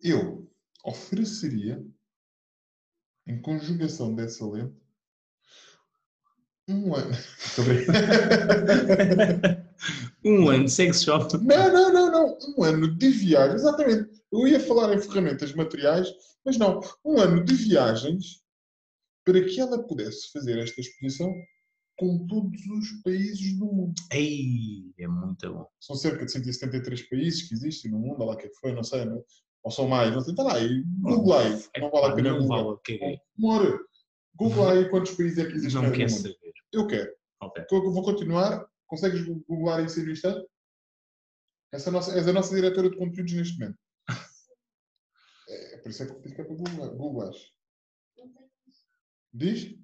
Eu 0.00 0.50
ofereceria, 0.84 1.84
em 3.26 3.40
conjugação 3.40 4.14
dessa 4.14 4.46
lente, 4.46 4.76
um 6.68 6.94
ano. 6.94 7.10
A 7.14 7.24
um 10.28 10.48
ano 10.48 10.64
de 10.64 10.70
sex 10.70 11.02
shop. 11.02 11.36
não, 11.38 11.72
não, 11.72 11.92
não, 11.92 12.10
não. 12.12 12.38
Um 12.56 12.62
ano 12.64 12.94
de 12.96 13.08
viagem. 13.10 13.54
Exatamente. 13.56 14.08
Eu 14.32 14.46
ia 14.48 14.58
falar 14.60 14.94
em 14.94 15.00
ferramentas 15.00 15.52
materiais, 15.54 16.08
mas 16.44 16.56
não. 16.56 16.80
Um 17.04 17.18
ano 17.18 17.44
de 17.44 17.54
viagens 17.54 18.42
para 19.24 19.42
que 19.44 19.60
ela 19.60 19.82
pudesse 19.86 20.30
fazer 20.32 20.58
esta 20.58 20.80
exposição 20.80 21.32
com 21.96 22.26
todos 22.26 22.60
os 22.66 23.02
países 23.02 23.56
do 23.58 23.66
mundo. 23.66 23.94
Ei, 24.12 24.92
é 24.98 25.06
muito 25.06 25.52
bom. 25.52 25.66
São 25.80 25.94
cerca 25.96 26.24
de 26.24 26.32
173 26.32 27.08
países 27.08 27.42
que 27.48 27.54
existem 27.54 27.90
no 27.90 27.98
mundo, 28.00 28.16
olha 28.22 28.30
lá 28.30 28.36
que 28.36 28.46
é 28.46 28.48
que 28.48 28.56
foi, 28.60 28.72
não 28.74 28.82
sei, 28.82 29.04
não- 29.04 29.22
ou 29.62 29.70
são 29.70 29.86
mais, 29.88 30.12
não 30.12 30.20
sei, 30.20 30.32
está 30.32 30.42
lá, 30.42 30.58
e 30.60 30.82
Google 31.00 31.38
aí, 31.38 31.50
não 31.78 31.90
vale 31.90 32.06
a 32.06 32.12
pena 32.14 32.30
Não 32.32 32.38
Google. 32.40 32.64
vale, 32.64 32.78
caguei. 32.84 33.18
Amor, 33.38 33.80
Google 34.36 34.68
aí 34.68 34.90
quantos 34.90 35.12
países 35.12 35.38
é 35.38 35.46
que 35.46 35.54
existem 35.54 35.80
no 35.82 35.88
mundo. 35.88 36.08
saber. 36.10 36.36
Eu 36.74 36.86
quero. 36.86 37.14
Ok. 37.40 37.64
Eu 37.70 37.92
vou 37.92 38.02
continuar. 38.02 38.66
Consegues 38.86 39.22
googlar 39.48 39.84
isso 39.84 39.98
aí 39.98 40.04
no 40.06 40.12
instante? 40.12 40.46
Essa 41.72 41.88
é 41.88 41.90
a 41.90 41.92
nossa, 41.92 42.12
és 42.16 42.28
a 42.28 42.32
nossa 42.32 42.54
diretora 42.54 42.90
de 42.90 42.96
conteúdos 42.96 43.32
neste 43.32 43.58
momento. 43.58 43.78
É, 45.46 45.76
por 45.76 45.90
isso 45.90 46.02
é 46.02 46.06
que 46.06 46.12
eu 46.12 46.20
digo 46.22 46.34
que 46.34 46.40
é 46.40 46.44
para 46.44 46.54
googlar. 46.54 46.90
googlares. 46.96 47.52
Diz? 49.32 49.76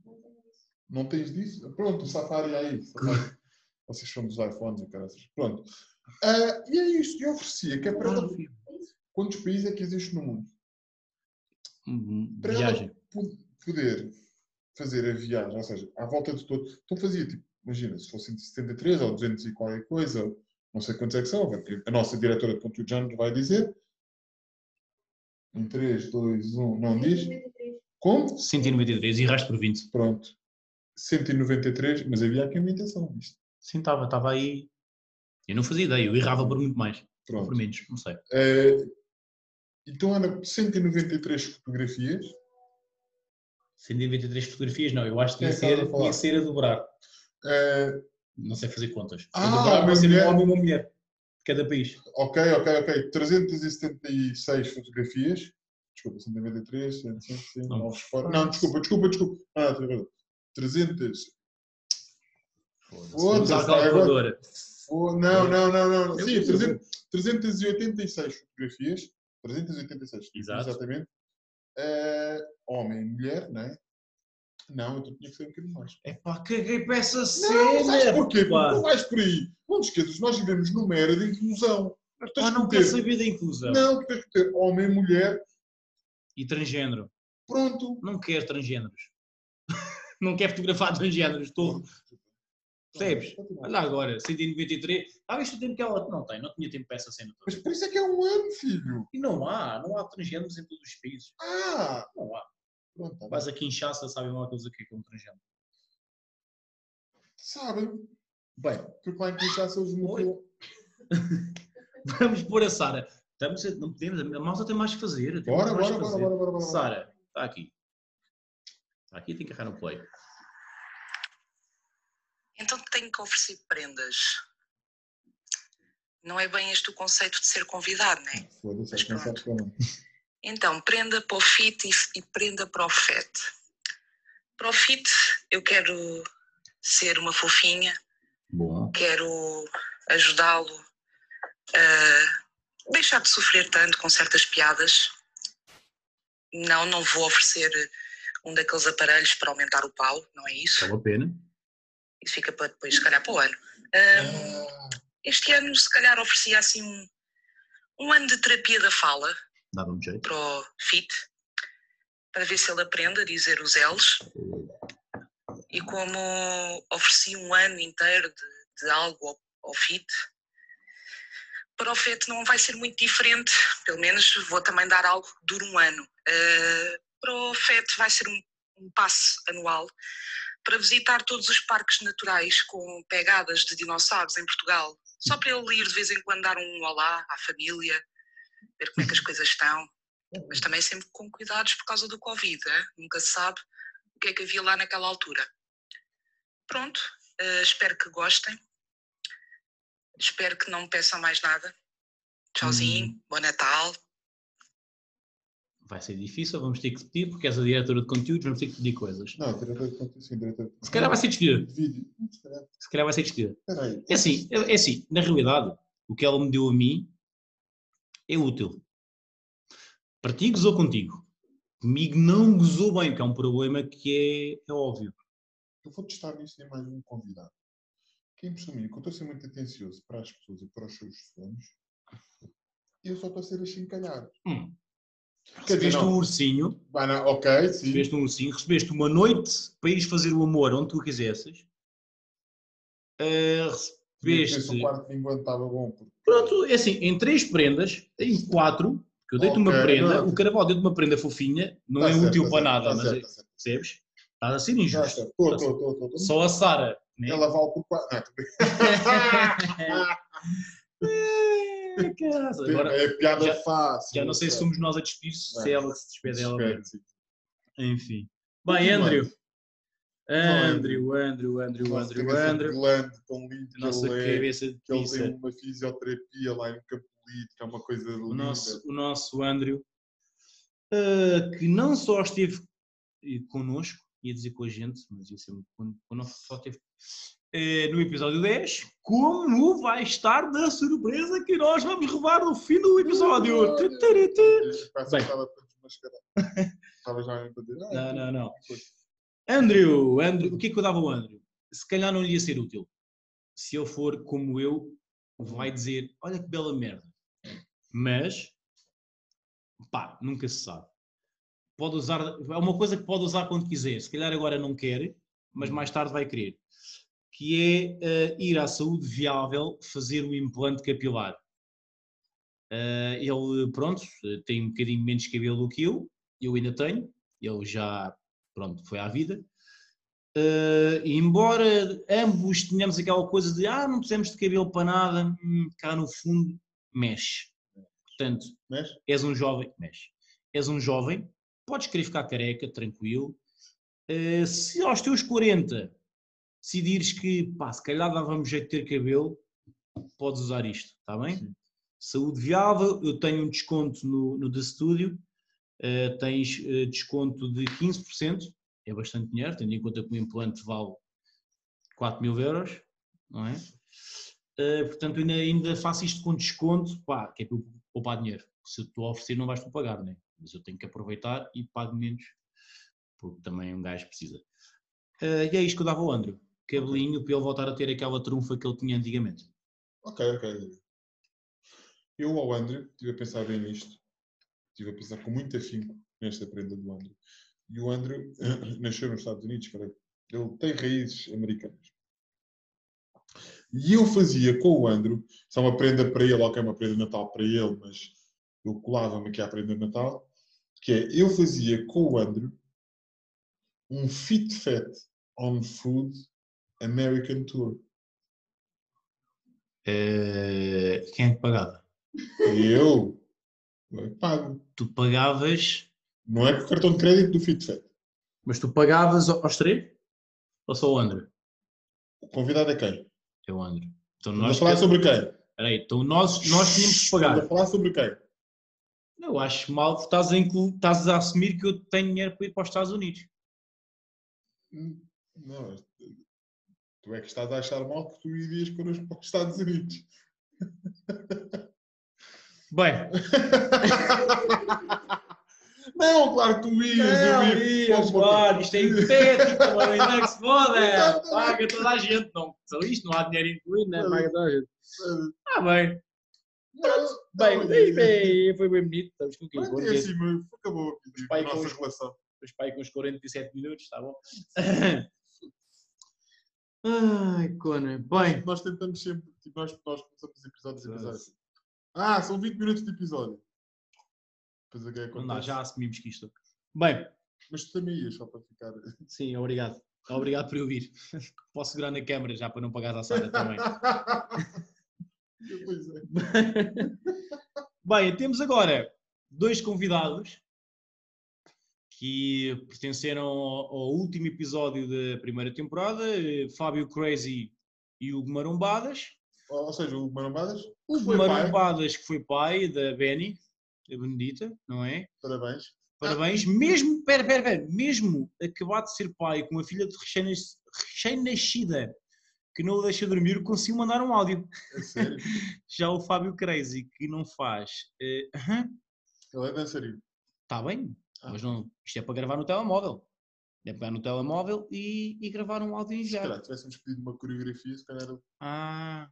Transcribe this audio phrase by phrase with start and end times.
[0.88, 1.70] Não tens disso?
[1.76, 2.82] Pronto, o Safari aí.
[2.82, 3.36] Safari.
[3.86, 5.26] Vocês são dos iPhones e caraças.
[5.34, 5.62] Pronto.
[6.24, 7.22] Ah, e é isto.
[7.22, 8.28] Eu oferecia que é para ela.
[9.12, 10.46] Quantos países é que existe no mundo?
[11.86, 12.84] Hum, Para Viagem.
[12.88, 14.10] ela po- poder
[14.80, 16.64] fazer a viagem, ou seja, à volta de todo.
[16.84, 20.34] Então fazia tipo, imagina, se fossem 73 ou 200 e qualquer coisa,
[20.72, 23.30] não sei quantos é que são, porque a nossa diretora de conteúdo já nos vai
[23.30, 23.76] dizer.
[25.54, 27.28] Em 3, 2, 1, não diz?
[27.98, 28.38] Como?
[28.38, 29.90] 193 e resto por 20.
[29.90, 30.28] Pronto.
[30.96, 33.36] 193, mas havia aqui uma imitação, isto.
[33.58, 34.70] Sim, estava, estava aí.
[35.46, 37.04] Eu não fazia ideia, eu errava por muito mais.
[37.26, 37.48] Pronto.
[37.48, 38.16] por menos, não sei.
[38.32, 38.78] Eh,
[39.86, 42.24] então era 193 fotografias.
[43.80, 46.86] 193 fotografias, não, eu acho que ia é ser, ia ser a dobrar.
[47.46, 48.00] Eh,
[48.36, 49.26] Não sei fazer contas.
[49.32, 50.26] Ah, a dobrar uma vai ser mulher.
[50.26, 50.82] um homem e uma mulher.
[51.38, 51.96] De cada país.
[52.16, 53.10] Ok, ok, ok.
[53.10, 55.52] 376 fotografias.
[55.94, 57.78] Desculpa, 193, 100, 100, 100, Não.
[57.78, 58.28] novos fora.
[58.28, 59.42] Não, desculpa, desculpa, desculpa.
[59.54, 60.08] Ah, não, tem razão.
[60.54, 61.30] 300.
[63.12, 64.38] Foda-se, agora-.
[64.90, 66.14] Oh, não, não, não, não.
[66.18, 66.80] Sim, vou dizer.
[67.10, 69.10] 300, 386 fotografias.
[69.42, 70.68] 386, Exato.
[70.68, 71.08] exatamente.
[71.82, 73.76] Eh, homem e mulher, não é?
[74.68, 75.98] Não, então tinha que ser um bocadinho mais.
[76.04, 77.84] É pá, caguei para essa Não, cena.
[77.84, 78.44] sabes porquê?
[78.44, 78.72] Pá.
[78.72, 79.50] não vais por aí.
[79.68, 81.96] Não te esqueças, nós vivemos numa era de inclusão.
[82.36, 83.72] Ah, não quero saber da inclusão.
[83.72, 85.42] Não, tens que ter homem e mulher.
[86.36, 87.10] E transgênero.
[87.46, 87.98] Pronto.
[88.02, 89.10] Não quero transgêneros.
[90.20, 91.48] não quero fotografar transgêneros.
[91.48, 91.82] Estou.
[92.92, 93.34] Percebes?
[93.58, 95.20] Olha agora, 193.
[95.28, 96.42] Ah, viste o tempo que ela não tem?
[96.42, 97.62] Não tinha tempo para essa cena Mas toda.
[97.62, 99.08] por isso é que é um ano, filho.
[99.12, 101.32] E não há, não há transgêneros em todos os países.
[101.40, 102.04] Ah!
[102.16, 102.42] Não há.
[102.96, 103.28] Pronto, tá.
[103.28, 105.40] Vais aqui em Chassa, sabem lá aqueles aqui que é um transgênero.
[107.36, 108.08] Sabem?
[108.56, 110.42] Bem, Porque lá em Kinshasa eles mudam.
[112.18, 113.06] vamos pôr a Sara.
[113.32, 115.42] Estamos a- não podemos, a malta tem mais que fazer.
[115.44, 116.22] Bora, mais bora, que bora, fazer.
[116.24, 116.64] bora, bora, bora.
[116.64, 117.72] Sara, está aqui.
[119.06, 119.98] Está aqui, tem que carregar no play.
[123.00, 124.16] Tenho que oferecer prendas.
[126.22, 128.46] Não é bem este o conceito de ser convidado, não é?
[128.60, 129.54] Foda-se, Mas é pronto.
[129.54, 129.76] não.
[130.42, 133.30] Então, prenda para o fit e, prenda para o FET.
[134.54, 135.10] Para o fit,
[135.50, 136.22] eu quero
[136.82, 137.98] ser uma fofinha,
[138.50, 138.90] Bom.
[138.92, 139.64] quero
[140.10, 140.84] ajudá-lo
[141.74, 145.10] a deixar de sofrer tanto com certas piadas.
[146.52, 147.70] Não, não vou oferecer
[148.44, 150.80] um daqueles aparelhos para aumentar o pau, não é isso.
[150.80, 151.49] Vale a pena.
[152.24, 153.56] Isso fica para depois, se calhar, para o ano.
[153.94, 154.90] Ahm, Ah,
[155.24, 157.08] este ano, se calhar, oferecia assim um,
[158.00, 159.34] um ano de terapia da fala
[159.72, 160.20] Dava-me jeito.
[160.20, 161.14] para o FIT,
[162.32, 164.18] para ver se ele aprende a dizer os L's.
[165.70, 170.06] E como ofereci um ano inteiro de, de algo ao, ao FIT,
[171.76, 173.52] para o FET não vai ser muito diferente,
[173.86, 176.02] pelo menos vou também dar algo que dure um ano.
[176.02, 178.42] Uh, para o FET vai ser um,
[178.78, 179.88] um passe anual
[180.64, 185.74] para visitar todos os parques naturais com pegadas de dinossauros em Portugal, só para ele
[185.76, 188.02] ir de vez em quando dar um olá à família,
[188.78, 189.88] ver como é que as coisas estão,
[190.48, 192.84] mas também sempre com cuidados por causa do Covid, hein?
[192.98, 193.60] nunca se sabe
[194.14, 195.46] o que é que havia lá naquela altura.
[196.66, 196.98] Pronto,
[197.40, 198.58] uh, espero que gostem,
[200.18, 201.74] espero que não me peçam mais nada.
[202.54, 203.22] Tchauzinho, Hum.
[203.28, 203.94] bom Natal.
[205.90, 208.68] Vai ser difícil, vamos ter que pedir, porque és a diretora de conteúdos, vamos ter
[208.68, 209.36] que pedir coisas.
[209.36, 211.66] Não, diretor de conteúdo, sim, diretor de Se calhar vai ser despedida.
[212.30, 213.04] Se calhar.
[213.04, 213.56] Vai ser despedida.
[214.08, 215.76] É assim, é é assim, na realidade,
[216.06, 217.12] o que ela me deu a mim
[218.28, 218.80] é útil.
[220.22, 221.26] Para ti gozou contigo.
[221.80, 225.12] Comigo não gozou bem, que é um problema que é, é óbvio.
[225.84, 227.50] Eu vou testar nisso em mais um convidado.
[228.36, 230.68] Que é impressão minha, que eu estou a ser muito atencioso para as pessoas e
[230.68, 231.74] para os seus sonhos.
[233.02, 234.30] Eu só estou a ser achincalhado.
[234.46, 234.72] Hum.
[235.56, 237.86] Recebeste um ursinho, Vai na- ok, sim.
[237.86, 241.64] recebeste um ursinho, recebeste uma noite para ires fazer o amor onde tu quisesses.
[243.20, 243.92] Ah, se
[244.22, 244.76] recebeste.
[244.76, 245.94] o quarto de enquanto estava bom.
[246.24, 250.28] Pronto, é assim, em três prendas, em quatro, que eu deito uma Ok, prenda, não.
[250.28, 252.88] o carnaval deu-te uma prenda fofinha, não Tá é certo, útil tá para certo, nada,
[252.90, 254.00] tá mas certo, é- tá percebes?
[254.34, 255.20] Está a ser injusto.
[255.20, 256.18] Estou, estou, estou, estou.
[256.18, 256.98] Só a Sara.
[257.18, 257.28] Né?
[257.28, 258.32] Ela vale por quatro.
[258.38, 260.06] Não,
[262.06, 264.10] É, caraca, Agora, é piada já- fácil.
[264.14, 265.66] já não sei se somos nós a despedir, se Não.
[265.66, 266.52] é ela que se despede ela.
[266.54, 266.84] Espero, mesmo.
[266.86, 267.00] sim.
[267.78, 268.28] Enfim.
[268.64, 268.90] Bem.
[268.90, 269.30] Andrew,
[270.28, 272.72] Andrew, Andrew, Andrew, Nossa Andrew, Andrew.
[272.72, 274.34] glande tão lindo que Nossa ele é.
[274.34, 278.24] cabeça de Que ele tem uma fisioterapia lá em Campolito, que é uma coisa linda.
[278.24, 279.84] o nosso, o nosso Andrew,
[280.92, 282.60] eh, que não só esteve
[283.48, 285.66] connosco, ia dizer com a gente, mas ia ser muito
[286.26, 286.80] só esteve eh,
[287.92, 293.00] no episódio 10, como vai estar da surpresa que nós vamos revelar no fim do
[293.00, 293.76] episódio.
[295.10, 295.20] Bem.
[297.92, 298.54] Não, "Ah, não, não.
[298.54, 298.82] que coisa."
[299.48, 301.42] Andrew, Andrew, o que é que eu dava ao Andrew?
[301.72, 302.88] Se calhar não lhe ia ser útil.
[303.54, 304.96] Se ele for como eu,
[305.38, 307.02] vai dizer: Olha que bela merda.
[307.92, 308.52] Mas,
[309.90, 310.86] pá, nunca se sabe.
[311.76, 314.00] Pode usar, é uma coisa que pode usar quando quiser.
[314.00, 315.16] Se calhar agora não quer,
[315.52, 316.58] mas mais tarde vai querer.
[317.40, 321.34] Que é eh, ir à saúde viável fazer o implante capilar.
[322.70, 324.02] Eh, ele, pronto,
[324.44, 326.06] tem um bocadinho menos cabelo do que eu,
[326.38, 327.10] eu ainda tenho,
[327.40, 328.14] ele já,
[328.54, 329.42] pronto, foi à vida.
[331.02, 331.64] E embora
[332.10, 336.06] ambos tenhamos aquela coisa de ah, não precisamos de cabelo para nada, hum, cá no
[336.06, 336.60] fundo
[336.94, 337.48] mexe.
[338.06, 339.00] Portanto, Mexe?
[339.08, 340.10] és um jovem, mexe.
[340.52, 341.26] És um jovem,
[341.64, 343.34] podes querer ficar careca, tranquilo.
[344.08, 345.90] Eh, se aos teus 40
[346.60, 349.38] decidires que, pá, se calhar dava-me jeito de ter cabelo,
[350.18, 351.36] podes usar isto, está bem?
[351.36, 351.54] Sim.
[351.98, 355.18] Saúde viável, eu tenho um desconto no, no The Studio,
[355.80, 358.52] eh, tens eh, desconto de 15%,
[358.86, 360.94] é bastante dinheiro, tendo em conta que o implante vale
[361.96, 362.80] 4 mil euros,
[363.28, 363.54] não é?
[364.58, 368.44] Eh, portanto, ainda, ainda faço isto com desconto, pá, que é para eu poupar dinheiro.
[368.64, 370.16] Se eu estou a oferecer, não vais tu pagar, né?
[370.38, 372.22] Mas eu tenho que aproveitar e pago menos,
[373.18, 374.42] porque também um gajo precisa.
[375.20, 376.38] Eh, e é isto que eu dava ao Andrew,
[376.70, 379.44] cabelinho, para ele voltar a ter aquela trunfa que ele tinha antigamente.
[380.04, 380.70] Ok, ok.
[382.18, 383.98] Eu ao Andrew, estive a pensar bem nisto.
[384.70, 387.16] Estive a pensar com muito afinco nesta prenda do Andrew.
[387.70, 388.32] E o Andrew
[388.80, 389.92] nasceu nos Estados Unidos, cara.
[390.32, 391.92] Ele tem raízes americanas.
[393.72, 396.94] E eu fazia com o Andrew, isso é uma prenda para ele, ok, uma prenda
[396.94, 398.12] de Natal para ele, mas
[398.64, 400.28] eu colava-me aqui à prenda de Natal,
[400.82, 402.50] que é, eu fazia com o Andrew
[403.88, 404.88] um Fit Fat
[405.38, 406.18] on Food
[406.80, 407.78] American Tour.
[409.86, 411.84] Eh, quem é que pagava?
[412.56, 413.20] Eu,
[413.92, 414.60] eu pago.
[414.76, 415.90] Tu pagavas,
[416.26, 417.82] Não é com o cartão de crédito do FitFet.
[418.44, 419.90] mas tu pagavas ao- aos três?
[420.66, 421.26] Ou só o Andrew?
[422.20, 423.10] O convidado é quem?
[423.48, 423.88] É o Andrew.
[424.18, 425.40] Então Estamos nós, a falar sobre quem?
[425.56, 427.38] Peraí, então nós, nós tínhamos que Estamos pagar.
[427.44, 428.16] a falar sobre quem?
[429.22, 430.70] Eu acho mal que estás a, inclu...
[430.70, 433.26] estás a assumir que eu tenho dinheiro para ir para os Estados Unidos.
[434.72, 435.00] Hum,
[435.36, 435.76] Não,
[437.02, 439.94] tu é que estás a achar mal que tu irias connosco para os Estados Unidos.
[442.72, 442.94] Bem,
[446.00, 446.96] Não, claro que tu ias.
[446.98, 447.88] não, eu ia.
[447.88, 451.30] ias, claro, isto é hipotético, mano, ainda é que se foda, Exatamente.
[451.30, 454.02] paga toda a gente, não, só isto, não há dinheiro incluído, né?
[454.08, 454.68] paga toda a gente.
[455.48, 456.02] Ah, bem,
[456.74, 459.58] Não, bem, não, bem, bem, foi bem bonito, estamos com o quê?
[459.58, 460.14] Pronto, Com é assim,
[460.58, 460.98] acabou
[461.28, 462.14] pai a nossa relação.
[462.40, 464.14] Depois aí com uns 47 minutos, está bom?
[466.82, 471.32] Ai, Cona, bem, Nós tentamos sempre, tipo, nós, nós começamos os episódios pensar assim.
[471.94, 473.42] Ah, são 20 minutos de episódio.
[474.72, 476.32] Depois o que é não dá, já assumimos que isto.
[476.74, 477.06] Bem,
[477.50, 478.72] Mas tu também ias, só para ficar.
[479.08, 479.80] sim, obrigado.
[480.08, 480.92] Obrigado por ouvir.
[481.52, 483.58] Posso segurar na câmara já para não pagar a Sara também.
[485.64, 486.02] pois é.
[487.84, 488.90] Bem, temos agora
[489.28, 490.40] dois convidados
[492.00, 497.52] que pertenceram ao, ao último episódio da primeira temporada, eh, Fábio Crazy
[498.00, 499.08] e Hugo Marombadas.
[499.50, 501.16] Ou ou seja, o Marambadas, O pai.
[501.28, 503.34] Marombadas, que foi pai da Benny,
[503.92, 505.06] a Benedita, não é?
[505.20, 505.74] parabéns.
[505.98, 506.46] Parabéns.
[506.46, 511.94] Mesmo, pera, pera, pera, mesmo acabado de ser pai com uma filha de recém-nas- recém-nascida
[512.56, 514.48] que não o deixa dormir, conseguiu mandar um áudio.
[514.74, 515.16] É sério.
[515.68, 517.70] Já o Fábio Crazy, que não faz.
[518.00, 518.70] eh, aham,
[519.34, 519.98] Ele é dançarino.
[520.44, 521.30] Está bem, Ah.
[521.30, 523.06] mas não, isto é para gravar no telemóvel.
[523.64, 527.16] É pegar no telemóvel e, e gravar um áudio e Se calhar tivéssemos pedido uma
[527.16, 528.08] coreografia, se calhar.
[528.40, 529.10] Ah.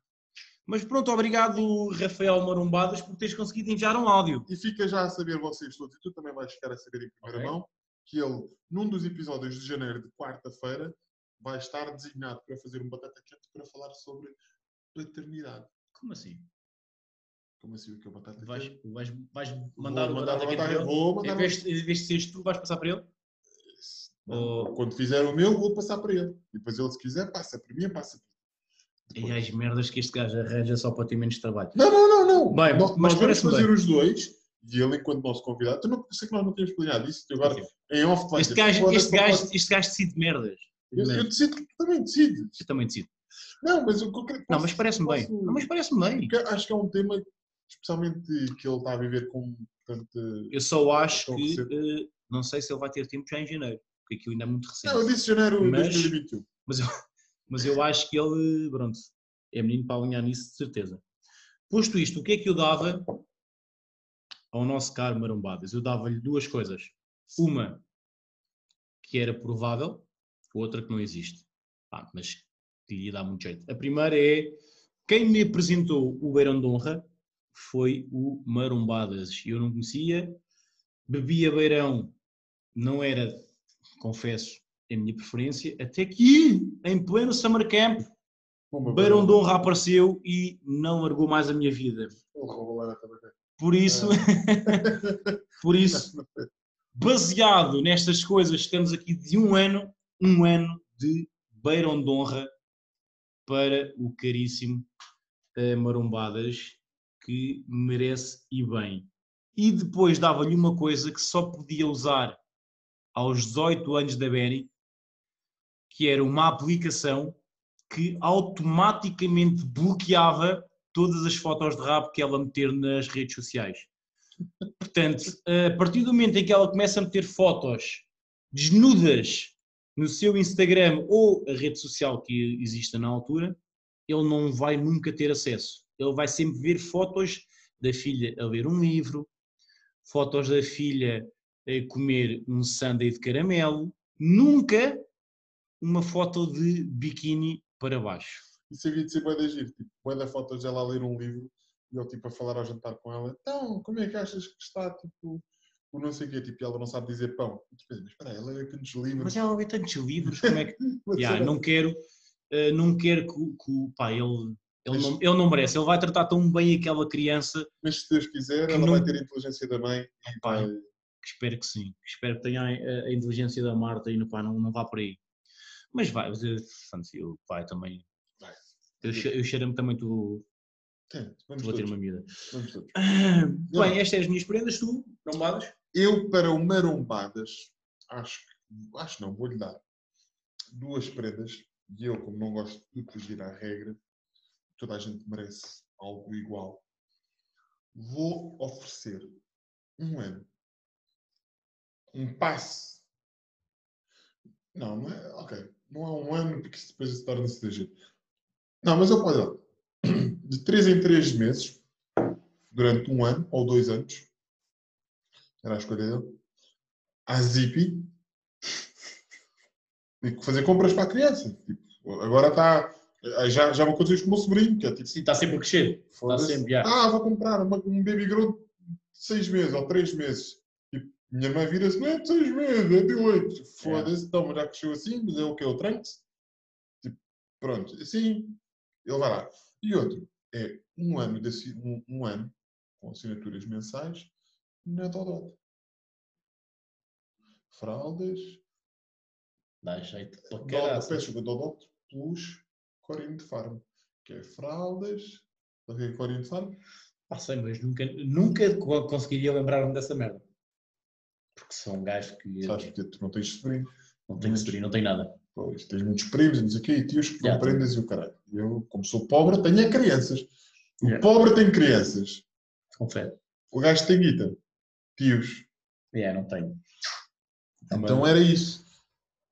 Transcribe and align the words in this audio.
Mas 0.67 0.85
pronto, 0.85 1.11
obrigado 1.11 1.89
Rafael 1.91 2.45
Marombadas 2.47 3.01
por 3.03 3.17
teres 3.17 3.35
conseguido 3.35 3.71
enviar 3.71 3.97
um 3.97 4.09
áudio. 4.09 4.45
E 4.49 4.57
fica 4.57 4.87
já 4.89 5.03
a 5.03 5.11
saber 5.11 5.39
vocês 5.39 5.77
todos, 5.77 5.97
e 5.97 6.01
tu 6.01 6.13
também 6.13 6.33
vais 6.35 6.53
ficar 6.53 6.73
a 6.73 6.77
saber 6.77 7.05
em 7.05 7.11
primeira 7.11 7.39
Ok. 7.39 7.51
mão, 7.51 7.69
que 8.07 8.19
ele, 8.19 8.49
num 8.71 8.89
dos 8.89 9.05
episódios 9.05 9.61
de 9.61 9.67
janeiro 9.67 10.03
de 10.03 10.11
quarta-feira, 10.11 10.95
vai 11.41 11.59
estar 11.59 11.91
designado 11.91 12.43
para 12.47 12.59
fazer 12.59 12.83
um 12.83 12.89
batata 12.89 13.21
quente 13.27 13.49
para 13.53 13.65
falar 13.67 13.93
sobre 13.95 14.31
paternidade. 14.95 15.67
Como 15.93 16.13
assim? 16.13 16.39
Como 17.61 17.75
assim 17.75 17.93
o 17.93 17.99
que 17.99 18.09
é 18.09 18.11
batata 18.11 18.45
Vais, 18.47 18.71
vais, 18.85 19.13
vais 19.33 19.55
mandar 19.77 20.07
Vou 20.09 20.17
o 20.17 20.21
batata 20.21 20.47
quente 20.47 20.57
para 20.57 20.73
ele? 20.73 21.33
Em 21.33 21.37
vez, 21.37 21.67
em 21.67 21.85
vez 21.85 21.99
de 21.99 22.05
seres 22.07 22.31
tu, 22.31 22.43
vais 22.43 22.59
passar 22.59 22.77
para 22.77 22.89
ele? 22.91 23.03
Ou- 24.29 24.75
Quando 24.75 24.95
fizer 24.95 25.25
o 25.25 25.35
meu, 25.35 25.59
vou 25.59 25.75
passar 25.75 25.99
para 25.99 26.13
ele. 26.15 26.35
E 26.55 26.59
depois 26.59 26.79
ele, 26.79 26.91
se 26.93 26.99
quiser, 26.99 27.33
passa 27.33 27.59
para 27.59 27.75
mim, 27.75 27.89
passa 27.91 28.19
para 29.13 29.21
E 29.21 29.33
as 29.33 29.51
merdas 29.51 29.89
que 29.91 30.01
este 30.01 30.13
gajo 30.13 30.39
arranja 30.39 30.77
só 30.77 30.91
para 30.91 31.07
ter 31.07 31.17
menos 31.17 31.39
trabalho. 31.39 31.71
Não, 31.75 31.91
não, 31.91 32.09
não, 32.09 32.27
não. 32.27 32.55
Bem, 32.55 32.75
mas 32.79 32.97
nós 32.97 33.15
vamos 33.15 33.41
fazer 33.41 33.65
bem. 33.65 33.73
os 33.75 33.87
dois 33.87 34.37
e 34.71 34.83
ele, 34.83 34.97
enquanto 34.97 35.23
nosso 35.25 35.43
convidado, 35.43 35.81
eu 35.85 35.89
não 35.91 36.05
sei 36.13 36.29
que 36.29 36.35
nós 36.35 36.45
não 36.45 36.53
temos 36.53 36.73
planeado 36.75 37.09
isso. 37.09 37.25
Agora, 37.33 37.55
Ok. 37.55 37.65
em 37.93 38.05
off, 38.05 38.31
vai 38.31 38.43
Este 38.43 38.55
gajo, 38.55 38.81
"Foda-se, 38.81 38.97
este, 38.99 39.17
gajo, 39.17 39.39
pode-" 39.39 39.57
este 39.57 39.71
gajo 39.71 39.89
decide 39.89 40.19
merdas. 40.19 40.59
Eu, 40.93 41.05
eu 41.11 41.25
decido 41.25 41.57
que 41.57 41.67
também 41.79 42.03
decides. 42.03 42.61
eu 42.61 42.67
também 42.67 42.87
decido. 42.87 43.09
Não, 43.63 43.85
mas 43.87 44.03
o 44.03 44.13
que 44.13 44.19
eu 44.19 44.25
quero. 44.27 44.45
Não, 44.51 44.61
mas 44.61 44.73
parece-me 44.75 45.09
bem. 45.09 45.27
posso- 45.27 45.43
Não, 45.45 45.53
mas 45.55 45.65
parece-me 45.67 46.01
bem. 46.01 46.21
porque 46.29 46.37
acho 46.37 46.67
que 46.67 46.73
é 46.73 46.77
um 46.77 46.89
tema, 46.89 47.23
especialmente 47.69 48.27
que 48.57 48.67
ele 48.69 48.77
está 48.77 48.93
a 48.93 48.97
viver 48.97 49.29
com 49.29 49.55
tanta. 49.85 50.19
Eu 50.51 50.61
só 50.61 50.91
acho 50.93 51.35
que 51.37 51.61
eh, 51.61 52.09
não 52.31 52.43
sei 52.43 52.61
se 52.63 52.73
ele 52.73 52.81
vai 52.81 52.91
ter 52.91 53.07
tempo 53.07 53.27
já 53.29 53.39
em 53.41 53.47
janeiro, 53.47 53.81
porque 54.03 54.17
aquilo 54.17 54.33
ainda 54.33 54.45
é 54.45 54.47
muito 54.47 54.69
recente. 54.69 54.95
Não, 54.95 55.01
eu 55.03 55.07
disse 55.09 55.27
janeiro 55.27 55.63
de 55.63 55.71
Mas- 55.71 55.89
2021. 55.89 56.45
Mas 56.67 56.79
eu, 56.81 56.87
mas 57.49 57.65
eu 57.65 57.83
acho 57.83 58.11
que 58.11 58.19
ele, 58.19 58.71
pronto, 58.71 58.99
é 59.55 59.63
menino 59.63 59.87
para 59.87 59.97
alinhar 59.97 60.23
nisso, 60.23 60.51
de 60.51 60.57
certeza. 60.57 61.03
Posto 61.71 61.99
isto, 61.99 62.21
o 62.21 62.23
que 62.23 62.33
é 62.33 62.39
que 62.39 62.49
eu 62.49 62.55
dava 62.55 63.05
ao 64.51 64.65
nosso 64.65 64.93
caro 64.95 65.19
Marombadas? 65.21 65.73
Eu 65.73 65.81
dava-lhe 65.83 66.21
duas 66.21 66.47
coisas. 66.47 66.83
Uma, 67.39 67.83
que 69.03 69.19
era 69.19 69.33
provável, 69.39 70.05
outra 70.55 70.83
que 70.83 70.91
não 70.91 71.01
existe. 71.01 71.47
Pá, 71.91 72.11
mas 72.15 72.35
que 72.87 72.95
lhe 72.95 73.13
dar 73.13 73.25
muito 73.25 73.43
jeito. 73.43 73.71
A 73.71 73.75
primeira 73.75 74.19
é, 74.19 74.51
quem 75.07 75.29
me 75.29 75.43
apresentou 75.43 76.19
o 76.23 76.33
Beirão 76.33 76.61
de 76.61 76.67
Honra 76.67 77.05
foi 77.71 78.09
o 78.13 78.43
Marombadas. 78.47 79.43
Eu 79.45 79.61
não 79.61 79.71
conhecia, 79.71 80.35
bebia 81.07 81.51
Beirão, 81.51 82.13
não 82.75 83.03
era, 83.03 83.35
confesso, 84.01 84.61
a 84.91 84.97
minha 84.97 85.15
preferência, 85.15 85.77
até 85.81 86.07
que 86.07 86.63
em 86.85 87.05
pleno 87.05 87.33
Summer 87.33 87.69
Camp, 87.69 88.01
Uma 88.73 88.95
Beirão 88.95 89.27
de 89.27 89.33
Honra 89.33 89.57
apareceu 89.57 90.21
e 90.25 90.59
não 90.63 91.03
largou 91.03 91.27
mais 91.27 91.51
a 91.51 91.55
minha 91.55 91.71
vida. 91.71 92.09
Por 93.59 93.75
isso, 93.75 94.07
por 95.61 95.75
isso, 95.75 96.25
baseado 96.95 97.83
nestas 97.83 98.25
coisas, 98.25 98.61
estamos 98.61 98.93
aqui 98.93 99.15
de 99.15 99.37
um 99.37 99.55
ano, 99.55 99.93
um 100.23 100.45
ano 100.45 100.81
de 100.97 101.29
Beirão 101.51 102.03
de 102.03 102.09
Honra 102.09 102.49
para 103.45 103.93
o 103.97 104.15
caríssimo 104.15 104.85
eh, 105.57 105.75
Marombadas, 105.75 106.78
que 107.29 107.63
merece 107.69 108.41
e 108.51 108.65
bem. 108.65 109.07
E 109.55 109.71
depois 109.71 110.19
dava-lhe 110.19 110.55
uma 110.55 110.75
coisa 110.75 111.13
que 111.13 111.21
só 111.21 111.43
podia 111.43 111.87
usar 111.87 112.35
aos 113.15 113.45
18 113.45 113.97
anos 113.97 114.17
da 114.17 114.31
Benny, 114.31 114.71
que 115.91 116.09
era 116.09 116.25
uma 116.25 116.49
aplicação 116.49 117.37
que 117.93 118.17
automaticamente 118.23 119.63
bloqueava 119.63 120.65
todas 120.95 121.27
as 121.27 121.37
fotos 121.37 121.77
de 121.77 121.83
rabo 121.83 122.11
que 122.13 122.23
ela 122.23 122.43
meter 122.43 122.73
nas 122.73 123.09
redes 123.09 123.35
sociais. 123.35 123.79
Portanto, 124.79 125.25
a 125.47 125.77
partir 125.77 126.05
do 126.05 126.15
momento 126.15 126.39
em 126.39 126.47
que 126.47 126.53
ela 126.53 126.71
começa 126.71 126.99
a 126.99 127.03
meter 127.03 127.25
fotos 127.25 128.05
desnudas 128.51 129.55
no 129.95 130.09
seu 130.09 130.35
Instagram 130.35 131.05
ou 131.11 131.45
a 131.47 131.53
rede 131.53 131.79
social 131.79 132.23
que 132.23 132.57
exista 132.63 132.99
na 132.99 133.09
altura, 133.09 133.55
ele 134.09 134.27
não 134.27 134.51
vai 134.51 134.79
nunca 134.79 135.15
ter 135.15 135.31
acesso. 135.31 135.87
Ele 135.99 136.13
vai 136.15 136.29
sempre 136.29 136.59
ver 136.61 136.79
fotos 136.79 137.47
da 137.81 137.93
filha 137.93 138.35
a 138.39 138.45
ler 138.47 138.67
um 138.67 138.81
livro, 138.81 139.29
fotos 140.05 140.49
da 140.49 140.63
filha 140.63 141.27
a 141.67 141.87
comer 141.89 142.43
um 142.49 142.63
sundae 142.63 143.11
de 143.11 143.19
caramelo, 143.21 143.93
nunca 144.19 144.99
uma 145.81 146.03
foto 146.03 146.51
de 146.53 146.83
biquíni 146.85 147.63
para 147.79 148.01
baixo. 148.01 148.43
Isso 148.71 148.89
havia 148.89 149.05
de 149.05 149.13
ser 149.13 149.23
da 149.23 149.49
giro. 149.49 149.67
Tipo, 149.73 149.91
bué 150.05 150.15
da 150.17 150.27
fotos 150.27 150.63
dela 150.63 150.81
a 150.81 150.87
ler 150.89 151.03
um 151.03 151.19
livro 151.19 151.51
e 151.93 151.99
ele 151.99 152.09
tipo 152.09 152.29
a 152.29 152.31
falar 152.31 152.57
ao 152.57 152.65
jantar 152.65 152.95
com 152.97 153.13
ela. 153.13 153.37
Então, 153.41 153.81
como 153.83 154.01
é 154.01 154.09
que 154.09 154.17
achas 154.17 154.47
que 154.47 154.63
está, 154.63 154.91
tipo, 154.95 155.43
o 155.93 155.99
não 155.99 156.13
sei 156.13 156.27
o 156.27 156.31
quê? 156.31 156.41
Tipo, 156.43 156.63
e 156.63 156.65
ela 156.67 156.79
não 156.79 156.87
sabe 156.87 157.07
dizer 157.07 157.35
pão. 157.37 157.61
E 157.73 157.77
depois, 157.77 158.01
mas 158.03 158.11
espera, 158.11 158.31
ela 158.31 158.53
lê 158.53 158.67
tantos 158.67 158.95
livros. 158.95 159.25
Mas 159.25 159.37
ela 159.37 159.55
lê 159.57 159.65
tantos 159.67 159.95
livros, 159.97 160.41
como 160.41 160.59
é 160.59 160.65
que. 160.67 160.77
Será- 161.17 161.45
não 161.45 161.59
quero, 161.61 161.95
eh, 162.51 162.73
não 162.73 162.97
quero 162.97 163.27
que, 163.27 163.41
o- 163.41 163.57
que 163.57 163.71
o- 163.71 163.93
pá, 163.97 164.13
ele, 164.13 164.55
ele, 164.89 164.97
Mas- 164.97 165.03
não, 165.03 165.19
ele 165.21 165.37
não 165.37 165.51
merece. 165.51 165.79
Ele 165.79 165.85
vai 165.85 165.99
tratar 165.99 166.27
tão 166.27 166.51
bem 166.51 166.77
aquela 166.77 167.09
criança 167.09 167.67
Mas 167.83 168.03
se 168.03 168.09
Deus 168.11 168.27
quiser, 168.27 168.71
ela 168.71 168.79
não- 168.79 168.93
vai 168.93 169.03
ter 169.05 169.17
a 169.17 169.23
inteligência 169.23 169.69
da 169.69 169.79
mãe 169.79 170.01
e 170.01 170.39
vai. 170.43 170.67
que 170.67 171.29
espero 171.29 171.59
que 171.59 171.67
sim. 171.67 171.95
Espero 172.07 172.37
que 172.37 172.43
tenha 172.43 172.63
a, 172.63 173.13
inteligência 173.13 173.63
da 173.63 173.75
Marta 173.75 174.11
e 174.11 174.29
pá, 174.29 174.43
não, 174.43 174.59
não 174.59 174.73
vá 174.73 174.85
por 174.85 174.99
aí. 174.99 175.19
Mas 175.93 176.11
vai, 176.11 176.29
mas 176.29 176.43
eu, 176.43 177.39
pai, 177.47 177.65
também. 177.67 178.05
Vai. 178.41 178.55
Eu, 179.03 179.11
eu 179.11 179.45
cheiro-me 179.45 179.75
também, 179.75 179.97
tu 179.97 180.45
Tem, 181.09 181.35
vamos 181.49 181.63
vou 181.63 181.73
ter 181.73 181.85
uma 181.85 181.97
miúda. 181.97 182.25
Vamos 182.53 182.73
todos. 182.73 182.91
Ah. 182.95 183.47
Bem, 183.47 183.99
estas 183.99 184.11
são 184.11 184.21
as 184.21 184.27
minhas 184.27 184.45
prendas, 184.45 184.79
tu, 184.79 185.05
não 185.25 185.39
badas? 185.39 185.73
Eu, 185.95 186.29
para 186.31 186.51
o 186.51 186.65
Marombadas, 186.65 187.73
acho 188.11 188.39
que. 188.39 188.99
Acho 188.99 189.23
não, 189.23 189.35
vou-lhe 189.35 189.57
dar 189.57 189.75
duas 190.73 191.09
prendas. 191.09 191.65
E 191.99 192.05
eu, 192.05 192.21
como 192.21 192.37
não 192.37 192.53
gosto 192.53 192.85
de 192.95 193.03
fugir 193.11 193.41
à 193.41 193.51
regra, 193.57 193.97
toda 194.79 194.97
a 194.97 194.99
gente 194.99 195.29
merece 195.29 195.83
algo 195.99 196.35
igual. 196.35 196.83
Vou 197.95 198.57
oferecer 198.61 199.29
um 199.99 200.21
ano. 200.21 200.47
Um 202.15 202.33
passe. 202.35 203.03
Não, 204.75 204.97
não 204.97 205.13
é. 205.13 205.35
Ok. 205.35 205.75
Não 205.91 206.07
é 206.07 206.11
um 206.11 206.35
ano, 206.35 206.63
porque 206.63 206.79
depois 206.87 207.11
se 207.11 207.25
torna-se 207.25 207.71
jeito. 207.71 207.95
Não, 208.83 208.97
mas 208.97 209.11
eu 209.11 209.23
posso. 209.23 209.61
De 210.45 210.65
3 210.65 210.87
em 210.87 211.01
3 211.01 211.33
meses, 211.33 211.83
durante 212.71 213.11
um 213.11 213.25
ano 213.25 213.47
ou 213.51 213.67
dois 213.67 213.89
anos, 213.89 214.29
era 215.65 215.75
a 215.75 215.79
escolha 215.79 216.07
dele, 216.07 216.39
à 217.27 217.41
Zippy, 217.43 218.03
e 220.23 220.43
fazer 220.43 220.65
compras 220.65 220.93
para 220.93 221.03
a 221.03 221.09
criança. 221.09 221.51
Tipo, 221.67 222.21
agora 222.21 222.49
está. 222.49 222.98
Já, 223.51 223.73
já 223.73 223.85
me 223.85 223.91
aconteceu 223.93 224.15
isto 224.15 224.25
com 224.25 224.31
o 224.31 224.35
meu 224.35 224.43
sobrinho, 224.43 224.79
que 224.79 224.87
é 224.87 224.95
tipo. 224.95 225.09
Sim, 225.09 225.21
está 225.21 225.35
sempre 225.35 225.57
a 225.57 225.59
crescer. 225.59 226.05
Está 226.11 226.39
sempre, 226.39 226.71
já. 226.73 226.83
Ah, 226.87 227.11
vou 227.11 227.21
comprar 227.21 227.61
uma- 227.63 227.79
um 227.79 228.03
baby 228.05 228.27
grow 228.27 228.53
de 228.53 228.97
6 229.13 229.49
meses 229.49 229.75
ou 229.75 229.87
3 229.89 230.15
meses. 230.15 230.63
Tipo, 230.91 231.13
minha 231.31 231.51
mãe 231.53 231.67
vira-se, 231.67 231.99
não 231.99 232.07
é 232.07 232.21
de 232.21 232.29
6 232.29 232.55
meses, 232.55 232.93
é 232.93 233.03
de 233.03 233.15
8. 233.15 233.65
Foda-se, 233.79 234.25
então, 234.27 234.47
mas 234.47 234.57
já 234.57 234.67
cresceu 234.69 234.93
assim, 234.93 235.23
mas 235.25 235.37
é 235.37 235.43
o 235.45 235.57
que? 235.57 235.65
O 235.65 235.77
tranque-se? 235.77 236.21
Tipo, 237.03 237.17
pronto, 237.61 237.95
assim, 238.01 238.57
ele 239.05 239.19
vai 239.19 239.31
lá. 239.31 239.51
E 239.83 239.95
outro, 239.97 240.29
é 240.55 240.79
um 240.97 241.19
ano, 241.19 241.41
de, 241.41 241.49
um, 241.85 242.05
um 242.09 242.25
ano 242.25 242.53
com 243.01 243.11
assinaturas 243.11 243.67
mensais 243.67 244.31
na 244.87 245.09
Dodot. 245.09 245.57
Fraldas, 247.79 248.39
Dá 249.83 250.01
jeito 250.01 250.41
para 250.49 250.65
caralho. 250.67 251.09
peço 251.09 251.33
Dodot 251.33 251.89
Plus 252.11 252.65
Corinne 253.09 253.37
de 253.39 253.45
Farm. 253.45 253.79
Que 254.25 254.35
é 254.35 254.43
fraldas, 254.43 255.23
sabe 255.87 256.05
o 256.05 256.07
que 256.09 256.15
é 256.15 256.17
Corinne 256.17 256.43
de 256.43 256.49
Farm? 256.49 256.71
Ah, 257.31 257.39
sei, 257.39 257.57
mas 257.57 257.83
nunca, 257.83 258.05
nunca 258.25 258.77
co- 258.77 259.07
conseguiria 259.07 259.53
lembrar-me 259.53 259.93
dessa 259.95 260.15
merda. 260.15 260.41
Porque 261.55 261.73
sou 261.75 261.95
um 261.97 262.05
gajo 262.05 262.37
que 262.39 262.63
Sabes 262.65 262.85
porque 262.87 263.05
tu 263.05 263.19
não 263.23 263.31
tens 263.31 263.49
sobrinho. 263.55 263.87
não 264.29 264.39
tem 264.39 264.55
sobrinho, 264.55 264.83
não 264.83 264.91
tem 264.91 265.03
nada. 265.03 265.35
Pois, 265.55 265.87
tens 265.87 266.03
muitos 266.03 266.25
primos 266.25 266.61
não 266.63 266.69
sei 266.69 266.79
o 266.81 266.83
quê, 266.83 266.93
e 266.99 267.07
tios 267.07 267.31
que 267.31 267.43
não 267.43 267.59
prendas 267.59 267.95
e 267.95 267.99
o 267.99 268.07
caralho. 268.07 268.35
Eu, 268.53 268.87
como 268.91 269.05
sou 269.05 269.27
pobre, 269.27 269.61
tenho 269.63 269.81
é 269.81 269.91
crianças. 269.91 270.41
O 271.03 271.09
Já. 271.09 271.19
pobre 271.21 271.55
tem 271.55 271.73
crianças. 271.73 272.45
Confere. 272.97 273.33
O 273.71 273.81
gajo 273.81 274.07
tem 274.07 274.21
guita. 274.21 274.57
Tios. 275.17 275.65
É, 276.13 276.33
não 276.33 276.45
tenho. 276.47 276.79
Então 277.93 278.27
era 278.27 278.39
isso. 278.41 278.85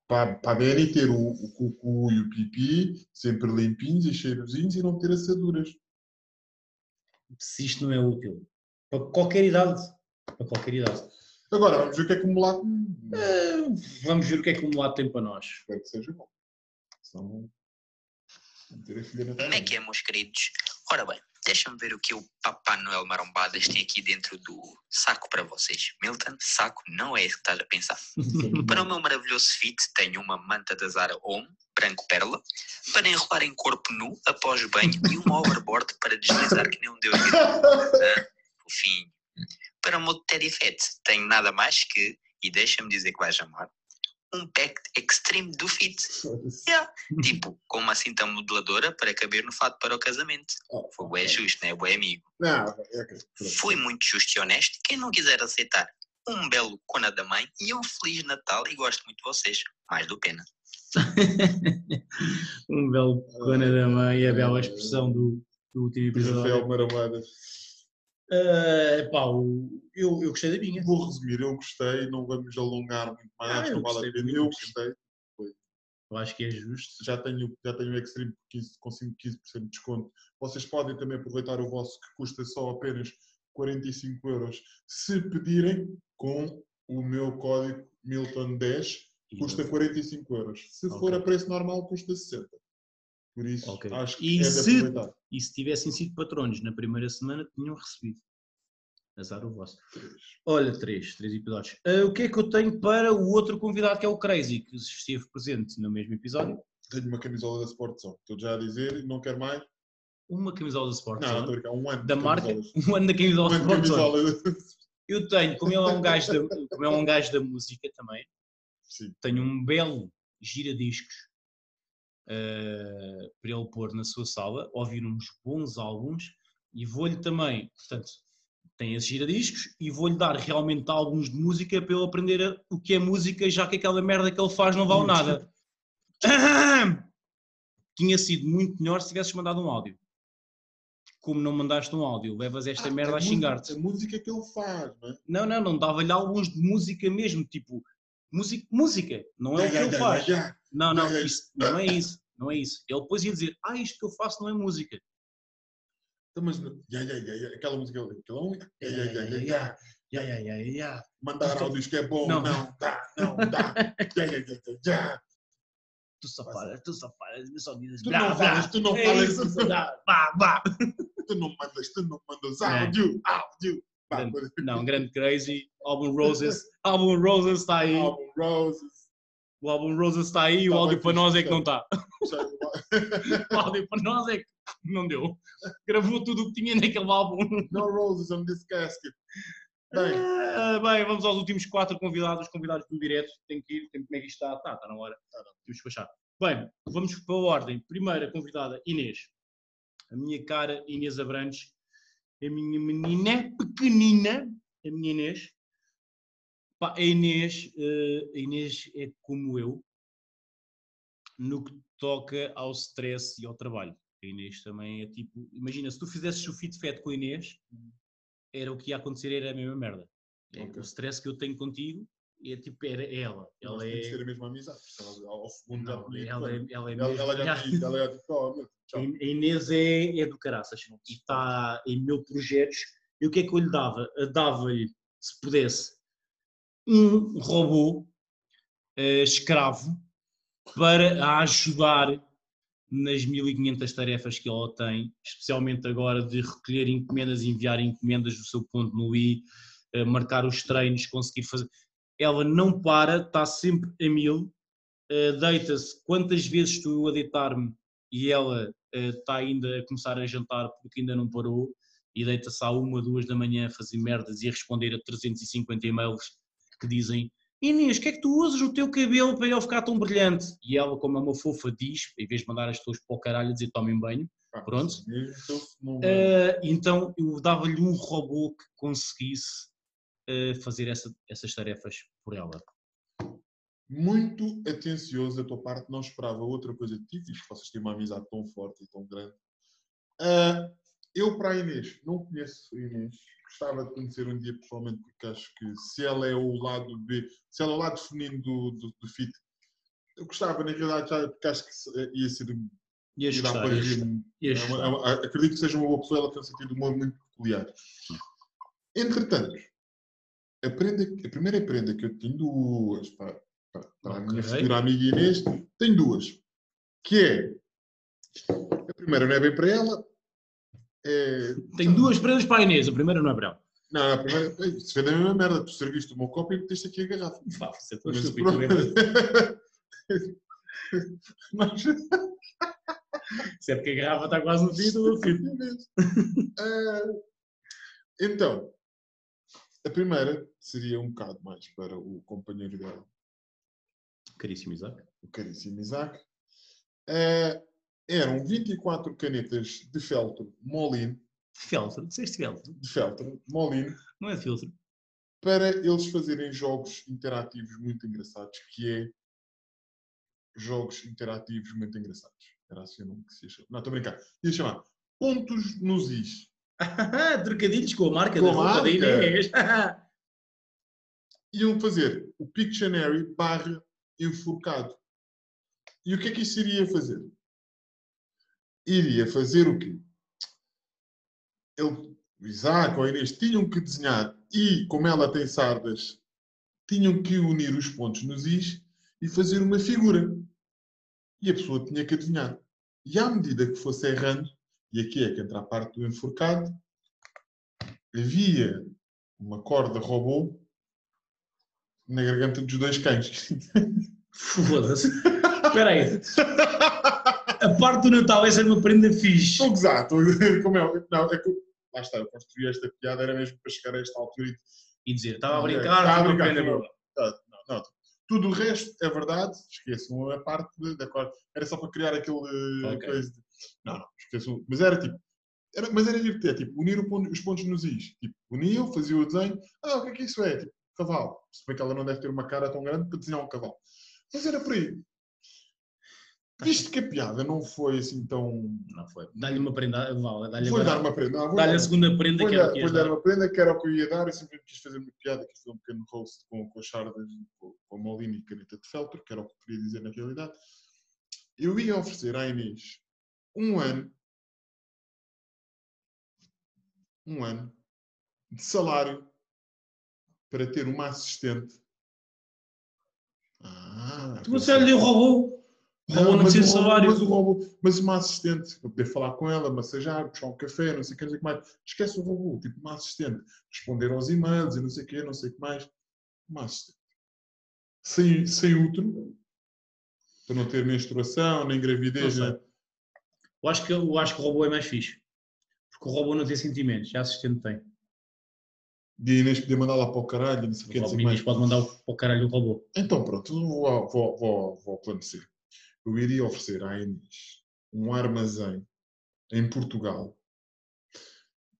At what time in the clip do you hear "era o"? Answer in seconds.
218.53-218.77, 443.61-443.81, 449.35-449.45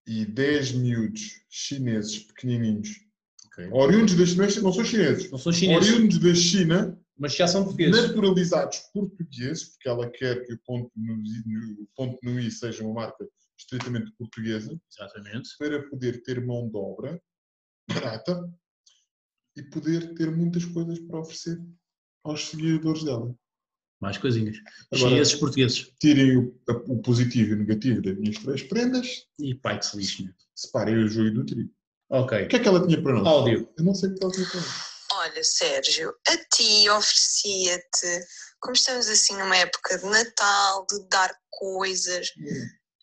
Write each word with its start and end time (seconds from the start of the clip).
e 0.05 0.25
10 0.25 0.71
miúdos 0.73 1.41
chineses 1.49 2.19
pequenininhos, 2.19 2.89
Ok. 3.47 3.69
oriundos 3.71 4.15
da 4.15 4.25
China, 4.25 4.47
não 4.63 4.71
são 4.73 4.83
chineses, 4.85 5.31
Não 5.31 5.37
são 5.37 5.51
chineses, 5.51 5.89
oriundos 5.93 6.19
da 6.19 6.33
China, 6.33 6.99
mas 7.17 7.35
já 7.35 7.47
são 7.47 7.63
portugueses. 7.65 8.07
naturalizados 8.07 8.79
portugueses, 8.93 9.63
porque 9.65 9.89
ela 9.89 10.09
quer 10.09 10.45
que 10.45 10.53
o 10.53 10.59
ponto 10.65 10.91
no, 10.95 11.13
i- 11.23 11.81
o 11.81 11.87
ponto 11.95 12.17
no 12.23 12.39
i 12.39 12.49
seja 12.49 12.83
uma 12.83 12.93
marca 12.93 13.27
estritamente 13.57 14.11
portuguesa, 14.17 14.79
Exatamente. 14.91 15.49
para 15.59 15.87
poder 15.89 16.21
ter 16.23 16.43
mão 16.45 16.69
de 16.69 16.77
obra 16.77 17.21
barata 17.89 18.49
e 19.55 19.63
poder 19.63 20.13
ter 20.15 20.29
muitas 20.31 20.65
coisas 20.65 20.99
para 20.99 21.19
oferecer 21.19 21.57
aos 22.23 22.47
seguidores 22.49 23.03
dela. 23.03 23.33
Mais 23.99 24.17
coisinhas. 24.17 24.57
Agora- 24.93 25.09
Chineses 25.09 25.35
portugueses. 25.35 25.91
tirem 25.99 26.37
o, 26.37 26.61
o 26.87 27.01
positivo 27.01 27.51
e 27.51 27.53
o 27.53 27.57
negativo 27.57 28.01
das 28.01 28.15
minhas 28.17 28.37
três 28.43 28.61
prendas, 28.63 29.25
E 29.39 29.55
pai 29.55 29.79
que 29.79 29.85
se 29.85 29.97
lixe. 29.97 30.29
separem 30.55 30.95
o 31.03 31.07
joio 31.07 31.33
do 31.33 31.45
trigo. 31.45 31.71
Ok. 32.09 32.43
O 32.45 32.47
que 32.47 32.55
é 32.55 32.59
que 32.59 32.67
ela 32.67 32.85
tinha 32.85 33.01
para 33.01 33.13
nós? 33.13 33.27
Áudio. 33.27 33.73
Eu 33.77 33.83
não 33.83 33.95
sei 33.95 34.09
o 34.09 34.15
que 34.15 34.23
ela 34.23 34.31
tinha 34.33 34.47
para 34.47 34.59
nós. 34.61 34.87
Olha, 35.13 35.43
Sérgio, 35.43 36.13
a 36.27 36.37
ti 36.37 36.87
oferecia-te, 36.89 38.25
como 38.59 38.75
estamos 38.75 39.07
assim 39.07 39.33
numa 39.35 39.55
época 39.57 39.97
de 39.97 40.05
Natal, 40.05 40.85
de 40.89 41.07
dar 41.09 41.33
coisas. 41.49 42.31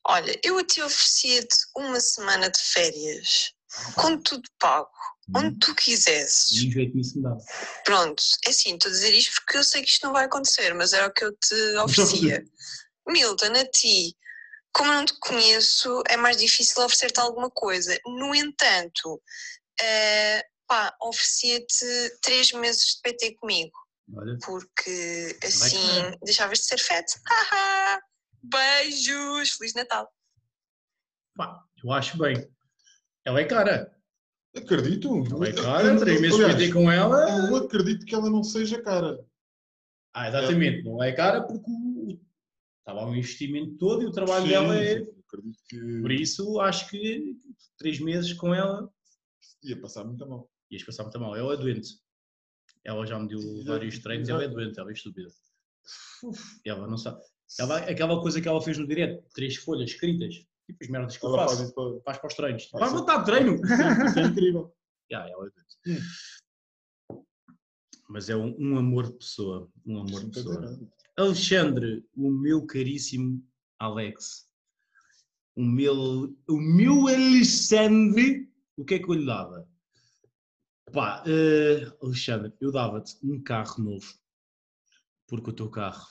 Olha, 0.06 0.38
eu 0.44 0.58
a 0.58 0.64
ti 0.64 0.80
oferecia-te 0.80 1.56
uma 1.76 1.98
semana 1.98 2.48
de 2.50 2.60
férias, 2.60 3.52
com 3.94 4.18
tudo 4.18 4.48
pago, 4.58 4.90
onde 5.34 5.58
tu 5.58 5.74
quisesses. 5.74 6.62
Nem 6.62 6.70
jeito 6.70 6.96
nisso 6.96 7.16
me 7.16 7.24
dá. 7.24 7.36
Pronto, 7.84 8.22
é 8.46 8.50
assim, 8.50 8.74
estou 8.74 8.90
a 8.90 8.92
dizer 8.92 9.14
isto 9.14 9.32
porque 9.34 9.58
eu 9.58 9.64
sei 9.64 9.82
que 9.82 9.88
isto 9.88 10.04
não 10.04 10.12
vai 10.12 10.24
acontecer, 10.24 10.74
mas 10.74 10.92
era 10.92 11.06
o 11.06 11.12
que 11.12 11.24
eu 11.24 11.32
te 11.32 11.54
oferecia. 11.78 12.44
Milton, 13.06 13.52
a 13.52 13.64
ti, 13.66 14.16
como 14.72 14.90
eu 14.90 14.94
não 14.96 15.04
te 15.04 15.14
conheço, 15.20 16.02
é 16.08 16.16
mais 16.16 16.36
difícil 16.36 16.82
oferecer-te 16.82 17.20
alguma 17.20 17.50
coisa. 17.50 17.98
No 18.06 18.34
entanto, 18.34 19.22
eh, 19.80 20.44
pá, 20.66 20.94
oferecia-te 21.00 22.18
três 22.22 22.52
meses 22.52 22.96
de 22.96 23.02
PT 23.02 23.34
comigo, 23.36 23.72
Olha. 24.14 24.38
porque 24.44 25.38
assim 25.44 26.10
que 26.18 26.24
deixavas 26.24 26.58
de 26.58 26.64
ser 26.64 26.78
fete. 26.78 27.14
Haha! 27.26 28.00
Beijos! 28.42 29.50
Feliz 29.52 29.74
Natal! 29.74 30.10
Pá, 31.36 31.62
eu 31.82 31.92
acho 31.92 32.16
bem. 32.18 32.53
Ela 33.24 33.40
é 33.40 33.44
cara. 33.44 33.94
Acredito. 34.56 35.08
Ela 35.30 35.48
é 35.48 35.52
cara, 35.52 35.94
meses 35.94 36.34
aliás, 36.34 36.54
PT 36.56 36.72
com 36.72 36.90
ela. 36.90 37.48
Eu 37.48 37.56
acredito 37.56 38.04
que 38.06 38.14
ela 38.14 38.30
não 38.30 38.44
seja 38.44 38.80
cara. 38.82 39.18
Ah, 40.12 40.28
exatamente. 40.28 40.84
Não 40.84 41.02
é 41.02 41.12
cara 41.12 41.42
porque 41.42 41.68
o- 41.70 42.20
estava 42.78 43.04
um 43.06 43.14
investimento 43.16 43.76
todo 43.78 44.02
e 44.02 44.06
o 44.06 44.12
trabalho 44.12 44.44
Sim, 44.44 44.50
dela 44.50 44.76
é. 44.78 44.92
Acredito 45.26 45.58
que 45.68 46.00
Por 46.00 46.12
isso, 46.12 46.60
acho 46.60 46.88
que 46.88 47.36
três 47.78 47.98
meses 47.98 48.32
com 48.34 48.54
ela 48.54 48.88
ia 49.62 49.80
passar 49.80 50.04
muito 50.04 50.24
mal. 50.28 50.48
ias 50.70 50.84
passar 50.84 51.02
muito 51.02 51.18
mal. 51.18 51.34
Ela 51.36 51.54
é 51.54 51.56
doente. 51.56 51.98
Ela 52.84 53.04
já 53.06 53.18
me 53.18 53.26
deu 53.26 53.64
vários 53.64 53.98
treinos, 53.98 54.28
ela 54.28 54.44
é 54.44 54.48
doente, 54.48 54.78
ela 54.78 54.90
é 54.90 54.92
estúpida. 54.92 55.28
Ela 56.64 56.86
não 56.86 56.96
sabe. 56.96 57.20
Ela, 57.58 57.78
aquela 57.78 58.20
coisa 58.20 58.40
que 58.40 58.48
ela 58.48 58.60
fez 58.60 58.78
no 58.78 58.86
direto, 58.86 59.24
três 59.34 59.56
folhas 59.56 59.90
escritas, 59.90 60.46
tipo 60.66 60.82
as 60.82 60.88
merdas 60.90 61.16
que 61.16 61.24
eu 61.26 61.30
Ela 61.30 61.48
faço, 61.48 61.56
faz 61.58 61.72
para. 61.72 62.00
faz 62.02 62.18
para 62.18 62.26
os 62.28 62.34
treinos. 62.34 62.68
Vai 62.72 62.80
Vai 62.80 62.88
ser- 62.90 62.94
botar 62.96 63.22
treino! 63.24 63.54
Isso 63.54 64.18
é 64.18 64.22
incrível. 64.26 64.74
Já, 65.10 65.28
ela 65.28 65.46
é 65.46 65.50
doente. 65.50 66.02
Mas 68.08 68.28
é 68.28 68.36
um, 68.36 68.54
um 68.58 68.78
amor 68.78 69.06
de 69.06 69.14
pessoa. 69.18 69.70
Um 69.86 70.00
amor 70.00 70.24
de 70.24 70.30
pessoa. 70.30 70.78
Alexandre, 71.16 72.06
o 72.16 72.30
meu 72.30 72.66
caríssimo 72.66 73.42
Alex, 73.78 74.48
o 75.56 75.64
meu, 75.64 76.36
o 76.48 76.56
meu 76.60 77.06
Alexandre, 77.08 78.50
o 78.76 78.84
que 78.84 78.94
é 78.94 78.98
que 78.98 79.08
eu 79.08 79.14
lhe 79.14 79.26
dava? 79.26 79.68
Pá, 80.92 81.22
eh, 81.26 81.90
Alexandre, 82.02 82.52
eu 82.60 82.70
dava-te 82.72 83.16
um 83.22 83.42
carro 83.42 83.82
novo, 83.82 84.14
porque 85.28 85.50
o 85.50 85.52
teu 85.54 85.70
carro, 85.70 86.06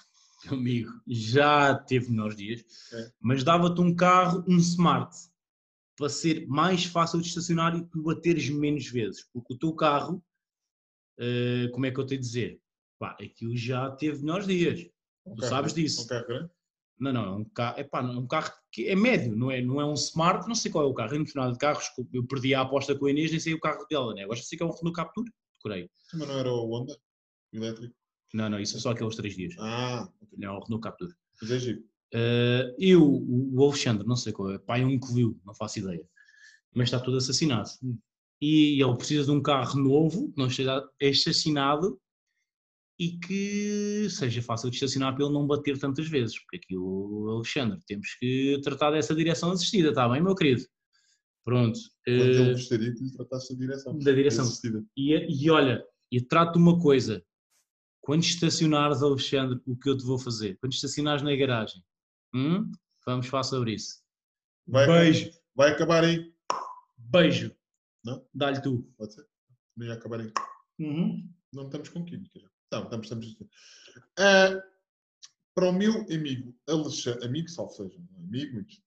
amigo, 0.51 0.91
já 1.07 1.75
teve 1.75 2.09
melhores 2.11 2.35
dias, 2.35 2.63
É. 2.93 3.11
mas 3.21 3.43
dava-te 3.43 3.79
um 3.81 3.95
carro, 3.95 4.43
um 4.47 4.57
Smart, 4.57 5.15
para 5.95 6.09
ser 6.09 6.47
mais 6.47 6.85
fácil 6.85 7.21
de 7.21 7.27
estacionar 7.27 7.75
e 7.77 7.85
tu 7.85 8.01
bateres 8.03 8.49
menos 8.49 8.87
vezes, 8.87 9.23
porque 9.31 9.53
o 9.53 9.57
teu 9.57 9.73
carro, 9.73 10.23
eh, 11.19 11.69
como 11.71 11.85
é 11.85 11.91
que 11.91 11.99
eu 11.99 12.05
tenho 12.05 12.19
a 12.19 12.21
dizer? 12.23 12.59
Pá, 12.99 13.11
aquilo 13.21 13.55
já 13.55 13.89
teve 13.91 14.19
melhores 14.21 14.47
dias. 14.47 14.89
Um 15.25 15.35
Tu 15.35 15.41
carro- 15.41 15.49
sabes 15.53 15.73
disso. 15.73 16.03
Um 16.03 16.07
carro 16.07 16.27
grande? 16.27 16.49
Não, 16.99 17.11
não, 17.13 17.23
é 17.25 17.31
um 17.37 17.43
carro, 17.45 17.77
não, 18.03 18.13
é 18.13 18.17
um 18.19 18.27
carro 18.27 18.53
que 18.71 18.87
é 18.87 18.95
médio, 18.95 19.35
não 19.35 19.51
é, 19.51 19.61
não 19.61 19.81
é 19.81 19.85
um 19.85 19.93
smart, 19.93 20.47
não 20.47 20.55
sei 20.55 20.71
qual 20.71 20.85
é 20.85 20.87
o 20.87 20.93
carro. 20.93 21.13
Eu 21.15 21.19
não 21.19 21.25
nada 21.35 21.51
de 21.53 21.57
carros, 21.59 21.85
eu 22.13 22.25
perdi 22.25 22.53
a 22.55 22.61
aposta 22.61 22.97
com 22.97 23.05
a 23.07 23.11
Inês, 23.11 23.31
nem 23.31 23.39
sei 23.39 23.53
o 23.53 23.59
carro 23.59 23.85
dela, 23.89 24.13
né? 24.13 24.23
Agora 24.23 24.39
sei 24.39 24.57
que 24.57 24.63
é 24.63 24.67
um 24.67 24.71
Renault 24.71 24.93
Captur, 24.95 25.25
decorei. 25.53 25.89
Mas 26.13 26.27
não 26.27 26.39
era 26.39 26.51
o 26.51 26.69
Honda 26.71 26.97
elétrico? 27.51 27.95
Não, 28.33 28.49
não, 28.49 28.59
isso 28.59 28.77
é 28.77 28.79
só 28.79 28.91
aqueles 28.91 29.15
três 29.15 29.35
dias. 29.35 29.55
Ah, 29.59 30.09
ok. 30.21 30.37
Não, 30.37 30.55
é 30.55 30.57
o 30.57 30.59
Renault 30.63 30.81
Captur. 30.81 31.13
Mas 31.41 31.51
é 31.51 31.59
giro. 31.59 31.83
Eh, 32.13 32.75
eu, 32.77 33.03
o 33.03 33.63
Alexandre, 33.63 34.07
não 34.07 34.15
sei 34.15 34.31
qual 34.31 34.51
é, 34.51 34.59
pai 34.59 34.85
um 34.85 34.99
que 34.99 35.13
viu, 35.13 35.39
não 35.43 35.53
faço 35.55 35.79
ideia, 35.79 36.07
mas 36.73 36.87
está 36.87 36.99
todo 36.99 37.17
assassinado. 37.17 37.69
E 38.39 38.81
ele 38.83 38.95
precisa 38.95 39.25
de 39.25 39.31
um 39.31 39.41
carro 39.41 39.79
novo, 39.79 40.31
que 40.31 40.37
não 40.37 40.47
esteja 40.47 40.87
estacionado 40.99 41.99
e 42.99 43.17
que 43.17 44.07
seja 44.11 44.41
fácil 44.43 44.69
de 44.69 44.75
estacionar 44.75 45.15
para 45.15 45.25
ele 45.25 45.33
não 45.33 45.47
bater 45.47 45.79
tantas 45.79 46.07
vezes, 46.07 46.39
porque 46.39 46.57
aquilo, 46.57 47.29
Alexandre, 47.31 47.79
temos 47.87 48.13
que 48.19 48.59
tratar 48.63 48.91
dessa 48.91 49.15
direção 49.15 49.51
assistida, 49.51 49.89
está 49.89 50.07
bem, 50.07 50.21
meu 50.21 50.35
querido? 50.35 50.63
Pronto. 51.43 51.79
Quando 52.05 52.21
eh, 52.21 52.41
ele 52.41 52.51
gostaria 52.51 52.93
que 52.93 53.03
lhe 53.03 53.11
tratasse 53.11 53.53
da 53.53 53.59
direção. 53.59 53.97
da 53.97 54.11
direção. 54.11 54.45
Assistida. 54.45 54.85
E, 54.95 55.45
e 55.45 55.49
olha, 55.49 55.83
e 56.11 56.21
trato 56.21 56.57
uma 56.57 56.79
coisa. 56.79 57.23
Quando 58.03 58.21
estacionares, 58.21 59.01
Alexandre, 59.01 59.61
o 59.65 59.77
que 59.77 59.89
eu 59.89 59.97
te 59.97 60.03
vou 60.03 60.19
fazer? 60.19 60.57
Quando 60.59 60.73
estacionares 60.73 61.23
na 61.23 61.33
garagem, 61.33 61.81
hum? 62.35 62.69
vamos 63.05 63.27
falar 63.27 63.43
sobre 63.43 63.75
isso. 63.75 64.03
Vai, 64.67 64.85
Beijo. 64.85 65.31
Vai 65.55 65.71
acabar 65.71 66.03
aí. 66.03 66.33
Beijo. 66.97 67.55
Não? 68.03 68.27
Dá-lhe 68.33 68.61
tu. 68.61 68.83
Pode 68.97 69.13
ser? 69.13 69.25
Não 69.77 69.87
ia 69.87 69.93
acabar 69.93 70.19
aí. 70.19 70.29
Uhum. 70.79 71.33
Não 71.53 71.65
estamos 71.67 71.87
com 71.87 72.03
química 72.03 72.41
já. 72.41 72.49
Não, 72.73 72.83
estamos, 72.83 73.07
estamos. 73.07 73.37
Ah, 74.19 74.61
para 75.55 75.69
o 75.69 75.71
meu 75.71 76.01
amigo 76.11 76.53
Alexandre, 76.67 77.25
amigo, 77.25 77.47
salvo 77.47 77.71
seja, 77.71 77.97
é 78.17 78.19
amigo, 78.19 78.57
mas 78.57 78.81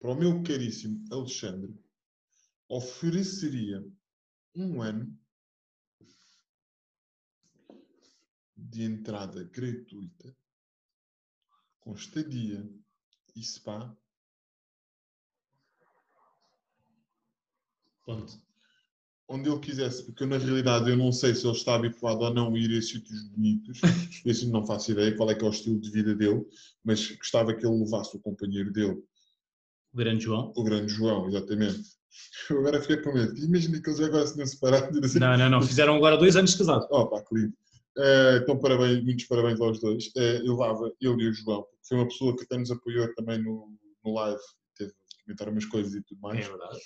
para 0.00 0.10
o 0.10 0.14
meu 0.14 0.42
caríssimo 0.42 1.04
Alexandre, 1.12 1.78
ofereceria 2.66 3.84
um 4.56 4.80
ano 4.80 5.18
de 8.56 8.82
entrada 8.84 9.44
gratuita 9.44 10.34
com 11.80 11.92
estadia 11.94 12.68
e 13.34 13.42
spa 13.42 13.96
Ponto. 18.04 18.32
onde 19.28 19.48
ele 19.48 19.60
quisesse, 19.60 20.04
porque 20.04 20.24
eu, 20.24 20.26
na 20.26 20.36
realidade 20.36 20.90
eu 20.90 20.96
não 20.96 21.12
sei 21.12 21.34
se 21.34 21.46
ele 21.46 21.56
está 21.56 21.76
habituado 21.76 22.20
ou 22.22 22.34
não 22.34 22.52
a 22.54 22.58
ir 22.58 22.76
a 22.76 22.82
sítios 22.82 23.22
bonitos, 23.28 23.80
isso 24.26 24.50
não 24.50 24.66
faço 24.66 24.90
ideia 24.92 25.16
qual 25.16 25.30
é 25.30 25.34
que 25.34 25.44
é 25.44 25.48
o 25.48 25.50
estilo 25.50 25.80
de 25.80 25.90
vida 25.90 26.14
dele, 26.14 26.44
mas 26.84 27.10
gostava 27.16 27.54
que 27.54 27.64
ele 27.64 27.78
levasse 27.78 28.16
o 28.16 28.20
companheiro 28.20 28.72
dele, 28.72 29.02
O 29.92 29.96
grande 29.96 30.24
João. 30.24 30.52
o 30.56 30.62
grande 30.64 30.92
João, 30.92 31.28
exatamente. 31.28 31.92
Eu 32.50 32.58
agora 32.58 32.80
fiquei 32.80 32.98
com 32.98 33.12
medo, 33.14 33.34
imagina 33.38 33.80
que 33.80 33.88
eles 33.88 34.00
agora 34.00 34.26
se 34.26 34.36
não 34.36 34.44
separaram 34.46 34.90
não 34.92 35.08
sei 35.08 35.20
Não, 35.20 35.38
não, 35.38 35.48
não. 35.48 35.62
Fizeram 35.66 35.94
agora 35.96 36.18
dois 36.18 36.36
anos 36.36 36.50
de 36.50 36.58
casado. 36.58 36.86
Oh, 36.90 37.06
pá, 37.06 37.22
que 37.24 37.34
lindo. 37.34 37.56
Eh, 37.98 38.38
então, 38.42 38.58
parabéns, 38.58 39.04
muitos 39.04 39.26
parabéns 39.26 39.60
aos 39.60 39.80
dois. 39.80 40.10
Eh, 40.16 40.38
eu 40.38 40.52
levava, 40.52 40.92
eu 41.00 41.18
e 41.18 41.28
o 41.28 41.32
João, 41.32 41.62
porque 41.62 41.86
foi 41.88 41.98
uma 41.98 42.08
pessoa 42.08 42.36
que 42.36 42.44
até 42.44 42.56
nos 42.56 42.70
apoiou 42.70 43.12
também 43.14 43.42
no, 43.42 43.68
no 44.04 44.14
live, 44.14 44.40
teve 44.76 44.90
a 44.90 45.24
comentar 45.24 45.48
umas 45.48 45.66
coisas 45.66 45.94
e 45.94 46.02
tudo 46.02 46.20
mais. 46.20 46.46
É 46.46 46.48
verdade. 46.48 46.78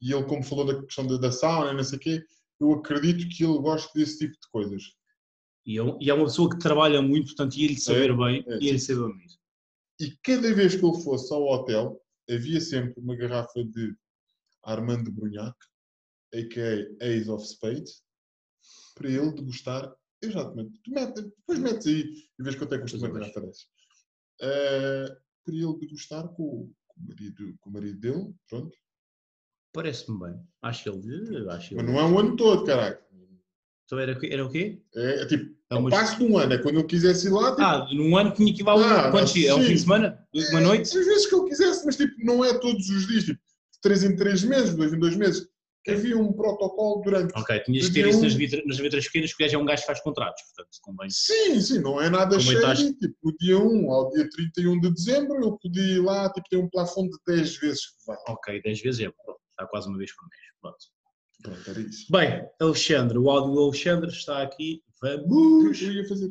E 0.00 0.12
ele, 0.12 0.24
como 0.24 0.42
falou 0.42 0.64
da 0.64 0.82
questão 0.82 1.06
da, 1.06 1.16
da 1.16 1.32
sauna, 1.32 1.72
não 1.72 1.84
sei 1.84 1.98
o 1.98 2.00
quê, 2.00 2.24
eu 2.60 2.72
acredito 2.72 3.28
que 3.28 3.44
ele 3.44 3.58
gosta 3.58 3.90
desse 3.94 4.18
tipo 4.18 4.32
de 4.32 4.48
coisas. 4.50 4.82
E 5.64 5.78
é, 5.78 5.82
e 6.00 6.10
é 6.10 6.14
uma 6.14 6.24
pessoa 6.24 6.50
que 6.50 6.58
trabalha 6.58 7.02
muito, 7.02 7.26
portanto, 7.26 7.56
ia-lhe 7.56 7.78
saber 7.78 8.16
bem, 8.16 8.44
é, 8.48 8.58
ia-lhe 8.58 8.80
saber 8.80 9.08
muito. 9.08 9.38
E 10.00 10.16
cada 10.22 10.54
vez 10.54 10.74
que 10.74 10.84
ele 10.84 11.02
fosse 11.02 11.32
ao 11.32 11.44
hotel, 11.44 12.00
havia 12.30 12.60
sempre 12.60 13.00
uma 13.00 13.16
garrafa 13.16 13.64
de 13.64 13.94
Armando 14.64 15.10
Brunhac, 15.12 15.56
a.k.a. 16.34 17.06
Ace 17.06 17.30
of 17.30 17.44
Spades, 17.46 18.02
para 18.94 19.08
ele 19.08 19.32
degustar. 19.32 19.92
Eu 20.22 20.30
já 20.30 20.50
te 20.50 20.56
meto. 20.56 20.70
Tu 20.84 20.90
mete, 20.90 21.14
depois 21.22 21.58
metes 21.58 21.86
aí 21.86 22.12
e 22.38 22.42
vês 22.42 22.56
quanto 22.56 22.74
é 22.74 22.78
que 22.78 22.82
custa 22.82 22.98
uma 22.98 23.08
eu 23.08 23.12
garrafa 23.14 23.40
dessas. 23.40 23.66
Eh, 24.40 25.16
para 25.44 25.54
ele 25.54 25.78
degustar 25.80 26.28
com, 26.28 26.42
o- 26.42 26.72
com 26.86 27.00
o 27.02 27.06
marido, 27.08 27.54
com 27.60 27.70
o 27.70 27.72
marido 27.72 27.98
dele, 28.00 28.34
pronto. 28.48 28.76
Parece-me 29.72 30.18
bem. 30.18 30.40
Acho 30.62 30.82
que 30.84 30.88
ele. 30.88 31.50
Acho 31.50 31.68
que 31.70 31.74
Mas 31.76 31.84
ele... 31.84 31.92
não 31.92 32.00
é 32.00 32.04
um 32.04 32.18
ano 32.18 32.36
todo, 32.36 32.64
caralho. 32.64 32.98
Então 33.84 33.98
era, 33.98 34.12
o 34.12 34.18
quê? 34.20 34.28
era 34.30 34.44
o 34.44 34.50
quê? 34.50 34.82
É, 34.94 35.22
é 35.22 35.26
tipo, 35.26 35.56
É 35.70 35.74
ao 35.74 35.88
passo 35.88 36.18
de 36.18 36.24
um 36.24 36.36
ano, 36.36 36.52
é 36.52 36.58
quando 36.58 36.78
ele 36.78 36.86
quisesse 36.86 37.26
ir 37.28 37.30
lá. 37.30 37.50
Tipo, 37.52 37.62
Ah, 37.62 37.88
num 37.94 38.16
ano 38.16 38.32
tinha 38.34 38.52
que 38.52 38.60
ir 38.60 38.64
lá 38.64 38.74
um. 38.76 38.80
Ah, 38.84 39.10
quantos 39.10 39.32
dias? 39.32 39.50
É 39.50 39.54
um 39.54 39.62
fim 39.62 39.74
de 39.74 39.80
semana? 39.80 40.28
Uma 40.50 40.60
noite? 40.60 40.82
Às 40.98 41.06
vezes 41.06 41.26
que 41.26 41.34
ele 41.34 41.48
quisesse, 41.48 41.86
mas 41.86 41.96
tipo, 41.96 42.14
não 42.24 42.44
é 42.44 42.58
todos 42.58 42.88
os 42.90 43.06
dias, 43.06 43.24
tipo, 43.24 43.40
de 43.72 43.80
3 43.80 44.02
em 44.04 44.16
3 44.16 44.44
meses, 44.44 44.74
2 44.74 44.92
em 44.92 44.98
2 44.98 45.16
meses. 45.16 45.48
Havia 45.92 46.16
um 46.18 46.32
protocolo 46.32 47.02
durante. 47.02 47.32
Ok, 47.38 47.60
tinhas 47.60 47.86
que 47.88 47.94
ter 47.94 48.06
isso 48.08 48.18
um- 48.18 48.22
nas, 48.22 48.34
vitra- 48.34 48.62
nas 48.66 48.78
letras 48.78 49.04
pequenas, 49.06 49.30
porque 49.30 49.42
o 49.44 49.46
gajo 49.46 49.56
é 49.56 49.62
um 49.62 49.64
gajo 49.64 49.80
que 49.82 49.86
faz 49.86 50.00
contratos, 50.02 50.42
portanto, 50.44 50.78
convém. 50.82 51.10
Sim, 51.10 51.60
sim, 51.60 51.78
não 51.80 52.00
é 52.00 52.08
nada 52.10 52.38
cheio. 52.38 52.60
Tipo, 52.98 53.14
do 53.22 53.36
dia 53.38 53.58
1 53.58 53.90
ao 53.92 54.10
dia 54.10 54.28
31 54.28 54.80
de 54.80 54.92
dezembro, 54.92 55.42
eu 55.42 55.58
podia 55.58 55.82
ir 55.82 56.00
lá, 56.02 56.30
tipo, 56.32 56.48
ter 56.48 56.56
um 56.56 56.68
plafond 56.68 57.08
de 57.10 57.18
10 57.36 57.56
vezes 57.58 57.86
que 57.86 58.06
vale. 58.06 58.20
Ok, 58.28 58.62
10 58.62 58.80
vezes 58.82 59.00
é. 59.00 59.10
Pronto, 59.24 59.40
está 59.50 59.66
quase 59.66 59.88
uma 59.88 59.98
vez 59.98 60.14
por 60.14 60.26
mês. 60.28 60.40
Pronto. 60.60 60.76
Pronto, 61.42 61.70
era 61.70 61.80
isso. 61.80 62.06
Bem, 62.10 62.48
Alexandre, 62.60 63.16
o 63.18 63.30
áudio 63.30 63.54
do 63.54 63.62
Alexandre 63.64 64.10
está 64.10 64.42
aqui. 64.42 64.82
Vamos! 65.00 65.80
Eu 65.80 65.92
ia 65.92 66.08
fazer. 66.08 66.28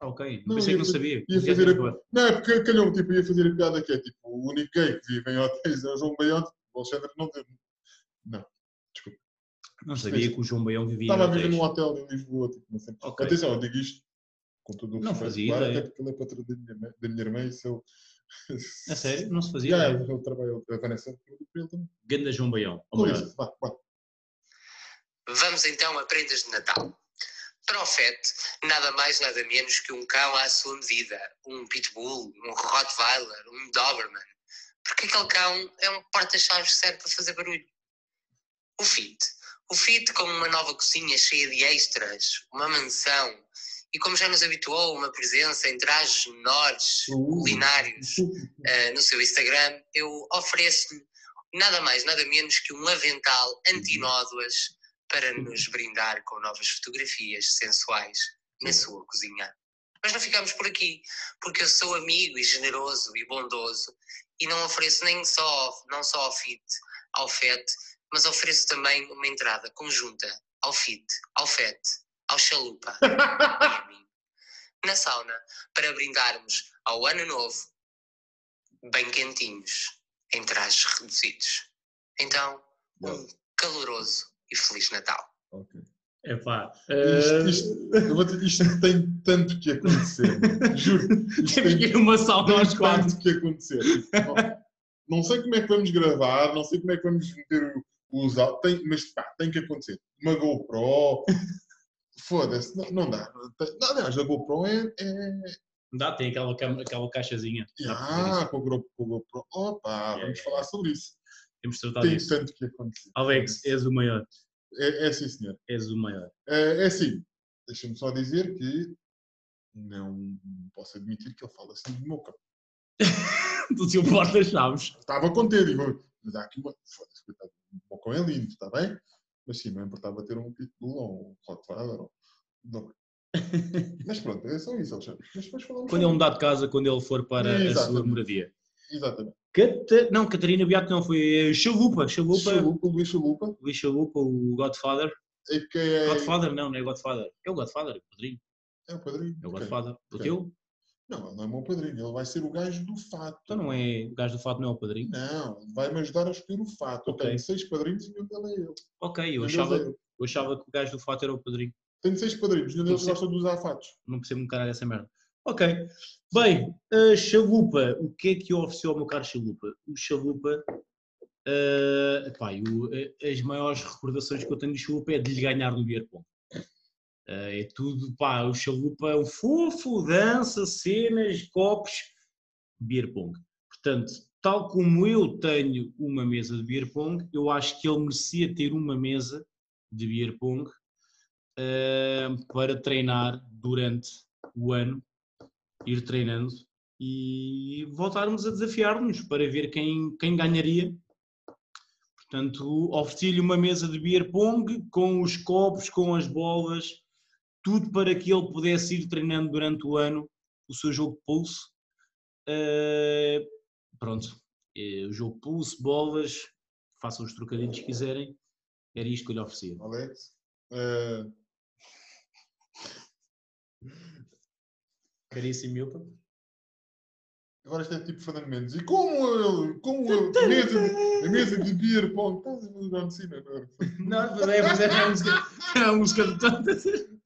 Ah, 0.00 0.06
ok, 0.06 0.44
Não, 0.46 0.54
pensei 0.54 0.74
ia 0.74 0.78
que 0.78 0.84
não 0.84 0.92
sabia. 0.92 1.24
Ia 1.28 1.40
Já 1.40 1.46
fazer 1.46 1.68
a-. 1.70 1.96
Não, 2.12 2.26
é 2.28 2.32
porque 2.32 2.60
calhou, 2.62 2.92
tipo, 2.92 3.12
ia 3.12 3.24
fazer 3.26 3.50
a 3.50 3.56
piada 3.56 3.82
que 3.82 3.92
é 3.92 3.98
tipo, 3.98 4.16
o 4.22 4.48
único 4.48 4.70
gay 4.72 5.00
que 5.00 5.12
vive 5.14 5.30
em 5.32 5.38
hotéis 5.38 5.82
é 5.82 5.88
o 5.92 5.96
João 5.96 6.10
tipo, 6.14 6.52
o 6.74 6.78
Alexandre 6.78 7.10
não 7.18 7.28
teve. 7.30 7.46
Não. 8.24 8.44
Não 9.86 9.96
sabia 9.96 10.28
que 10.30 10.40
o 10.40 10.44
João 10.44 10.64
Baião 10.64 10.86
vivia 10.86 11.06
Estava 11.06 11.24
a 11.24 11.34
viver 11.34 11.48
num 11.50 11.60
hotel 11.60 11.96
em 11.96 12.06
Lisboa, 12.08 12.50
tipo, 12.50 12.66
não 12.70 12.78
sei. 12.78 12.94
Ok. 13.00 13.26
Atenção, 13.26 13.52
eu 13.52 13.60
digo 13.60 13.76
isto 13.76 14.02
com 14.68 14.72
todo 14.74 14.98
o 14.98 15.00
Não 15.00 15.14
fazia 15.14 15.56
claro, 15.56 15.70
até 15.70 15.80
porque 15.80 16.02
ele 16.02 16.10
é 16.10 16.12
patrão 16.12 16.42
da 16.42 16.54
minha, 16.54 16.94
da 17.00 17.08
minha 17.08 17.20
irmã 17.22 17.44
e 17.44 17.52
se 17.52 17.66
eu. 17.66 17.82
A 18.90 18.94
sério? 18.96 19.30
Não 19.30 19.40
se 19.40 19.50
fazia? 19.50 19.70
Já, 19.70 19.88
ele, 19.88 20.22
trabalha, 20.22 20.52
a 20.70 20.76
Vanessa. 20.76 21.18
Ganda 22.04 22.30
João 22.30 22.50
Baião. 22.50 22.84
Com 22.90 23.06
vá, 23.36 23.52
vá. 23.60 23.72
Vamos 25.26 25.64
então 25.64 25.98
a 25.98 26.04
prendas 26.04 26.42
de 26.42 26.50
Natal. 26.50 27.00
Para 27.66 27.82
o 27.82 27.86
FET, 27.86 28.18
nada 28.64 28.92
mais 28.92 29.20
nada 29.20 29.44
menos 29.44 29.80
que 29.80 29.92
um 29.92 30.06
cão 30.06 30.36
à 30.36 30.48
sua 30.48 30.74
medida, 30.74 31.20
um 31.46 31.66
pitbull, 31.66 32.32
um 32.44 32.52
rottweiler, 32.52 33.44
um 33.48 33.70
doberman. 33.70 34.22
Porque 34.84 35.06
aquele 35.06 35.28
cão 35.28 35.74
é 35.80 35.90
um 35.90 36.02
porta-chaves 36.12 36.72
que 36.72 36.78
serve 36.78 36.98
para 36.98 37.10
fazer 37.10 37.34
barulho. 37.34 37.66
O 38.80 38.84
FIT. 38.84 39.18
O 39.70 39.74
FIT 39.74 40.14
com 40.14 40.24
uma 40.24 40.48
nova 40.48 40.74
cozinha 40.74 41.18
cheia 41.18 41.48
de 41.48 41.62
extras, 41.62 42.46
uma 42.52 42.68
mansão 42.68 43.44
e 43.92 43.98
como 43.98 44.16
já 44.16 44.28
nos 44.28 44.42
habituou, 44.42 44.96
uma 44.96 45.12
presença 45.12 45.68
em 45.68 45.76
trajes 45.76 46.26
menores, 46.26 47.04
culinários, 47.06 48.16
eh, 48.64 48.92
no 48.92 49.02
seu 49.02 49.20
Instagram, 49.20 49.82
eu 49.94 50.26
ofereço-lhe 50.32 51.02
nada 51.54 51.80
mais, 51.82 52.04
nada 52.04 52.24
menos 52.26 52.58
que 52.60 52.72
um 52.72 52.88
avental 52.88 53.62
anti-nódoas 53.68 54.54
para 55.08 55.32
nos 55.34 55.66
brindar 55.68 56.22
com 56.24 56.40
novas 56.40 56.68
fotografias 56.68 57.56
sensuais 57.56 58.18
na 58.62 58.72
sua 58.72 59.04
cozinha. 59.06 59.54
Mas 60.02 60.12
não 60.12 60.20
ficamos 60.20 60.52
por 60.52 60.66
aqui, 60.66 61.02
porque 61.40 61.62
eu 61.62 61.68
sou 61.68 61.94
amigo 61.94 62.38
e 62.38 62.44
generoso 62.44 63.14
e 63.16 63.26
bondoso 63.26 63.94
e 64.40 64.46
não 64.46 64.64
ofereço 64.64 65.04
nem 65.04 65.24
só, 65.24 65.84
não 65.90 66.04
só 66.04 66.20
ao 66.20 66.32
FIT, 66.32 66.62
ao 67.14 67.28
FET, 67.28 67.64
mas 68.12 68.24
ofereço 68.24 68.66
também 68.66 69.10
uma 69.12 69.26
entrada 69.26 69.70
conjunta 69.70 70.26
ao 70.62 70.72
FIT, 70.72 71.06
ao 71.34 71.46
FET, 71.46 71.80
ao 72.28 72.38
Chalupa 72.38 72.98
e 73.02 73.06
a 73.06 73.86
mim. 73.88 74.06
Na 74.84 74.94
sauna, 74.94 75.34
para 75.74 75.92
brindarmos 75.92 76.70
ao 76.84 77.04
ano 77.06 77.26
novo, 77.26 77.56
bem 78.92 79.10
quentinhos, 79.10 80.00
em 80.34 80.44
trajes 80.44 80.84
reduzidos. 80.84 81.70
Então, 82.20 82.62
um 83.02 83.26
caloroso 83.56 84.26
e 84.50 84.56
Feliz 84.56 84.90
Natal. 84.90 85.22
Ok. 85.50 85.80
Epá, 86.24 86.70
Isto, 86.88 87.34
eh, 87.34 87.48
isto, 87.48 88.44
isto 88.44 88.80
tem 88.80 89.20
tanto 89.24 89.58
que 89.60 89.72
acontecer. 89.72 90.38
Juro. 90.76 91.08
Temos 91.08 91.74
que 91.74 91.86
ir 91.86 91.96
uma 91.96 92.18
sauna 92.18 92.58
aos 92.58 92.74
quatro. 92.74 93.08
tanto 93.08 93.22
que 93.22 93.30
acontecer. 93.30 93.80
Não, 94.12 94.66
não 95.08 95.22
sei 95.22 95.40
como 95.42 95.54
é 95.54 95.62
que 95.62 95.68
vamos 95.68 95.90
gravar, 95.90 96.54
não 96.54 96.64
sei 96.64 96.80
como 96.80 96.92
é 96.92 96.96
que 96.96 97.02
vamos 97.04 97.34
meter 97.34 97.76
o, 97.76 97.84
áudios, 98.12 98.60
tem, 98.62 98.82
mas 98.88 99.12
pá, 99.12 99.22
tem 99.38 99.50
que 99.50 99.58
acontecer. 99.58 100.00
Uma 100.22 100.34
GoPro. 100.34 101.24
Foda-se, 102.20 102.76
não, 102.76 102.90
não 102.90 103.10
dá. 103.10 103.32
Não, 103.80 103.90
aliás, 103.90 104.18
a 104.18 104.22
GoPro 104.22 104.66
é. 104.66 104.92
é 105.00 105.68
Dá, 105.92 106.12
tem 106.12 106.30
aquela, 106.30 106.52
aquela 106.52 107.10
caixazinha. 107.10 107.66
Ah, 107.88 108.46
com 108.50 108.60
GoPro. 108.60 108.86
Com 108.96 109.04
a 109.04 109.06
GoPro. 109.06 109.46
Opa, 109.52 109.88
Yeah, 109.90 110.20
vamos 110.22 110.38
yeah, 110.38 110.50
falar 110.50 110.64
sobre 110.64 110.90
isso. 110.90 111.12
Temos 111.62 111.76
de 111.76 111.80
tratar 111.82 112.00
Tem 112.02 112.16
disso. 112.16 112.28
tanto 112.28 112.52
que 112.54 112.64
acontecer. 112.64 113.10
Alex, 113.14 113.64
és 113.64 113.86
o 113.86 113.92
maior. 113.92 114.24
É, 114.78 115.06
é 115.08 115.12
sim, 115.12 115.28
senhor. 115.28 115.58
És 115.68 115.88
o 115.90 115.96
maior. 115.96 116.30
É, 116.48 116.84
é 116.84 116.86
assim, 116.86 117.24
deixa-me 117.66 117.96
só 117.96 118.10
dizer 118.10 118.54
que 118.54 118.94
não 119.74 120.36
posso 120.74 120.98
admitir 120.98 121.34
que 121.34 121.44
ele 121.44 121.52
fala 121.52 121.72
assim 121.72 121.92
do 121.92 122.06
meu 122.06 122.18
cão. 122.18 122.34
do 123.76 123.88
seu 123.88 124.04
porta-chaves. 124.04 124.96
Estava 124.98 125.32
contente, 125.32 125.74
mas 126.22 126.34
há 126.34 126.42
aqui 126.42 126.60
uma. 126.60 126.74
Foda-se, 126.84 127.24
coitado, 127.24 127.50
o 127.90 127.98
cão 127.98 128.12
é 128.12 128.20
lindo, 128.20 128.48
está 128.48 128.70
bem? 128.70 128.96
Mas 129.46 129.60
sim, 129.60 129.70
não 129.70 129.84
importava 129.86 130.24
ter 130.24 130.36
um 130.36 130.52
pitbull 130.52 130.96
ou 130.96 131.30
um 131.30 131.36
Rottweiler. 131.46 132.00
Ou... 132.00 132.12
Não. 132.64 132.92
Mas 134.06 134.20
pronto, 134.20 134.46
é 134.46 134.58
só 134.58 134.76
isso, 134.76 134.94
Alexandre. 134.94 135.26
Quando 135.88 136.02
ele 136.02 136.12
mudar 136.12 136.30
de 136.30 136.38
casa, 136.38 136.68
quando 136.68 136.86
ele 136.86 137.00
for 137.00 137.26
para 137.26 137.56
a 137.56 137.74
sua 137.74 138.04
moradia. 138.04 138.52
Exatamente. 138.90 139.36
Cata... 139.52 140.10
Não, 140.10 140.28
Catarina 140.28 140.66
Beato 140.66 140.90
não, 140.90 141.02
foi 141.02 141.50
eh, 141.50 141.54
Chalupa. 141.54 142.06
Chalupa, 142.06 142.54
Chalupa, 142.54 142.86
Luís 142.86 143.08
Chalupa, 143.08 143.56
Luís 143.60 143.76
Chalupa, 143.76 144.18
o 144.18 144.54
Godfather. 144.56 145.12
é 145.50 145.60
que 145.60 145.78
é, 145.78 146.06
Godfather 146.06 146.52
não, 146.52 146.70
não 146.70 146.78
é 146.78 146.82
Godfather. 146.82 147.30
É 147.44 147.50
o 147.50 147.54
Godfather, 147.54 147.94
é 147.94 147.98
o 147.98 148.02
padrinho. 148.10 148.40
é 148.88 148.94
o 148.94 148.98
padrinho. 149.00 149.36
É 149.42 149.46
o. 149.46 149.50
Godfather. 149.50 149.92
O 149.92 150.16
Ok. 150.16 150.20
teu? 150.20 150.52
Não, 151.08 151.28
ele 151.28 151.36
não 151.36 151.44
é 151.44 151.46
o 151.46 151.50
meu 151.50 151.62
padrinho, 151.62 151.98
ele 152.06 152.12
vai 152.12 152.26
ser 152.26 152.44
o 152.44 152.50
gajo 152.50 152.84
do 152.84 152.96
fato. 153.10 153.40
Então 153.44 153.56
não 153.56 153.72
é. 153.72 154.06
O 154.10 154.14
gajo 154.14 154.36
do 154.36 154.42
fato 154.42 154.60
não 154.60 154.68
é 154.68 154.72
o 154.72 154.76
padrinho? 154.76 155.08
Não, 155.10 155.58
vai-me 155.74 156.00
ajudar 156.00 156.26
a 156.26 156.30
escolher 156.30 156.60
o 156.60 156.66
fato. 156.66 157.08
Ok. 157.10 157.24
Eu 157.24 157.30
tenho 157.30 157.38
seis 157.38 157.64
padrinhos 157.64 158.06
e 158.06 158.12
nenhum 158.12 158.26
deles 158.26 158.50
é 158.50 158.60
ele. 158.60 158.74
Ok, 159.00 159.38
eu 159.38 159.44
achava, 159.44 159.76
é 159.76 159.80
eu 159.80 160.24
achava 160.24 160.56
que 160.56 160.62
o 160.68 160.72
gajo 160.72 160.92
do 160.92 160.98
fato 160.98 161.22
era 161.24 161.32
o 161.32 161.38
padrinho. 161.38 161.72
Tenho 162.02 162.16
seis 162.16 162.34
padrinhos, 162.34 162.74
nenhum 162.74 162.84
deles 162.84 163.04
gosta 163.04 163.26
de 163.26 163.34
usar 163.34 163.56
fatos. 163.56 163.86
Não 164.06 164.20
percebo 164.20 164.42
um 164.42 164.46
caralho 164.46 164.70
essa 164.70 164.84
merda. 164.84 165.10
Ok. 165.46 165.66
Bem, 166.32 166.74
a 166.92 167.16
Chalupa. 167.16 167.96
O 168.00 168.10
que 168.10 168.28
é 168.28 168.34
que 168.34 168.52
ofereceu 168.52 168.90
ao 168.90 168.96
meu 168.96 169.06
caro 169.06 169.24
Chalupa? 169.24 169.66
O 169.86 169.96
Chalupa. 169.96 170.62
eh, 171.46 172.32
pá, 172.38 172.52
eu, 172.52 172.92
eh, 172.92 173.30
as 173.30 173.40
maiores 173.40 173.82
recordações 173.82 174.44
que 174.44 174.52
eu 174.52 174.58
tenho 174.58 174.74
de 174.74 174.78
Chalupa 174.78 175.12
é 175.12 175.18
de 175.18 175.32
lhe 175.32 175.40
ganhar 175.40 175.72
no 175.72 175.84
beer 175.86 176.06
pong. 176.08 176.22
Eh, 177.28 177.60
é 177.60 177.68
tudo, 177.74 178.14
pá, 178.16 178.42
o 178.44 178.54
Chalupa 178.54 179.10
é 179.10 179.16
um 179.16 179.26
fofo, 179.26 180.02
dança, 180.02 180.64
cenas, 180.64 181.42
copos, 181.50 181.92
beer 182.80 183.12
pong. 183.12 183.38
Portanto, 183.68 184.10
tal 184.40 184.68
como 184.68 185.06
eu 185.06 185.36
tenho 185.38 185.92
uma 185.98 186.24
mesa 186.24 186.56
de 186.56 186.62
beer 186.62 186.90
pong, 186.90 187.28
eu 187.32 187.50
acho 187.50 187.80
que 187.80 187.88
ele 187.88 187.98
merecia 187.98 188.54
ter 188.54 188.72
uma 188.72 188.96
mesa 188.96 189.46
de 189.92 190.06
beer 190.06 190.38
pong 190.38 190.70
eh, 191.58 192.28
para 192.52 192.80
treinar 192.80 193.44
durante 193.50 194.08
o 194.56 194.72
ano, 194.72 195.02
ir 195.84 196.02
treinando 196.04 196.48
e 196.98 197.86
voltarmos 197.92 198.46
a 198.46 198.50
desafiar-nos 198.50 199.20
para 199.22 199.48
ver 199.50 199.68
quem, 199.68 200.16
quem 200.16 200.34
ganharia. 200.34 200.96
Portanto, 202.16 202.90
ofereci-lhe 202.92 203.40
uma 203.40 203.56
mesa 203.56 203.86
de 203.86 203.98
beer 203.98 204.30
pong 204.30 204.82
com 204.90 205.20
os 205.20 205.36
copos, 205.36 205.90
com 205.90 206.14
as 206.14 206.26
bolas, 206.26 207.02
tudo 207.68 207.92
para 207.92 208.14
que 208.14 208.32
ele 208.32 208.50
pudesse 208.50 208.94
ir 208.94 209.08
treinando 209.08 209.50
durante 209.50 209.86
o 209.86 209.98
ano 209.98 210.26
o 210.70 210.74
seu 210.74 210.90
jogo 210.90 211.16
de 211.16 211.22
pulso. 211.26 211.70
Eh, 212.48 213.46
pronto, 213.98 214.40
eh, 214.74 215.04
o 215.06 215.12
jogo 215.12 215.34
de 215.34 215.40
pulso, 215.42 215.82
bolas, 215.82 216.46
façam 217.02 217.26
os 217.26 217.34
trocadilhos 217.34 217.78
que 217.78 217.84
quiserem, 217.84 218.34
era 218.96 219.06
isto 219.06 219.26
que 219.26 219.32
eu 219.32 219.34
lhe 219.34 219.40
oferecia. 219.42 219.76
Alex. 219.80 220.32
eh, 220.72 221.24
Caríssimo 225.30 225.74
Milton. 225.74 226.10
agora 227.66 227.82
isto 227.82 227.94
é 227.94 228.00
tipo 228.02 228.20
Fernando 228.20 228.46
Mendes. 228.46 228.74
E 228.76 228.84
como 228.84 229.10
ele, 229.10 229.78
como 229.80 230.10
ele, 230.10 230.38
a 230.38 230.48
mesa 230.48 230.88
de, 230.88 231.26
a 231.26 231.30
mesa 231.30 231.62
de 231.62 231.74
beer 231.74 232.14
pong, 232.14 232.38
estás 232.38 232.64
a 232.64 232.88
John 232.88 233.10
Cena, 233.10 233.42
não 233.42 233.56
é? 233.58 233.68
Não, 233.98 234.36
mas 234.36 234.48
é, 234.48 234.62
mas 234.62 234.80
é 234.80 234.86
a 234.90 235.10
música, 235.10 235.30
é 235.76 235.80
a 235.80 235.92
música 235.92 236.26
de 236.26 236.38
tantas. 236.38 237.17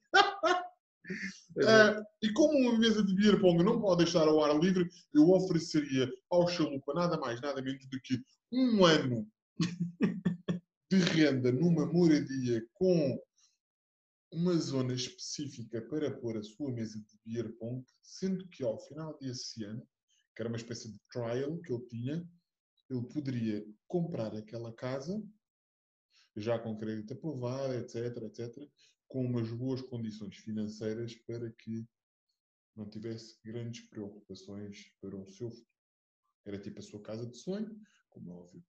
Eh, 1.59 2.03
e 2.23 2.33
como 2.33 2.57
uma 2.59 2.79
mesa 2.79 3.05
de 3.05 3.15
beer 3.15 3.41
pong 3.41 3.63
não 3.63 3.81
pode 3.81 4.05
deixar 4.05 4.27
ao 4.27 4.43
ar 4.43 4.59
livre, 4.59 4.89
eu 5.13 5.31
ofereceria 5.31 6.11
ao 6.31 6.49
Chalupa 6.49 6.95
nada 6.95 7.19
mais, 7.19 7.41
nada 7.41 7.61
menos 7.61 7.85
do 7.89 8.01
que 8.01 8.23
um 8.53 8.85
ano 8.85 9.29
de 10.91 10.99
renda 10.99 11.51
numa 11.51 11.87
moradia 11.87 12.65
com 12.75 13.21
uma 14.31 14.57
zona 14.57 14.95
específica 14.95 15.83
para 15.83 16.11
pôr 16.11 16.39
a 16.39 16.43
sua 16.43 16.73
mesa 16.73 16.99
de 16.99 17.19
beer 17.25 17.53
pong, 17.59 17.85
sendo 18.03 18.49
que 18.49 18.63
ao 18.63 18.79
final 18.79 19.19
desse 19.19 19.63
ano, 19.65 19.87
que 20.35 20.43
era 20.43 20.49
uma 20.49 20.57
espécie 20.57 20.91
de 20.91 20.99
trial 21.11 21.59
que 21.59 21.73
ele 21.73 21.87
tinha, 21.87 22.29
ele 22.89 23.03
poderia 23.09 23.65
comprar 23.87 24.35
aquela 24.35 24.73
casa, 24.73 25.23
já 26.35 26.59
com 26.59 26.79
crédito 26.79 27.13
aprovado, 27.13 27.75
etc, 27.75 28.17
etc, 28.23 28.71
com 29.13 29.27
umas 29.27 29.51
boas 29.51 29.83
condições 29.83 30.37
financeiras 30.39 31.15
para 31.27 31.51
que 31.53 31.87
não 32.75 32.89
tivesse 32.89 33.39
grandes 33.45 33.87
preocupações 33.87 34.91
para 35.03 35.15
o 35.15 35.27
seu 35.29 35.51
futuro. 35.51 35.69
Era 36.47 36.59
tipo 36.59 36.79
a 36.79 36.83
sua 36.83 36.99
casa 37.03 37.27
de 37.27 37.37
sonho, 37.37 37.79
como 38.09 38.31
é 38.31 38.35
óbvio. 38.35 38.65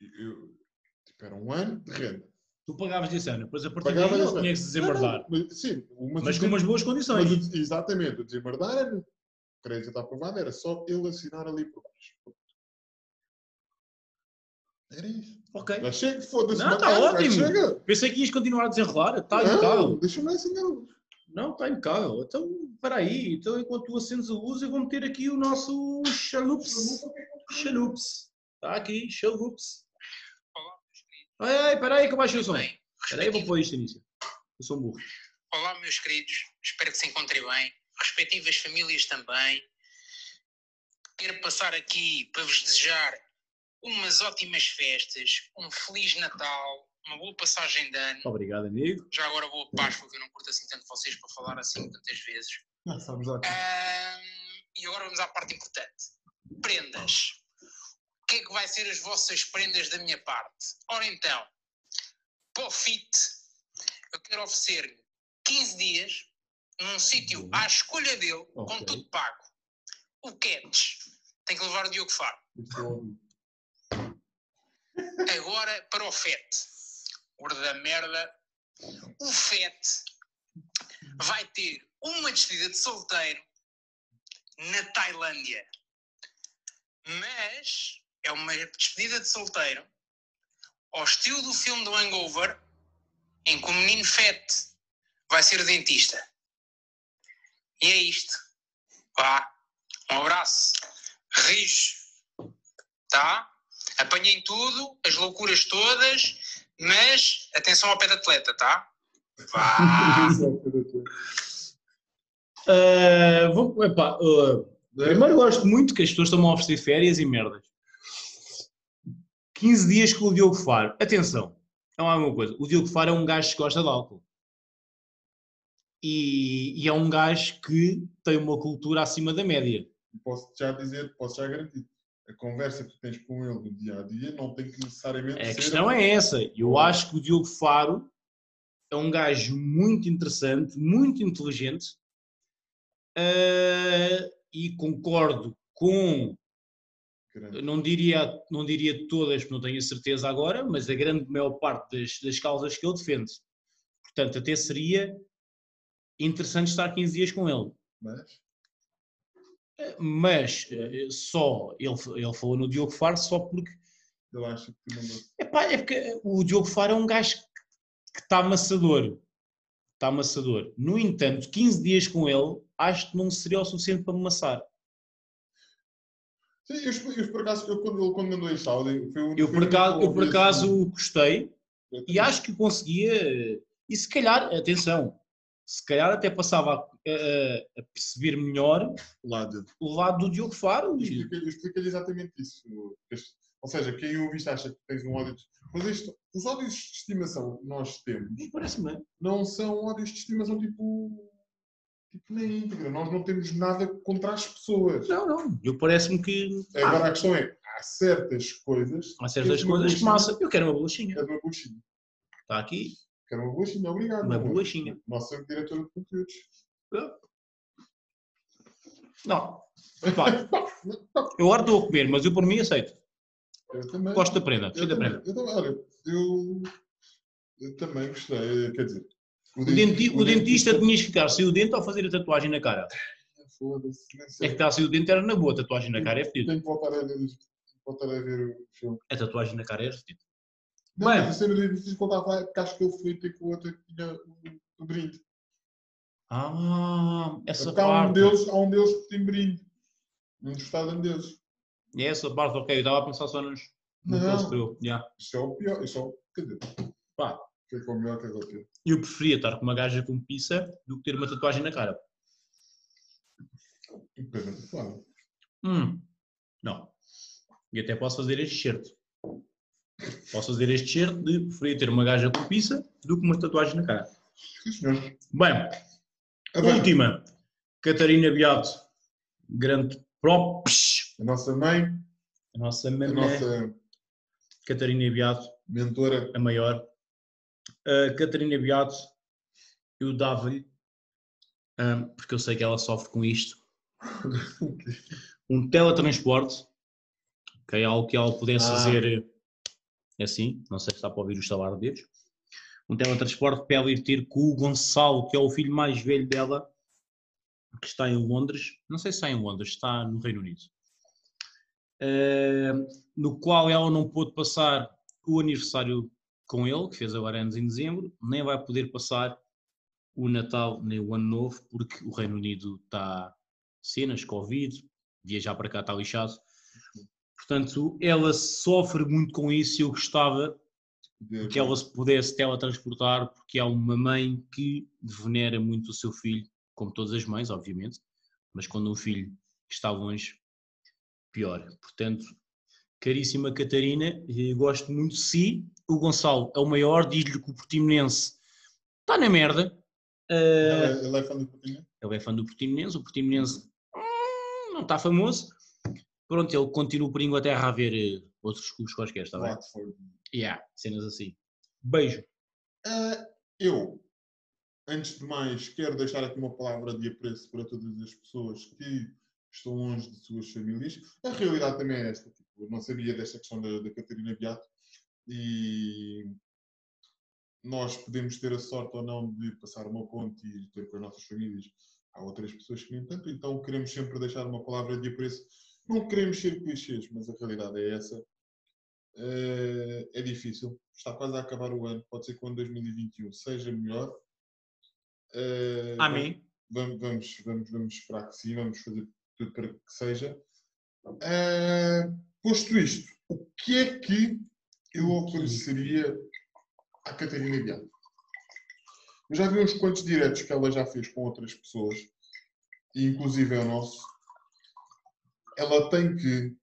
Eu, 0.00 0.58
tipo, 1.04 1.22
era 1.26 1.34
um 1.34 1.52
ano 1.52 1.78
de 1.80 1.90
renda. 1.92 2.26
Tu 2.66 2.74
pagavas 2.74 3.10
desse 3.10 3.28
ano, 3.28 3.44
depois 3.44 3.64
a 3.66 3.70
partir 3.70 3.94
daí 3.94 4.04
esse 4.06 4.14
ano. 4.22 4.40
tinha 4.40 4.52
que 4.52 4.56
se 4.58 4.64
desembardar. 4.64 5.26
Não, 5.28 5.38
não, 5.38 5.46
mas, 5.46 5.60
sim, 5.60 5.86
uma 5.90 6.20
Mas 6.22 6.38
com 6.38 6.46
umas 6.46 6.62
boas 6.62 6.82
mas 6.82 6.90
condições. 6.92 7.28
des- 7.28 7.54
exatamente, 7.60 8.22
o 8.22 8.24
desembardar 8.24 8.78
era, 8.78 8.96
o 8.98 9.06
crédito 9.62 9.88
está 9.88 10.00
aprovado, 10.00 10.38
era 10.38 10.50
só 10.50 10.86
ele 10.88 11.06
assinar 11.06 11.46
ali 11.46 11.66
por 11.66 11.82
baixo. 11.82 12.14
Era 14.92 15.06
isso. 15.06 15.42
Ok. 15.52 15.80
Já 15.80 15.92
chega, 15.92 16.22
foda-se. 16.22 16.62
Não, 16.62 16.78
tá 16.78 16.90
já 16.90 17.00
ótimo. 17.00 17.32
Chega. 17.32 17.74
Pensei 17.80 18.10
que 18.12 18.20
ias 18.20 18.30
continuar 18.30 18.66
a 18.66 18.68
desenrolar. 18.68 19.18
Está 19.18 19.42
impecável. 19.42 19.96
Deixa-me 19.98 20.32
acender. 20.32 20.64
Não, 21.28 21.52
está 21.52 21.68
impecável. 21.68 22.22
Então, 22.22 22.48
espera 22.74 22.96
aí. 22.96 23.34
Então, 23.34 23.58
enquanto 23.58 23.84
tu 23.84 23.96
acendes 23.96 24.30
a 24.30 24.34
luz, 24.34 24.62
eu 24.62 24.70
vou 24.70 24.80
meter 24.80 25.04
aqui 25.04 25.28
o 25.28 25.36
nosso 25.36 26.02
chalups. 26.06 27.04
Chalups. 27.50 28.30
Está 28.54 28.76
aqui, 28.76 29.10
chalups. 29.10 29.84
Olá, 30.54 30.78
meus 30.86 31.02
queridos. 31.02 31.36
Ai, 31.40 31.56
ai, 31.58 31.74
espera 31.74 31.94
aí 31.96 32.06
que 32.06 32.12
eu 32.12 32.18
baixei 32.18 32.40
o 32.40 32.44
som. 32.44 32.56
Espera 32.56 33.22
aí, 33.22 33.28
eu 33.28 33.32
vou 33.32 33.44
pôr 33.44 33.58
isto 33.58 33.74
início. 33.74 34.02
Eu 34.58 34.64
sou 34.64 34.78
um 34.78 34.80
burro. 34.80 34.98
Olá, 35.52 35.78
meus 35.80 35.98
queridos. 35.98 36.32
Espero 36.62 36.90
que 36.90 36.98
se 36.98 37.06
encontrem 37.06 37.42
bem. 37.42 37.72
Respectivas 37.98 38.56
famílias 38.56 39.06
também. 39.06 39.62
Quero 41.18 41.40
passar 41.40 41.74
aqui 41.74 42.30
para 42.32 42.42
vos 42.44 42.62
desejar 42.62 43.14
umas 43.86 44.20
ótimas 44.20 44.66
festas, 44.66 45.48
um 45.58 45.70
Feliz 45.70 46.14
Natal, 46.16 46.88
uma 47.06 47.18
boa 47.18 47.34
passagem 47.36 47.90
de 47.90 47.96
ano. 47.98 48.20
Obrigado, 48.24 48.66
amigo. 48.66 49.06
Já 49.12 49.26
agora 49.26 49.48
boa 49.48 49.70
Páscoa, 49.76 50.08
que 50.10 50.16
eu 50.16 50.20
não 50.20 50.28
curto 50.30 50.50
assim 50.50 50.66
tanto 50.68 50.86
vocês 50.88 51.14
para 51.16 51.28
falar 51.30 51.58
assim 51.58 51.90
tantas 51.90 52.18
vezes. 52.20 52.50
Sabes 53.04 53.26
lá. 53.26 53.40
Ahm, 53.44 54.22
e 54.76 54.86
agora 54.86 55.04
vamos 55.04 55.20
à 55.20 55.28
parte 55.28 55.54
importante. 55.54 56.04
Prendas. 56.62 57.12
O 58.22 58.26
que 58.26 58.36
é 58.36 58.44
que 58.44 58.52
vai 58.52 58.66
ser 58.66 58.88
as 58.90 58.98
vossas 59.00 59.44
prendas 59.44 59.88
da 59.88 59.98
minha 59.98 60.18
parte? 60.24 60.66
Ora 60.90 61.06
então, 61.06 61.46
para 62.54 62.66
o 62.66 62.70
FIT, 62.70 63.08
eu 64.12 64.20
quero 64.22 64.42
oferecer 64.42 64.96
15 65.44 65.76
dias 65.76 66.12
num 66.80 66.98
sítio 66.98 67.48
à 67.52 67.66
escolha 67.66 68.16
dele, 68.16 68.44
com 68.52 68.62
Ok. 68.62 68.86
tudo 68.86 69.08
pago. 69.10 69.44
O 70.22 70.32
Cats. 70.36 70.98
Tem 71.44 71.56
que 71.56 71.62
levar 71.62 71.86
o 71.86 71.90
Diogo 71.90 72.10
Faro. 72.10 72.36
Agora 75.36 75.82
para 75.90 76.04
o 76.04 76.12
FET. 76.12 76.48
Gordo 77.38 77.60
da 77.60 77.74
merda. 77.74 78.34
O 79.20 79.32
FET 79.32 80.04
vai 81.22 81.44
ter 81.48 81.86
uma 82.02 82.30
despedida 82.30 82.70
de 82.70 82.76
solteiro 82.76 83.42
na 84.58 84.84
Tailândia. 84.92 85.66
Mas 87.06 88.00
é 88.22 88.32
uma 88.32 88.54
despedida 88.54 89.20
de 89.20 89.28
solteiro 89.28 89.86
ao 90.92 91.04
estilo 91.04 91.42
do 91.42 91.54
filme 91.54 91.84
do 91.84 91.94
Hangover, 91.94 92.60
em 93.44 93.60
que 93.60 93.66
o 93.66 93.72
menino 93.72 94.04
FET 94.04 94.46
vai 95.30 95.42
ser 95.42 95.64
dentista. 95.64 96.22
E 97.82 97.90
é 97.90 97.96
isto. 97.96 98.34
Vá. 99.16 99.52
Um 100.10 100.20
abraço. 100.20 100.72
Rijo. 101.32 101.96
Tá? 103.08 103.55
Apanhem 103.98 104.42
tudo, 104.42 104.96
as 105.06 105.14
loucuras 105.14 105.64
todas, 105.64 106.38
mas 106.80 107.48
atenção 107.54 107.90
ao 107.90 107.98
pé 107.98 108.06
de 108.06 108.14
atleta, 108.14 108.54
tá? 108.54 108.88
Vá. 109.52 109.76
Ah, 112.68 113.48
vou, 113.54 113.84
epá, 113.84 114.18
ah, 114.20 114.64
primeiro 114.96 115.36
gosto 115.36 115.66
muito 115.66 115.94
que 115.94 116.02
as 116.02 116.10
pessoas 116.10 116.28
estão 116.28 116.46
a 116.46 116.54
oferecer 116.54 116.76
férias 116.78 117.18
e 117.18 117.26
merdas. 117.26 117.62
15 119.54 119.88
dias 119.88 120.12
com 120.12 120.26
o 120.26 120.34
Diogo 120.34 120.54
Faro. 120.54 120.94
Atenção, 121.00 121.56
não 121.98 122.08
há 122.08 122.16
uma 122.16 122.34
coisa. 122.34 122.54
O 122.58 122.66
Diogo 122.66 122.86
Faro 122.86 123.10
é 123.10 123.12
um 123.12 123.24
gajo 123.24 123.50
que 123.50 123.56
gosta 123.56 123.82
de 123.82 123.88
álcool. 123.88 124.22
E, 126.02 126.82
e 126.82 126.88
é 126.88 126.92
um 126.92 127.08
gajo 127.08 127.60
que 127.62 128.06
tem 128.22 128.36
uma 128.36 128.58
cultura 128.58 129.02
acima 129.02 129.32
da 129.32 129.42
média. 129.42 129.88
Posso 130.22 130.50
já 130.56 130.72
dizer, 130.72 131.14
posso 131.16 131.36
já 131.36 131.48
garantir. 131.48 131.86
A 132.28 132.34
conversa 132.34 132.84
que 132.84 132.98
tens 132.98 133.18
com 133.18 133.44
ele 133.44 133.54
no 133.54 133.72
dia 133.72 134.00
a 134.00 134.02
dia 134.02 134.32
não 134.32 134.54
tem 134.54 134.70
que 134.70 134.82
necessariamente 134.82 135.40
A 135.40 135.54
questão 135.54 135.90
é 135.90 136.10
essa. 136.10 136.38
Eu 136.56 136.76
acho 136.76 137.10
que 137.10 137.16
o 137.16 137.20
Diogo 137.20 137.44
Faro 137.44 138.10
é 138.90 138.96
um 138.96 139.10
gajo 139.10 139.56
muito 139.56 140.08
interessante, 140.08 140.76
muito 140.78 141.22
inteligente. 141.22 141.96
ah, 143.16 144.36
e 144.52 144.74
concordo 144.76 145.56
com, 145.74 146.34
Grande. 147.34 147.60
não 147.60 147.82
diria, 147.82 148.32
não 148.50 148.64
diria 148.64 149.06
todas, 149.06 149.42
porque 149.42 149.54
não 149.54 149.60
tenho 149.60 149.76
a 149.76 149.82
certeza 149.82 150.28
agora, 150.28 150.64
mas 150.64 150.88
a 150.88 150.94
grande 150.94 151.30
maior 151.30 151.50
parte 151.58 152.00
das, 152.00 152.18
das 152.20 152.40
causas 152.40 152.78
que 152.78 152.86
ele 152.86 152.96
defende. 152.96 153.32
Portanto, 154.02 154.38
até 154.38 154.56
seria 154.56 155.14
interessante 156.18 156.68
estar 156.68 156.94
15 156.94 157.12
dias 157.12 157.32
com 157.32 157.46
ele. 157.48 157.70
Mas, 158.00 158.40
Mas 159.98 160.66
eh, 160.70 161.08
só, 161.10 161.74
ele, 161.78 161.94
ele 162.16 162.34
falou 162.34 162.56
no 162.56 162.68
Diogo 162.68 162.90
Faro 162.90 163.16
só 163.16 163.38
porque 163.38 163.70
ele 164.32 164.44
acha 164.46 164.72
que 164.72 164.94
não 164.94 165.02
Epá, 165.38 165.64
é 165.64 165.76
porque 165.76 166.20
o 166.24 166.42
Diogo 166.42 166.66
Faro 166.66 166.92
é 166.92 166.96
um 166.96 167.06
gajo 167.06 167.36
que 168.14 168.20
está 168.20 168.38
amassador. 168.38 169.18
Está 169.94 170.08
amassador. 170.08 170.72
No 170.76 170.98
entanto, 170.98 171.50
15 171.50 171.82
dias 171.82 172.08
com 172.08 172.28
ele, 172.28 172.60
acho 172.78 173.10
que 173.10 173.16
não 173.16 173.30
seria 173.30 173.60
o 173.60 173.64
suficiente 173.64 174.04
para 174.04 174.14
me 174.14 174.20
amassar. 174.20 174.62
Sim, 176.64 176.78
eu, 176.84 177.12
eu, 177.12 177.32
por 177.32 177.42
acaso, 177.42 177.70
eu, 177.70 177.80
quando 177.80 178.02
ele 178.02 178.12
quando 178.12 178.30
mandou 178.30 178.50
este 178.50 178.68
áudio, 178.68 179.12
foi 179.12 179.22
o 179.22 179.38
Eu 179.38 179.50
por 179.50 179.62
acaso, 179.62 180.02
eu 180.02 180.12
por 180.12 180.24
ouvi 180.24 180.28
acaso 180.28 180.66
assim. 180.66 180.90
gostei 180.90 181.54
Eu 181.92 182.04
e 182.08 182.18
acho 182.18 182.42
que 182.42 182.52
conseguia. 182.54 183.62
E 183.88 183.96
se 183.96 184.08
calhar, 184.08 184.52
atenção, 184.52 185.18
se 185.64 185.84
calhar 185.84 186.10
até 186.10 186.28
passava 186.28 186.84
a, 187.08 187.82
perceber 187.94 188.36
melhor 188.36 188.92
Lá 189.24 189.44
de- 189.44 189.62
o 189.80 189.94
lado 189.94 190.18
do 190.26 190.30
Diogo 190.30 190.54
Faro. 190.54 190.98
E, 191.00 191.22
eu 191.30 191.48
expliquei-lhe 191.48 191.88
exatamente 191.88 192.32
isso. 192.38 192.62
Ou 193.62 193.68
seja, 193.70 193.92
quem 193.96 194.16
ouviste 194.18 194.48
acha 194.48 194.70
que 194.70 194.78
tens 194.86 195.04
um 195.04 195.12
ódio. 195.14 195.34
de- 195.34 195.44
Mas 195.74 195.84
isto, 195.86 196.16
os 196.34 196.46
ódios 196.46 196.74
de 196.74 196.80
estimação 196.80 197.56
que 197.58 197.66
nós 197.66 198.02
temos 198.02 198.30
Parece-me 198.52 198.98
não 199.20 199.44
são 199.44 199.84
ódios 199.84 200.10
de 200.10 200.18
estimação 200.18 200.58
tipo. 200.58 201.32
tipo 202.12 202.24
na 202.32 202.44
íntegra. 202.44 202.90
Nós 202.90 203.12
não 203.12 203.22
temos 203.24 203.52
nada 203.56 203.86
contra 204.04 204.32
as 204.34 204.46
pessoas. 204.46 205.08
Não, 205.08 205.26
não. 205.26 205.60
Eu 205.64 205.76
parece-me 205.78 206.22
que. 206.22 206.50
Agora 206.76 207.06
a 207.08 207.10
questão 207.10 207.34
é: 207.34 207.56
há 207.76 207.82
certas 207.82 208.52
coisas. 208.52 209.14
Há 209.20 209.28
certas 209.28 209.64
coisas 209.64 209.94
que 209.94 210.04
massa. 210.04 210.36
Eu 210.40 210.48
quero 210.48 210.66
uma 210.66 210.74
bolachinha. 210.74 211.14
De 211.16 211.22
uma 211.22 211.40
bolachinha. 211.40 211.78
Está 212.42 212.58
aqui, 212.60 212.92
Quero 213.28 213.42
uma 213.42 213.52
bolachinha, 213.52 213.90
obrigado. 213.90 214.24
uma 214.26 214.38
bolachinha. 214.38 214.96
Nossa 215.08 215.44
diretora 215.44 215.82
de 215.82 215.90
conteúdos. 215.90 216.32
Não. 219.26 219.60
Epá, 220.04 220.48
eu 221.38 221.54
estou 221.56 221.82
a 221.82 221.86
comer, 221.86 222.08
mas 222.08 222.24
eu 222.24 222.32
por 222.32 222.44
mim 222.46 222.60
aceito. 222.60 222.96
Eu 223.72 223.90
também. 223.90 224.14
Gosto 224.14 224.34
da 224.34 224.40
prenda. 224.40 224.72
Eu 224.76 224.88
também, 224.88 225.10
prenda. 225.10 225.22
eu 225.26 225.34
também, 225.34 225.54
olha, 225.54 225.78
eu, 226.06 226.62
eu 227.60 227.76
também 227.76 228.08
gostei, 228.08 228.70
quer 228.72 228.84
dizer. 228.84 229.06
O, 229.56 229.64
denti- 229.64 230.10
o 230.10 230.24
dentista 230.24 230.78
tinhas 230.78 231.00
que 231.00 231.06
ficar 231.08 231.28
sem 231.28 231.44
o 231.46 231.52
dente 231.52 231.74
ou 231.74 231.82
fazer 231.82 232.06
a 232.06 232.10
tatuagem 232.10 232.50
na 232.50 232.60
cara. 232.60 232.86
Foda-se, 233.58 234.04
É 234.42 234.46
que 234.48 234.50
ficar 234.50 234.70
sem 234.70 234.84
o 234.84 234.88
dente 234.88 235.10
era 235.10 235.22
na 235.22 235.34
boa, 235.34 235.52
a 235.54 235.56
tatuagem 235.56 235.90
na 235.90 236.02
cara 236.04 236.20
é 236.20 236.24
fedido. 236.24 236.48
Tenho 236.48 236.60
que 236.60 236.66
voltar 236.66 236.88
a 236.94 237.02
ver, 237.04 237.16
voltar 237.86 238.04
a 238.04 238.20
ver 238.20 238.50
o 238.50 238.66
filme. 238.74 238.98
A 239.10 239.16
tatuagem 239.16 239.56
na 239.56 239.64
cara 239.64 239.84
é 239.86 239.90
fedido. 239.92 240.20
Não, 240.98 241.08
Bem. 241.08 241.20
mas 241.20 241.28
a 241.28 241.32
cena 241.32 241.54
do 241.54 241.60
dentista 241.60 241.90
estava 241.90 242.26
lá, 242.26 242.44
porque 242.44 242.60
acho 242.60 242.78
que 242.78 242.84
ele 242.84 242.98
foi 242.98 243.14
ter 243.14 243.38
com 243.38 243.46
o 243.46 243.50
outro 243.50 243.72
que 243.72 243.94
tinha 243.94 244.12
o, 244.12 244.82
o 244.82 244.84
brinde. 244.84 245.20
Ah, 246.30 247.38
essa 247.46 247.66
Porque 247.66 247.80
há 247.80 247.84
um, 247.86 247.88
parte. 247.88 248.14
deles, 248.14 248.48
há 248.48 248.54
um 248.56 248.70
deles 248.70 248.92
que 248.94 249.08
tem 249.08 249.24
brinde. 249.24 249.66
Um 250.42 250.52
dos 250.52 250.62
Estados 250.62 251.00
deles. 251.00 251.40
É 251.96 252.04
essa 252.04 252.32
parte, 252.34 252.56
ok. 252.58 252.74
Eu 252.76 252.80
estava 252.80 252.98
a 252.98 253.04
pensar 253.04 253.28
só 253.28 253.40
nos. 253.40 253.60
No 254.04 254.18
Não. 254.18 254.76
Yeah. 254.82 255.04
Isso 255.18 255.36
é 255.36 255.40
o 255.40 255.54
pior, 255.54 255.82
isso 255.84 255.98
é 255.98 256.00
o. 256.00 256.18
Quer 256.34 256.42
dizer, 256.42 256.58
Pá, 257.16 257.38
que 257.68 257.76
é 257.76 257.78
o 257.78 257.98
melhor 257.98 258.18
que 258.20 258.26
é 258.26 258.30
o 258.30 258.40
pior. 258.40 258.64
eu 258.84 259.00
preferia 259.00 259.36
estar 259.36 259.56
com 259.56 259.62
uma 259.62 259.74
gaja 259.74 260.02
com 260.02 260.20
pizza 260.20 260.72
do 260.86 260.98
que 260.98 261.04
ter 261.10 261.16
uma 261.16 261.28
tatuagem 261.28 261.62
na 261.62 261.72
cara. 261.72 261.98
E 264.16 264.24
te 264.24 264.70
falo. 264.70 265.04
Hum, 265.64 266.00
não. 266.62 266.88
E 267.72 267.80
até 267.80 267.96
posso 267.96 268.16
fazer 268.18 268.38
este 268.38 268.54
shirt. 268.54 268.88
Posso 270.30 270.52
fazer 270.52 270.68
este 270.70 270.86
shirt 270.86 271.16
de 271.22 271.40
preferir 271.40 271.78
ter 271.78 271.88
uma 271.88 272.04
gaja 272.04 272.30
com 272.30 272.46
pizza 272.48 272.86
do 273.04 273.18
que 273.18 273.26
uma 273.26 273.38
tatuagem 273.38 273.76
na 273.76 273.86
cara. 273.86 274.04
Sim, 274.62 274.72
senhor. 274.72 275.16
Bem, 275.32 275.52
Bem, 276.62 276.74
última. 276.74 277.24
Catarina 277.82 278.30
Beato. 278.30 278.68
Grande 279.48 280.04
props. 280.20 281.14
A 281.20 281.24
nossa 281.24 281.54
mãe, 281.56 281.84
A 282.54 282.58
nossa 282.58 282.88
a 282.88 282.90
mamãe. 282.90 283.12
nossa 283.14 283.74
Catarina 284.66 285.10
Beato, 285.12 285.48
mentora. 285.68 286.30
a 286.34 286.38
maior. 286.38 286.84
A 287.86 288.14
Catarina 288.14 288.58
Beato, 288.58 288.94
eu 290.00 290.16
dava-lhe, 290.16 290.68
hum, 291.78 292.08
porque 292.16 292.34
eu 292.34 292.38
sei 292.38 292.56
que 292.56 292.64
ela 292.64 292.78
sofre 292.78 293.10
com 293.10 293.24
isto, 293.24 293.56
um 295.48 295.68
teletransporte, 295.70 296.66
que 297.68 297.76
é 297.76 297.84
algo 297.84 298.08
que 298.08 298.16
ela 298.16 298.36
pudesse 298.38 298.66
Ah. 298.66 298.76
fazer 298.76 299.04
eh, 300.18 300.22
assim, 300.24 300.62
não 300.70 300.78
sei 300.78 300.90
se 300.92 300.96
está 300.96 301.08
para 301.10 301.20
ouvir 301.20 301.36
o 301.36 301.40
estalar 301.40 301.72
de 301.74 301.80
dedos, 301.92 302.02
um 302.88 302.96
teletransporte 302.96 303.66
para 303.66 303.76
ela 303.76 303.90
ir 303.90 304.02
ter 304.02 304.26
com 304.28 304.40
o 304.40 304.54
Gonçalo, 304.54 305.28
que 305.28 305.36
é 305.36 305.40
o 305.40 305.50
filho 305.50 305.74
mais 305.74 306.00
velho 306.00 306.28
dela, 306.28 306.70
que 307.80 307.88
está 307.88 308.08
em 308.08 308.16
Londres, 308.16 308.78
não 308.88 308.98
sei 308.98 309.12
se 309.12 309.18
está 309.18 309.30
em 309.30 309.40
Londres, 309.40 309.70
está 309.70 310.04
no 310.04 310.18
Reino 310.18 310.40
Unido, 310.40 310.62
Eh, 311.98 312.72
no 313.16 313.38
qual 313.40 313.70
ela 313.70 313.90
não 313.90 314.08
pôde 314.08 314.32
passar 314.32 314.90
o 315.26 315.40
aniversário 315.40 316.10
com 316.46 316.66
ele, 316.66 316.88
que 316.90 316.96
fez 316.96 317.14
agora 317.14 317.40
anos 317.40 317.56
em 317.56 317.66
dezembro, 317.66 318.14
nem 318.22 318.42
vai 318.42 318.62
poder 318.62 318.92
passar 318.92 319.36
o 320.14 320.28
Natal 320.28 320.82
nem 320.82 321.00
o 321.00 321.14
Ano 321.14 321.24
Novo, 321.24 321.62
porque 321.70 322.04
o 322.04 322.10
Reino 322.10 322.36
Unido 322.36 322.80
está 322.84 323.34
cenas, 323.82 324.24
Covid, 324.24 324.84
viajar 325.24 325.54
para 325.54 325.68
cá 325.68 325.80
está 325.80 325.92
lixado. 325.92 326.38
Portanto, 327.36 327.96
ela 328.00 328.32
sofre 328.32 329.04
muito 329.04 329.32
com 329.32 329.50
isso 329.50 329.80
e 329.80 329.82
eu 329.82 329.90
gostava 329.90 330.58
de- 331.20 331.48
que 331.48 331.58
ela 331.58 331.74
se 331.76 331.92
pudesse 331.92 332.36
teletransportar, 332.36 333.28
porque 333.32 333.58
há 333.58 333.64
uma 333.66 333.96
mãe 333.96 334.44
que 334.52 334.88
venera 335.02 335.58
muito 335.60 335.90
o 335.90 335.94
seu 335.94 336.12
filho, 336.12 336.46
como 336.74 336.92
todas 336.92 337.12
as 337.12 337.24
mães, 337.24 337.50
obviamente, 337.50 338.00
mas 338.52 338.66
quando 338.66 338.90
um 338.90 338.94
filho 338.96 339.32
está 339.70 339.90
longe, 339.90 340.38
pior. 341.32 341.66
Portanto, 341.80 342.24
caríssima 343.00 343.52
Catarina, 343.52 344.06
eh, 344.28 344.54
gosto 344.54 344.92
muito 344.92 345.12
de 345.14 345.20
si. 345.20 345.66
O 345.88 345.98
Gonçalo 345.98 346.52
é 346.54 346.58
o 346.58 346.66
maior, 346.66 347.08
diz-lhe 347.08 347.40
que 347.42 347.50
o 347.50 347.54
Portimonense 347.54 348.34
está 349.00 349.16
na 349.18 349.28
merda. 349.28 349.76
Eh, 350.28 350.98
Ela, 351.02 351.18
é- 351.18 351.20
é 351.20 351.24
fã 351.24 351.36
do 351.38 351.46
Coutinho? 351.46 351.86
ele 352.02 352.16
é 352.16 352.20
fã 352.20 352.34
do 352.34 352.44
Portimonense, 352.44 352.96
o 352.96 353.02
Portimonense 353.02 353.68
hum, 353.94 354.72
não 354.74 354.82
está 354.82 354.98
famoso. 354.98 355.48
Pronto, 356.28 356.52
ele 356.56 356.70
continua 356.72 357.10
por 357.10 357.20
Inglaterra 357.22 357.68
a 357.68 357.72
ver 357.72 357.94
eh, 357.94 358.22
outros 358.42 358.70
clubes 358.72 358.94
quaisquer, 358.94 359.22
está 359.24 359.38
bem? 359.38 359.50
Watford. 359.54 359.94
Yeah, 360.34 360.62
cenas 360.74 361.04
assim. 361.04 361.36
Beijo. 361.82 362.24
Ah, 362.84 363.26
eu, 363.58 364.02
antes 364.88 365.18
de 365.18 365.24
mais, 365.24 365.68
quero 365.68 365.96
deixar 365.96 366.24
aqui 366.24 366.38
uma 366.38 366.56
palavra 366.56 366.98
de 366.98 367.08
apreço 367.08 367.50
para 367.50 367.64
todas 367.64 368.00
as 368.02 368.14
pessoas 368.14 368.64
que 368.64 369.14
estão 369.52 369.74
longe 369.74 370.10
de 370.10 370.16
suas 370.16 370.50
famílias. 370.50 371.00
A 371.24 371.30
realidade 371.30 371.78
também 371.78 371.96
é 371.96 372.10
esta. 372.10 372.30
Tipo, 372.30 372.48
eu 372.58 372.70
não 372.70 372.80
sabia 372.80 373.16
desta 373.16 373.38
questão 373.38 373.60
da, 373.60 373.80
da 373.80 373.90
Catarina 373.94 374.36
Beato 374.38 374.66
e 375.26 376.26
nós 377.64 377.96
podemos 377.96 378.38
ter 378.38 378.52
a 378.52 378.58
sorte 378.58 378.96
ou 378.96 379.02
não 379.02 379.32
de 379.32 379.56
passar 379.56 379.86
uma 379.86 380.06
ponte 380.06 380.46
e 380.46 380.68
ter 380.68 380.88
com 380.90 380.96
as 380.96 381.02
nossas 381.02 381.24
famílias. 381.24 381.64
Há 382.14 382.22
outras 382.22 382.52
pessoas 382.52 382.84
que 382.84 382.92
nem 382.92 383.04
tanto, 383.04 383.28
então 383.28 383.60
queremos 383.60 383.92
sempre 383.92 384.18
deixar 384.18 384.46
uma 384.46 384.64
palavra 384.64 384.96
de 384.96 385.08
apreço. 385.08 385.44
Não 385.88 386.08
queremos 386.08 386.40
ser 386.40 386.62
clichês, 386.62 387.10
mas 387.10 387.28
a 387.28 387.34
realidade 387.38 387.78
é 387.78 387.94
essa. 387.94 388.24
Eh, 389.16 390.10
é 390.14 390.22
difícil. 390.22 390.80
Está 390.94 391.12
quase 391.12 391.36
a 391.36 391.40
acabar 391.40 391.72
o 391.72 391.86
ano. 391.86 392.04
Pode 392.10 392.26
ser 392.26 392.34
que 392.34 392.44
o 392.44 392.48
ano 392.48 392.56
2021 392.56 393.32
seja 393.32 393.72
melhor. 393.72 394.14
Eh, 395.34 395.96
Amém. 395.98 396.44
Vamos, 396.70 396.98
vamos, 396.98 397.42
vamos, 397.44 397.70
vamos 397.70 397.94
esperar 397.94 398.28
que 398.28 398.36
sim. 398.36 398.54
Vamos 398.54 398.80
fazer 398.80 399.06
tudo 399.36 399.52
para 399.52 399.68
que 399.68 399.80
seja. 399.88 400.38
Eh, 401.22 402.10
posto 402.42 402.76
isto, 402.78 403.10
o 403.28 403.46
que 403.56 403.78
é 403.78 403.98
que 403.98 404.40
eu 404.94 405.10
ofereceria 405.10 406.16
à 407.04 407.14
Catarina 407.14 407.62
Beato? 407.64 407.90
Eu 409.30 409.36
já 409.36 409.48
vi 409.48 409.58
uns 409.58 409.74
quantos 409.74 410.04
diretos 410.04 410.42
que 410.42 410.52
ela 410.52 410.70
já 410.70 410.86
fez 410.86 411.08
com 411.08 411.22
outras 411.22 411.54
pessoas, 411.54 411.96
inclusive 412.94 413.54
é 413.54 413.58
o 413.60 413.64
nosso. 413.64 414.00
Ela 415.56 415.90
tem 415.90 416.16
que. 416.16 416.56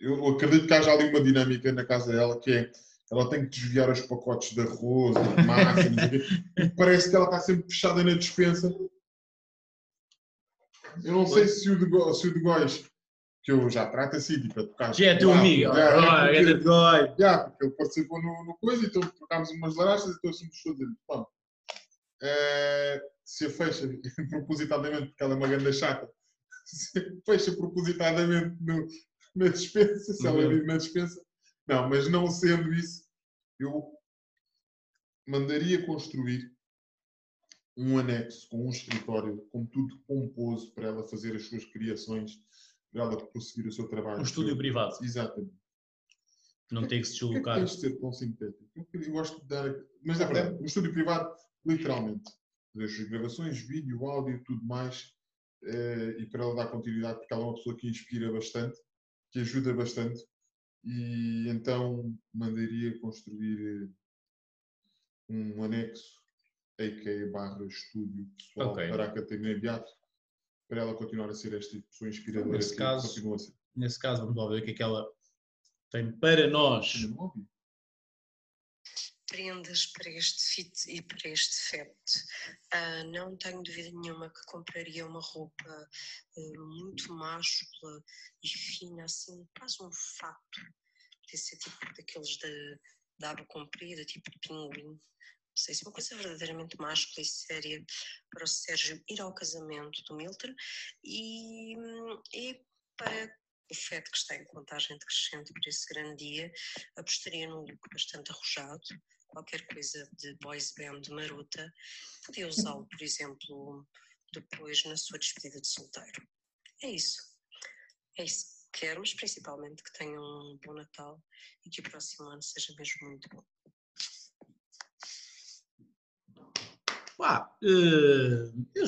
Eu 0.00 0.26
acredito 0.28 0.66
que 0.66 0.72
haja 0.74 0.90
ali 0.92 1.08
uma 1.10 1.20
dinâmica 1.22 1.70
na 1.72 1.84
casa 1.84 2.12
dela 2.12 2.40
que 2.40 2.52
é. 2.52 2.72
Ela 3.12 3.28
tem 3.28 3.42
que 3.42 3.48
desviar 3.50 3.90
os 3.90 4.00
pacotes 4.02 4.52
de 4.54 4.60
arroz, 4.60 5.16
de 5.16 5.44
massa, 5.44 5.80
e 6.56 6.68
parece 6.76 7.10
que 7.10 7.16
ela 7.16 7.24
está 7.24 7.40
sempre 7.40 7.64
fechada 7.64 8.04
na 8.04 8.14
despensa. 8.14 8.68
Eu 11.04 11.12
não 11.12 11.26
sei 11.26 11.48
se 11.48 11.68
o 11.70 11.76
de, 11.78 11.86
Go- 11.86 12.14
se 12.14 12.28
o 12.28 12.32
de 12.34 12.40
Góis, 12.40 12.84
que 13.42 13.50
eu 13.50 13.68
já 13.68 13.86
trato 13.90 14.16
assim, 14.16 14.40
tipo, 14.40 14.60
a 14.60 14.64
tocar. 14.64 14.94
Já 14.94 15.06
é 15.06 15.16
teu 15.16 15.32
amigo. 15.32 15.72
é 15.72 15.92
porque- 15.92 16.36
é 16.36 16.44
de 16.44 16.54
dói. 16.62 17.14
já, 17.18 17.38
porque 17.38 17.64
ele 17.66 17.74
participou 17.74 18.22
no, 18.22 18.44
no 18.44 18.56
coisa, 18.58 18.86
então 18.86 19.00
trocámos 19.02 19.50
umas 19.50 19.74
larachas 19.74 20.06
e 20.06 20.12
estou 20.12 20.30
assim 20.30 20.46
estou 20.46 20.76
dentro. 20.76 20.96
Pronto. 21.06 21.28
Eh, 22.22 23.02
se 23.24 23.46
a 23.46 23.50
fecha 23.50 23.88
propositadamente 24.30 25.08
porque 25.08 25.22
ela 25.24 25.32
é 25.34 25.36
uma 25.36 25.48
grande 25.48 25.72
chata 25.72 26.08
fecha 27.26 27.52
propositadamente 27.56 28.56
no- 28.60 28.86
na 29.36 29.48
dispensa, 29.48 30.12
se 30.12 30.26
ela 30.26 30.42
Uhum. 30.42 30.48
vive 30.48 30.66
na 30.66 30.76
dispensa. 30.76 31.20
Não, 31.66 31.88
mas 31.88 32.10
não 32.10 32.26
sendo 32.28 32.72
isso, 32.74 33.04
eu 33.58 33.92
mandaria 35.26 35.84
construir 35.86 36.52
um 37.76 37.98
anexo 37.98 38.48
com 38.50 38.66
um 38.66 38.70
escritório, 38.70 39.46
com 39.50 39.64
tudo 39.66 39.98
pomposo 40.06 40.72
para 40.74 40.88
ela 40.88 41.06
fazer 41.08 41.34
as 41.36 41.44
suas 41.46 41.64
criações, 41.64 42.42
para 42.92 43.02
ela 43.04 43.26
prosseguir 43.28 43.68
o 43.68 43.72
seu 43.72 43.88
trabalho. 43.88 44.20
Um 44.20 44.24
estúdio 44.24 44.56
privado. 44.56 44.96
Exatamente. 45.02 45.54
Não 46.70 46.86
tem 46.86 47.00
que 47.00 47.06
se 47.08 47.18
que 47.18 47.26
deslocar. 47.26 47.56
tens 47.56 47.70
de 47.72 47.80
ser 47.80 47.98
tão 47.98 48.12
sintético? 48.12 48.64
Eu 48.92 49.10
gosto 49.12 49.40
de 49.40 49.48
dar. 49.48 49.74
Mas 50.04 50.20
é 50.20 50.24
verdade, 50.26 50.62
um 50.62 50.64
estúdio 50.64 50.92
privado, 50.92 51.32
literalmente. 51.64 52.30
As 52.76 52.96
gravações, 53.08 53.58
vídeo, 53.60 54.04
áudio, 54.06 54.42
tudo 54.44 54.64
mais. 54.64 55.12
eh, 55.62 56.16
e 56.20 56.26
para 56.26 56.42
ela 56.42 56.54
dar 56.54 56.68
continuidade, 56.68 57.18
porque 57.18 57.34
ela 57.34 57.42
é 57.42 57.46
uma 57.46 57.54
pessoa 57.54 57.76
que 57.76 57.86
inspira 57.88 58.32
bastante, 58.32 58.78
que 59.30 59.40
ajuda 59.40 59.72
bastante. 59.72 60.24
E 60.84 61.46
então 61.48 62.16
mandaria 62.32 62.98
construir 63.00 63.84
eh, 63.84 63.88
um 65.28 65.62
anexo, 65.62 66.20
a.k.a. 66.78 67.30
barra 67.30 67.64
estúdio 67.66 68.26
pessoal 68.36 68.70
Ok. 68.70 68.88
para 68.88 69.04
a 69.04 69.12
Catarina 69.12 69.58
Beato, 69.58 69.92
para 70.68 70.80
ela 70.80 70.94
continuar 70.94 71.28
a 71.28 71.34
ser 71.34 71.52
esta 71.54 71.78
pessoa 71.82 72.08
inspiradora 72.08 72.56
Nesse 72.56 72.74
caso, 72.74 73.08
continua 73.08 73.36
a 73.36 73.38
ser. 73.38 73.54
Nesse 73.76 73.98
caso, 73.98 74.22
vamos 74.22 74.36
lá 74.36 74.48
ver 74.48 74.62
o 74.62 74.64
que 74.64 74.70
é 74.70 74.74
que 74.74 74.82
ela 74.82 75.06
tem 75.90 76.10
para 76.12 76.48
nós. 76.48 77.04
Não 77.10 77.18
ouvi? 77.24 77.46
Prendas 79.30 79.86
para 79.86 80.10
este 80.10 80.42
fit 80.42 80.90
e 80.90 81.00
para 81.00 81.30
este 81.30 81.56
feto. 81.70 82.12
Ah, 82.72 83.04
não 83.04 83.36
tenho 83.36 83.62
dúvida 83.62 83.90
nenhuma 83.92 84.28
que 84.28 84.44
compraria 84.46 85.06
uma 85.06 85.20
roupa 85.20 85.64
ah, 85.68 86.40
muito 86.58 87.12
máscula 87.14 88.02
e 88.42 88.48
fina, 88.48 89.04
assim, 89.04 89.48
quase 89.56 89.76
um 89.82 89.90
fato. 90.18 90.60
Podia 91.22 91.38
ser 91.38 91.56
tipo 91.58 91.78
daqueles 91.96 92.36
de, 92.38 92.78
de 93.18 93.26
aba 93.26 93.46
comprida, 93.46 94.04
tipo 94.04 94.30
pinguim. 94.40 94.88
Não 94.88 95.56
sei 95.56 95.74
se 95.74 95.84
uma 95.84 95.92
coisa 95.92 96.16
verdadeiramente 96.16 96.76
máscula 96.78 97.22
e 97.24 97.24
séria 97.24 97.84
para 98.32 98.44
o 98.44 98.48
Sérgio 98.48 99.02
ir 99.08 99.20
ao 99.20 99.34
casamento 99.34 100.02
do 100.08 100.16
Milton 100.16 100.54
e, 101.04 101.76
e 102.34 102.60
para 102.96 103.38
o 103.70 103.74
feto 103.74 104.10
que 104.10 104.16
está 104.16 104.34
em 104.34 104.44
contagem 104.46 104.98
decrescente 104.98 105.52
para 105.52 105.68
esse 105.68 105.86
grande 105.94 106.24
dia, 106.24 106.52
apostaria 106.96 107.48
num 107.48 107.60
look 107.60 107.88
bastante 107.92 108.32
arrojado, 108.32 108.82
qualquer 109.30 109.66
coisa 109.66 110.08
de 110.18 110.34
boys 110.42 110.74
band 110.76 111.02
marota, 111.10 111.72
podia 112.26 112.48
usá-lo, 112.48 112.86
por 112.86 113.02
exemplo, 113.02 113.86
depois 114.32 114.84
na 114.84 114.96
sua 114.96 115.18
despedida 115.18 115.60
de 115.60 115.66
solteiro. 115.66 116.26
É 116.82 116.90
isso. 116.90 117.18
É 118.18 118.24
isso 118.24 118.60
que 118.72 118.80
quero, 118.80 119.00
mas 119.00 119.14
principalmente 119.14 119.82
que 119.82 119.92
tenham 119.92 120.22
um 120.22 120.58
bom 120.64 120.74
Natal 120.74 121.22
e 121.64 121.70
que 121.70 121.80
o 121.80 121.90
próximo 121.90 122.28
ano 122.28 122.42
seja 122.42 122.74
mesmo 122.78 123.08
muito 123.08 123.28
bom. 123.28 123.44
Pá, 127.16 127.54
eh, 127.62 128.50
eu 128.74 128.84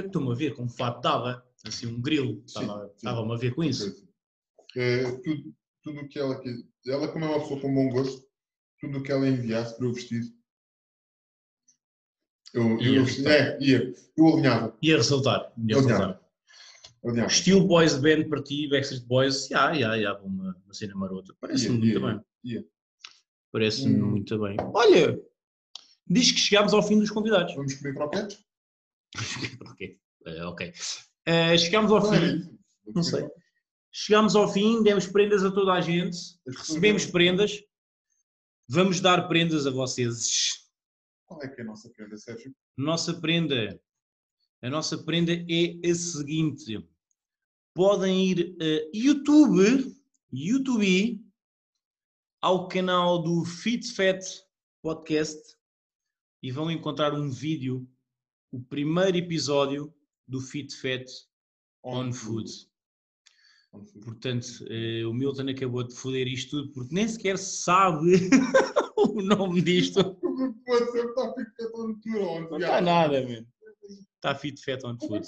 estou-me 0.00 0.32
a 0.32 0.34
ver 0.34 0.54
com 0.54 0.62
um 0.62 0.68
fato 0.68 1.02
dava, 1.02 1.46
assim, 1.66 1.86
um 1.86 2.00
grilo. 2.00 2.42
Estava-me 2.46 3.34
a 3.34 3.36
ver 3.36 3.54
com 3.54 3.62
isso. 3.62 4.08
É, 4.74 5.02
tudo, 5.20 5.54
tudo 5.82 6.00
o 6.00 6.08
que 6.08 6.18
ela 6.18 6.40
quis. 6.40 6.64
Ela, 6.86 7.08
como 7.08 7.24
é 7.24 7.28
uma 7.28 7.40
pessoa 7.40 7.60
com 7.60 7.74
bom 7.74 7.88
gosto, 7.90 8.25
tudo 8.80 8.98
o 8.98 9.02
que 9.02 9.10
ela 9.12 9.28
enviasse 9.28 9.76
para 9.76 9.86
eu 9.86 9.92
vestir. 9.92 10.22
Eu, 12.54 12.78
Ia 12.80 12.98
eu, 13.00 13.30
é, 13.30 13.58
ia. 13.60 13.94
Eu 14.16 14.28
alinhava. 14.34 14.76
Ia 14.82 14.96
resultar. 14.96 15.52
Ia 15.58 15.76
Alinhava. 15.76 15.80
resultar. 15.88 16.20
alinhava. 17.04 17.28
Estilo 17.30 17.66
Boys 17.66 17.94
Band 17.94 18.28
para 18.28 18.42
ti, 18.42 18.68
Backstreet 18.68 19.04
Boys, 19.04 19.46
já, 19.48 19.74
já, 19.74 20.00
já, 20.00 20.14
uma, 20.20 20.56
uma 20.64 20.74
cena 20.74 20.94
marota. 20.94 21.34
Parece-me 21.40 21.78
muito 21.78 21.86
ia, 21.86 22.00
bem. 22.00 22.20
ia. 22.44 22.64
Parece-me 23.52 24.00
Hum. 24.00 24.10
muito 24.10 24.38
bem. 24.38 24.56
Olha, 24.74 25.20
diz 26.06 26.32
que 26.32 26.38
chegámos 26.38 26.72
ao 26.72 26.82
fim 26.82 26.98
dos 26.98 27.10
convidados. 27.10 27.54
Vamos 27.54 27.74
comer 27.74 27.94
croquetes? 27.94 28.38
ok. 29.70 29.98
Eh, 30.26 30.44
ok. 30.44 30.72
Eh, 31.26 31.58
chegámos 31.58 31.92
ao 31.92 32.02
fim. 32.10 32.18
Vamos 32.18 32.94
Não 32.94 33.02
sei. 33.02 33.28
Chegámos 33.92 34.36
ao 34.36 34.52
fim, 34.52 34.82
demos 34.82 35.06
prendas 35.06 35.42
a 35.42 35.50
toda 35.50 35.72
a 35.72 35.80
gente, 35.80 36.16
recebemos 36.46 37.06
prendas, 37.06 37.62
vamos 38.68 39.00
dar 39.00 39.28
prendas 39.28 39.66
a 39.66 39.70
vocês. 39.70 40.66
Qual 41.26 41.42
é 41.42 41.48
que 41.48 41.60
é 41.60 41.64
a 41.64 41.66
nossa 41.66 41.90
prenda, 41.90 42.16
Sérgio? 42.16 42.54
Nossa 42.76 43.20
prenda, 43.20 43.80
a 44.62 44.70
nossa 44.70 44.98
prenda 44.98 45.32
é 45.32 45.88
a 45.88 45.94
seguinte: 45.94 46.88
podem 47.74 48.30
ir 48.30 48.56
a 48.60 48.96
YouTube, 48.96 49.96
YouTube, 50.32 51.24
ao 52.40 52.68
canal 52.68 53.22
do 53.22 53.44
Fit 53.44 53.92
Fat 53.92 54.20
Podcast 54.82 55.56
e 56.42 56.52
vão 56.52 56.70
encontrar 56.70 57.12
um 57.12 57.28
vídeo, 57.28 57.88
o 58.52 58.60
primeiro 58.60 59.16
episódio 59.16 59.92
do 60.28 60.40
Fit 60.40 60.74
Fat 60.76 61.04
on 61.82 62.12
Food. 62.12 62.44
On 62.44 62.46
food. 62.46 62.75
Portanto, 64.04 64.46
eh, 64.70 65.04
o 65.04 65.12
Milton 65.12 65.48
acabou 65.50 65.82
de 65.84 65.94
foder 65.94 66.26
isto 66.28 66.62
tudo 66.62 66.72
porque 66.72 66.94
nem 66.94 67.06
sequer 67.06 67.36
sabe 67.38 68.12
o 68.96 69.20
nome 69.22 69.60
disto. 69.60 70.14
Pode 70.14 70.90
ser 70.92 71.06
está 71.06 71.32
Não 72.50 72.58
está 72.58 72.80
nada, 72.80 73.22
mano. 73.22 73.46
Está 74.16 74.34
Fit 74.34 74.64
Fat 74.64 74.82
on 74.84 74.98
Food. 74.98 75.26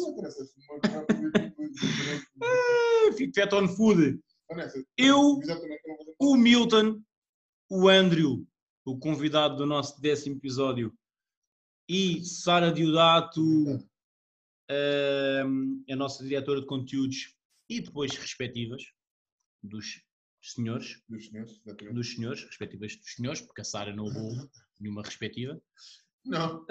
Ah, 2.43 3.13
Fit 3.17 3.35
Fat 3.35 3.53
on 3.53 3.69
Food. 3.69 4.19
Eu- 4.97 5.39
O 6.19 6.37
Milton, 6.37 7.01
o 7.71 7.89
Andrew, 7.89 8.47
o 8.85 8.99
convidado 8.99 9.57
do 9.57 9.67
nosso 9.67 10.01
décimo 10.01 10.37
episódio, 10.37 10.93
e 11.89 12.25
Sara 12.25 12.73
Diodato, 12.73 13.43
ahm, 14.71 15.83
a 15.89 15.97
nossa 15.97 16.23
diretora 16.25 16.61
de 16.61 16.67
conteúdos 16.67 17.35
e 17.69 17.81
depois 17.81 18.17
respectivas 18.17 18.83
dos 19.63 20.03
senhores, 20.43 21.03
Dos 21.09 21.27
senhores, 21.27 21.61
dos 21.93 22.15
senhores, 22.15 22.45
respectivas 22.45 22.97
dos 22.97 23.15
senhores, 23.15 23.41
porque 23.41 23.61
a 23.61 23.65
Sara 23.65 23.95
não 23.95 24.05
houve 24.05 24.17
nenhuma 24.81 25.03
respectiva. 25.03 25.61
Não, 26.25 26.65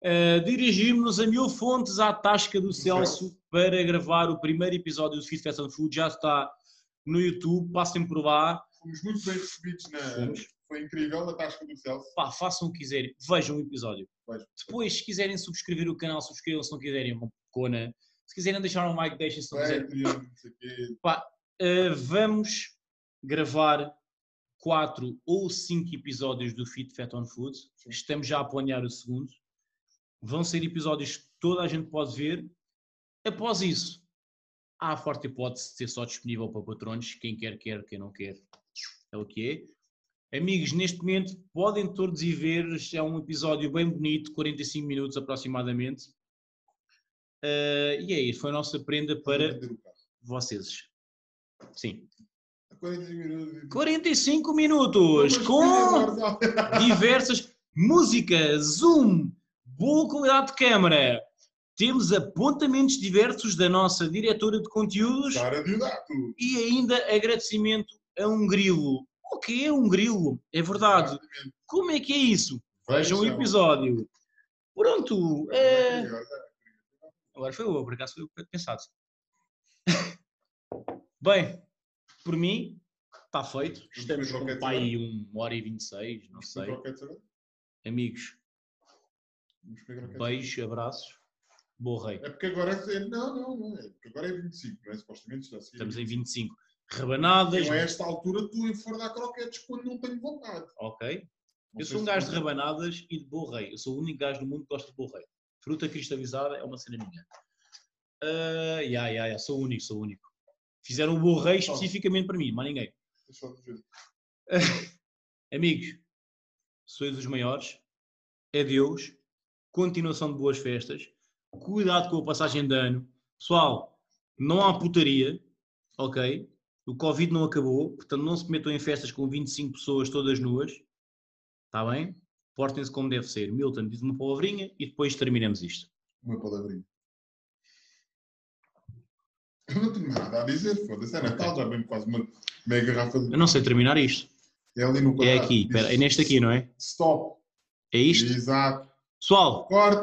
Uh, 0.00 0.40
dirigimos-nos 0.46 1.18
a 1.18 1.26
mil 1.26 1.48
fontes 1.48 1.98
à 1.98 2.12
Tasca 2.12 2.60
do 2.60 2.72
Celso 2.72 3.36
para 3.50 3.82
gravar 3.82 4.30
o 4.30 4.40
primeiro 4.40 4.76
episódio 4.76 5.18
do 5.18 5.26
Fit 5.26 5.42
Fast 5.42 5.60
and 5.60 5.70
Food. 5.70 5.94
Já 5.94 6.06
está 6.08 6.50
no 7.06 7.20
YouTube, 7.20 7.72
passem 7.72 8.06
por 8.06 8.18
lá. 8.18 8.62
fomos 8.78 9.02
muito 9.02 9.24
bem 9.24 9.34
recebidos 9.34 9.90
na. 9.90 9.98
Fomos. 9.98 10.46
Foi 10.68 10.82
incrível 10.82 11.28
a 11.30 11.34
tasca 11.34 11.66
do 11.66 11.76
Celso. 11.76 12.14
Pá, 12.14 12.30
façam 12.30 12.68
o 12.68 12.72
que 12.72 12.80
quiserem, 12.80 13.14
vejam 13.28 13.56
o 13.56 13.60
episódio. 13.60 14.06
Vejam. 14.28 14.46
Depois, 14.66 14.92
se 14.92 15.04
quiserem 15.04 15.36
subscrever 15.38 15.88
o 15.88 15.96
canal, 15.96 16.20
subscrevam. 16.20 16.62
Se 16.62 16.70
não 16.70 16.78
quiserem, 16.78 17.14
uma 17.16 17.28
cona. 17.50 17.92
Se 18.28 18.34
quiserem 18.34 18.60
deixar 18.60 18.88
um 18.88 18.94
like, 18.94 19.16
deixem. 19.16 19.42
Se 19.42 19.54
não 19.54 19.62
quiserem. 19.62 20.98
Uh, 21.60 21.96
vamos 21.96 22.76
gravar 23.24 23.92
quatro 24.58 25.18
ou 25.24 25.48
cinco 25.48 25.94
episódios 25.94 26.52
do 26.52 26.66
Fit 26.66 26.94
Fat 26.94 27.14
on 27.14 27.24
Food. 27.24 27.56
Sim. 27.56 27.88
Estamos 27.88 28.26
já 28.26 28.38
a 28.38 28.44
planear 28.44 28.84
o 28.84 28.90
segundo. 28.90 29.32
Vão 30.20 30.44
ser 30.44 30.62
episódios 30.62 31.16
que 31.16 31.28
toda 31.40 31.62
a 31.62 31.68
gente 31.68 31.88
pode 31.88 32.14
ver. 32.16 32.46
Após 33.24 33.62
isso, 33.62 34.04
há 34.78 34.92
a 34.92 34.96
forte 34.96 35.26
hipótese 35.26 35.70
de 35.70 35.76
ser 35.78 35.88
só 35.88 36.04
disponível 36.04 36.50
para 36.50 36.62
patrões. 36.62 37.14
Quem 37.14 37.34
quer, 37.34 37.56
quer. 37.56 37.82
Quem 37.86 37.98
não 37.98 38.12
quer, 38.12 38.38
é 39.10 39.16
o 39.16 39.24
que 39.24 39.50
é. 40.30 40.36
Amigos, 40.36 40.72
neste 40.72 40.98
momento 40.98 41.34
podem 41.50 41.90
todos 41.94 42.20
ir 42.20 42.34
ver. 42.34 42.66
É 42.92 43.02
um 43.02 43.18
episódio 43.18 43.72
bem 43.72 43.88
bonito, 43.88 44.32
45 44.34 44.86
minutos 44.86 45.16
aproximadamente. 45.16 46.12
Uh, 47.44 48.00
e 48.00 48.12
é 48.12 48.20
isso, 48.20 48.40
foi 48.40 48.50
a 48.50 48.54
nossa 48.54 48.78
prenda 48.80 49.14
para 49.22 49.58
vocês. 50.22 50.84
Sim. 51.72 52.06
45 52.80 53.12
minutos. 53.14 53.68
45 53.70 54.54
minutos 54.54 55.38
com 55.38 55.62
diversas 56.86 57.52
música, 57.76 58.58
zoom, 58.58 59.30
boa 59.64 60.08
qualidade 60.08 60.48
de 60.48 60.56
câmara. 60.56 61.22
Temos 61.76 62.12
apontamentos 62.12 62.98
diversos 62.98 63.54
da 63.54 63.68
nossa 63.68 64.08
diretora 64.08 64.60
de 64.60 64.68
conteúdos 64.68 65.36
e 66.36 66.56
ainda 66.56 66.96
agradecimento 67.14 67.94
a 68.18 68.26
um 68.26 68.48
grilo. 68.48 69.06
O 69.32 69.38
que 69.38 69.64
é 69.64 69.72
um 69.72 69.88
grilo? 69.88 70.40
É 70.52 70.60
verdade. 70.60 71.16
Como 71.66 71.92
é 71.92 72.00
que 72.00 72.12
é 72.12 72.16
isso? 72.16 72.60
Vejam 72.88 73.20
o 73.20 73.26
episódio. 73.26 74.08
Pronto. 74.74 75.46
é- 75.52 76.08
Agora, 77.38 77.52
foi 77.52 77.64
eu, 77.66 77.84
por 77.84 77.94
acaso 77.94 78.14
foi 78.14 78.24
eu 78.24 78.46
pensado. 78.50 78.82
Bem, 81.20 81.62
por 82.24 82.36
mim, 82.36 82.80
está 83.26 83.44
feito. 83.44 83.80
Estamos 83.96 84.26
com 84.32 84.38
croquetes 84.38 84.60
pai 84.60 84.96
uma 84.96 85.42
hora 85.44 85.54
e 85.54 85.62
26, 85.62 86.24
não 86.24 86.30
Vamos 86.32 86.52
sei. 86.52 86.62
comer 86.64 86.74
croquetes 86.74 87.02
agora? 87.04 87.20
Amigos, 87.86 88.38
beijos, 90.18 90.64
abraços. 90.64 91.18
Boa 91.78 92.08
rei. 92.08 92.16
É 92.24 92.30
porque 92.30 92.46
agora 92.46 92.72
é. 92.72 93.00
Não, 93.06 93.36
não, 93.36 93.56
não. 93.56 93.78
É 93.78 93.88
porque 93.88 94.08
agora 94.08 94.28
é 94.28 94.32
25, 94.32 94.82
não 94.84 94.92
é? 94.92 94.96
Supostamente 94.96 95.44
está 95.44 95.58
assim. 95.58 95.70
Estamos 95.74 95.96
em 95.96 96.04
25. 96.04 96.56
Rabanadas. 96.90 97.66
Eu, 97.68 97.72
a 97.72 97.76
esta 97.76 98.04
altura, 98.04 98.40
estou 98.46 98.66
a 98.66 98.70
enfardar 98.70 99.14
croquetes 99.14 99.60
quando 99.60 99.84
não 99.84 99.96
tenho 99.98 100.20
vontade. 100.20 100.66
Ok. 100.78 101.28
Não 101.72 101.80
Eu 101.80 101.86
sei 101.86 101.92
sou 101.94 102.02
um 102.02 102.04
gajo 102.04 102.26
de 102.26 102.32
tu- 102.32 102.34
rabanadas 102.34 103.06
e 103.08 103.18
de 103.20 103.26
bom 103.26 103.48
rei. 103.48 103.72
Eu 103.72 103.78
sou 103.78 103.96
o 103.96 104.00
único 104.00 104.18
gajo 104.18 104.40
do 104.40 104.46
mundo 104.46 104.62
que 104.62 104.68
gosta 104.70 104.90
de 104.90 104.96
bom 104.96 105.06
rei. 105.06 105.24
Fruta 105.68 105.86
cristalizada 105.86 106.56
é 106.56 106.64
uma 106.64 106.78
cena 106.78 106.96
minha. 106.96 107.26
Ah, 108.22 108.80
ya, 108.80 109.08
ya, 109.08 109.26
ya, 109.26 109.38
sou 109.38 109.58
o 109.58 109.64
único, 109.64 109.82
sou 109.82 109.98
o 109.98 110.00
único. 110.00 110.26
Fizeram 110.82 111.14
o 111.14 111.20
bom 111.20 111.38
rei 111.38 111.58
especificamente 111.58 112.26
para 112.26 112.38
mim, 112.38 112.52
mais 112.52 112.68
ninguém. 112.68 112.90
Amigos, 115.52 116.00
sois 116.86 117.18
os 117.18 117.26
maiores. 117.26 117.78
É 118.50 118.64
Deus. 118.64 119.14
Continuação 119.70 120.32
de 120.32 120.38
boas 120.38 120.56
festas. 120.56 121.06
Cuidado 121.50 122.08
com 122.08 122.16
a 122.16 122.24
passagem 122.24 122.66
de 122.66 122.74
ano. 122.74 123.06
Pessoal, 123.38 124.00
não 124.38 124.62
há 124.62 124.78
putaria, 124.78 125.38
ok? 125.98 126.50
O 126.86 126.96
Covid 126.96 127.30
não 127.30 127.44
acabou, 127.44 127.94
portanto 127.94 128.22
não 128.22 128.38
se 128.38 128.50
metam 128.50 128.72
em 128.72 128.78
festas 128.78 129.12
com 129.12 129.28
25 129.28 129.74
pessoas 129.74 130.08
todas 130.08 130.40
nuas. 130.40 130.72
Está 131.66 131.84
bem? 131.84 132.16
Portem-se 132.58 132.90
como 132.90 133.08
deve 133.08 133.24
ser. 133.28 133.52
Milton, 133.52 133.86
diz 133.86 134.02
uma 134.02 134.18
palavrinha 134.18 134.68
e 134.80 134.86
depois 134.86 135.14
terminamos 135.14 135.62
isto. 135.62 135.88
Uma 136.24 136.40
palavrinha. 136.40 136.82
Eu 139.68 139.80
não 139.80 139.92
tenho 139.92 140.08
nada 140.08 140.42
a 140.42 140.44
dizer, 140.44 140.74
foda-se. 140.88 141.16
É 141.16 141.22
Natal, 141.22 141.54
já 141.56 141.64
vem 141.68 141.84
quase 141.84 142.06
uma 142.06 142.26
meia 142.66 142.84
garrafa 142.84 143.20
de. 143.20 143.32
Eu 143.32 143.38
não 143.38 143.46
sei 143.46 143.62
terminar 143.62 143.96
isto. 143.96 144.28
É 144.76 144.82
ali 144.82 145.00
no 145.00 145.12
É 145.12 145.16
quadrado. 145.16 145.44
aqui, 145.44 145.60
espera, 145.66 145.94
é 145.94 145.96
neste 145.96 146.20
aqui, 146.20 146.40
não 146.40 146.50
é? 146.50 146.68
Stop. 146.76 147.40
É 147.94 147.98
isto? 147.98 148.24
Exato. 148.32 148.88
Pessoal, 149.20 149.68
Corta. 149.68 150.02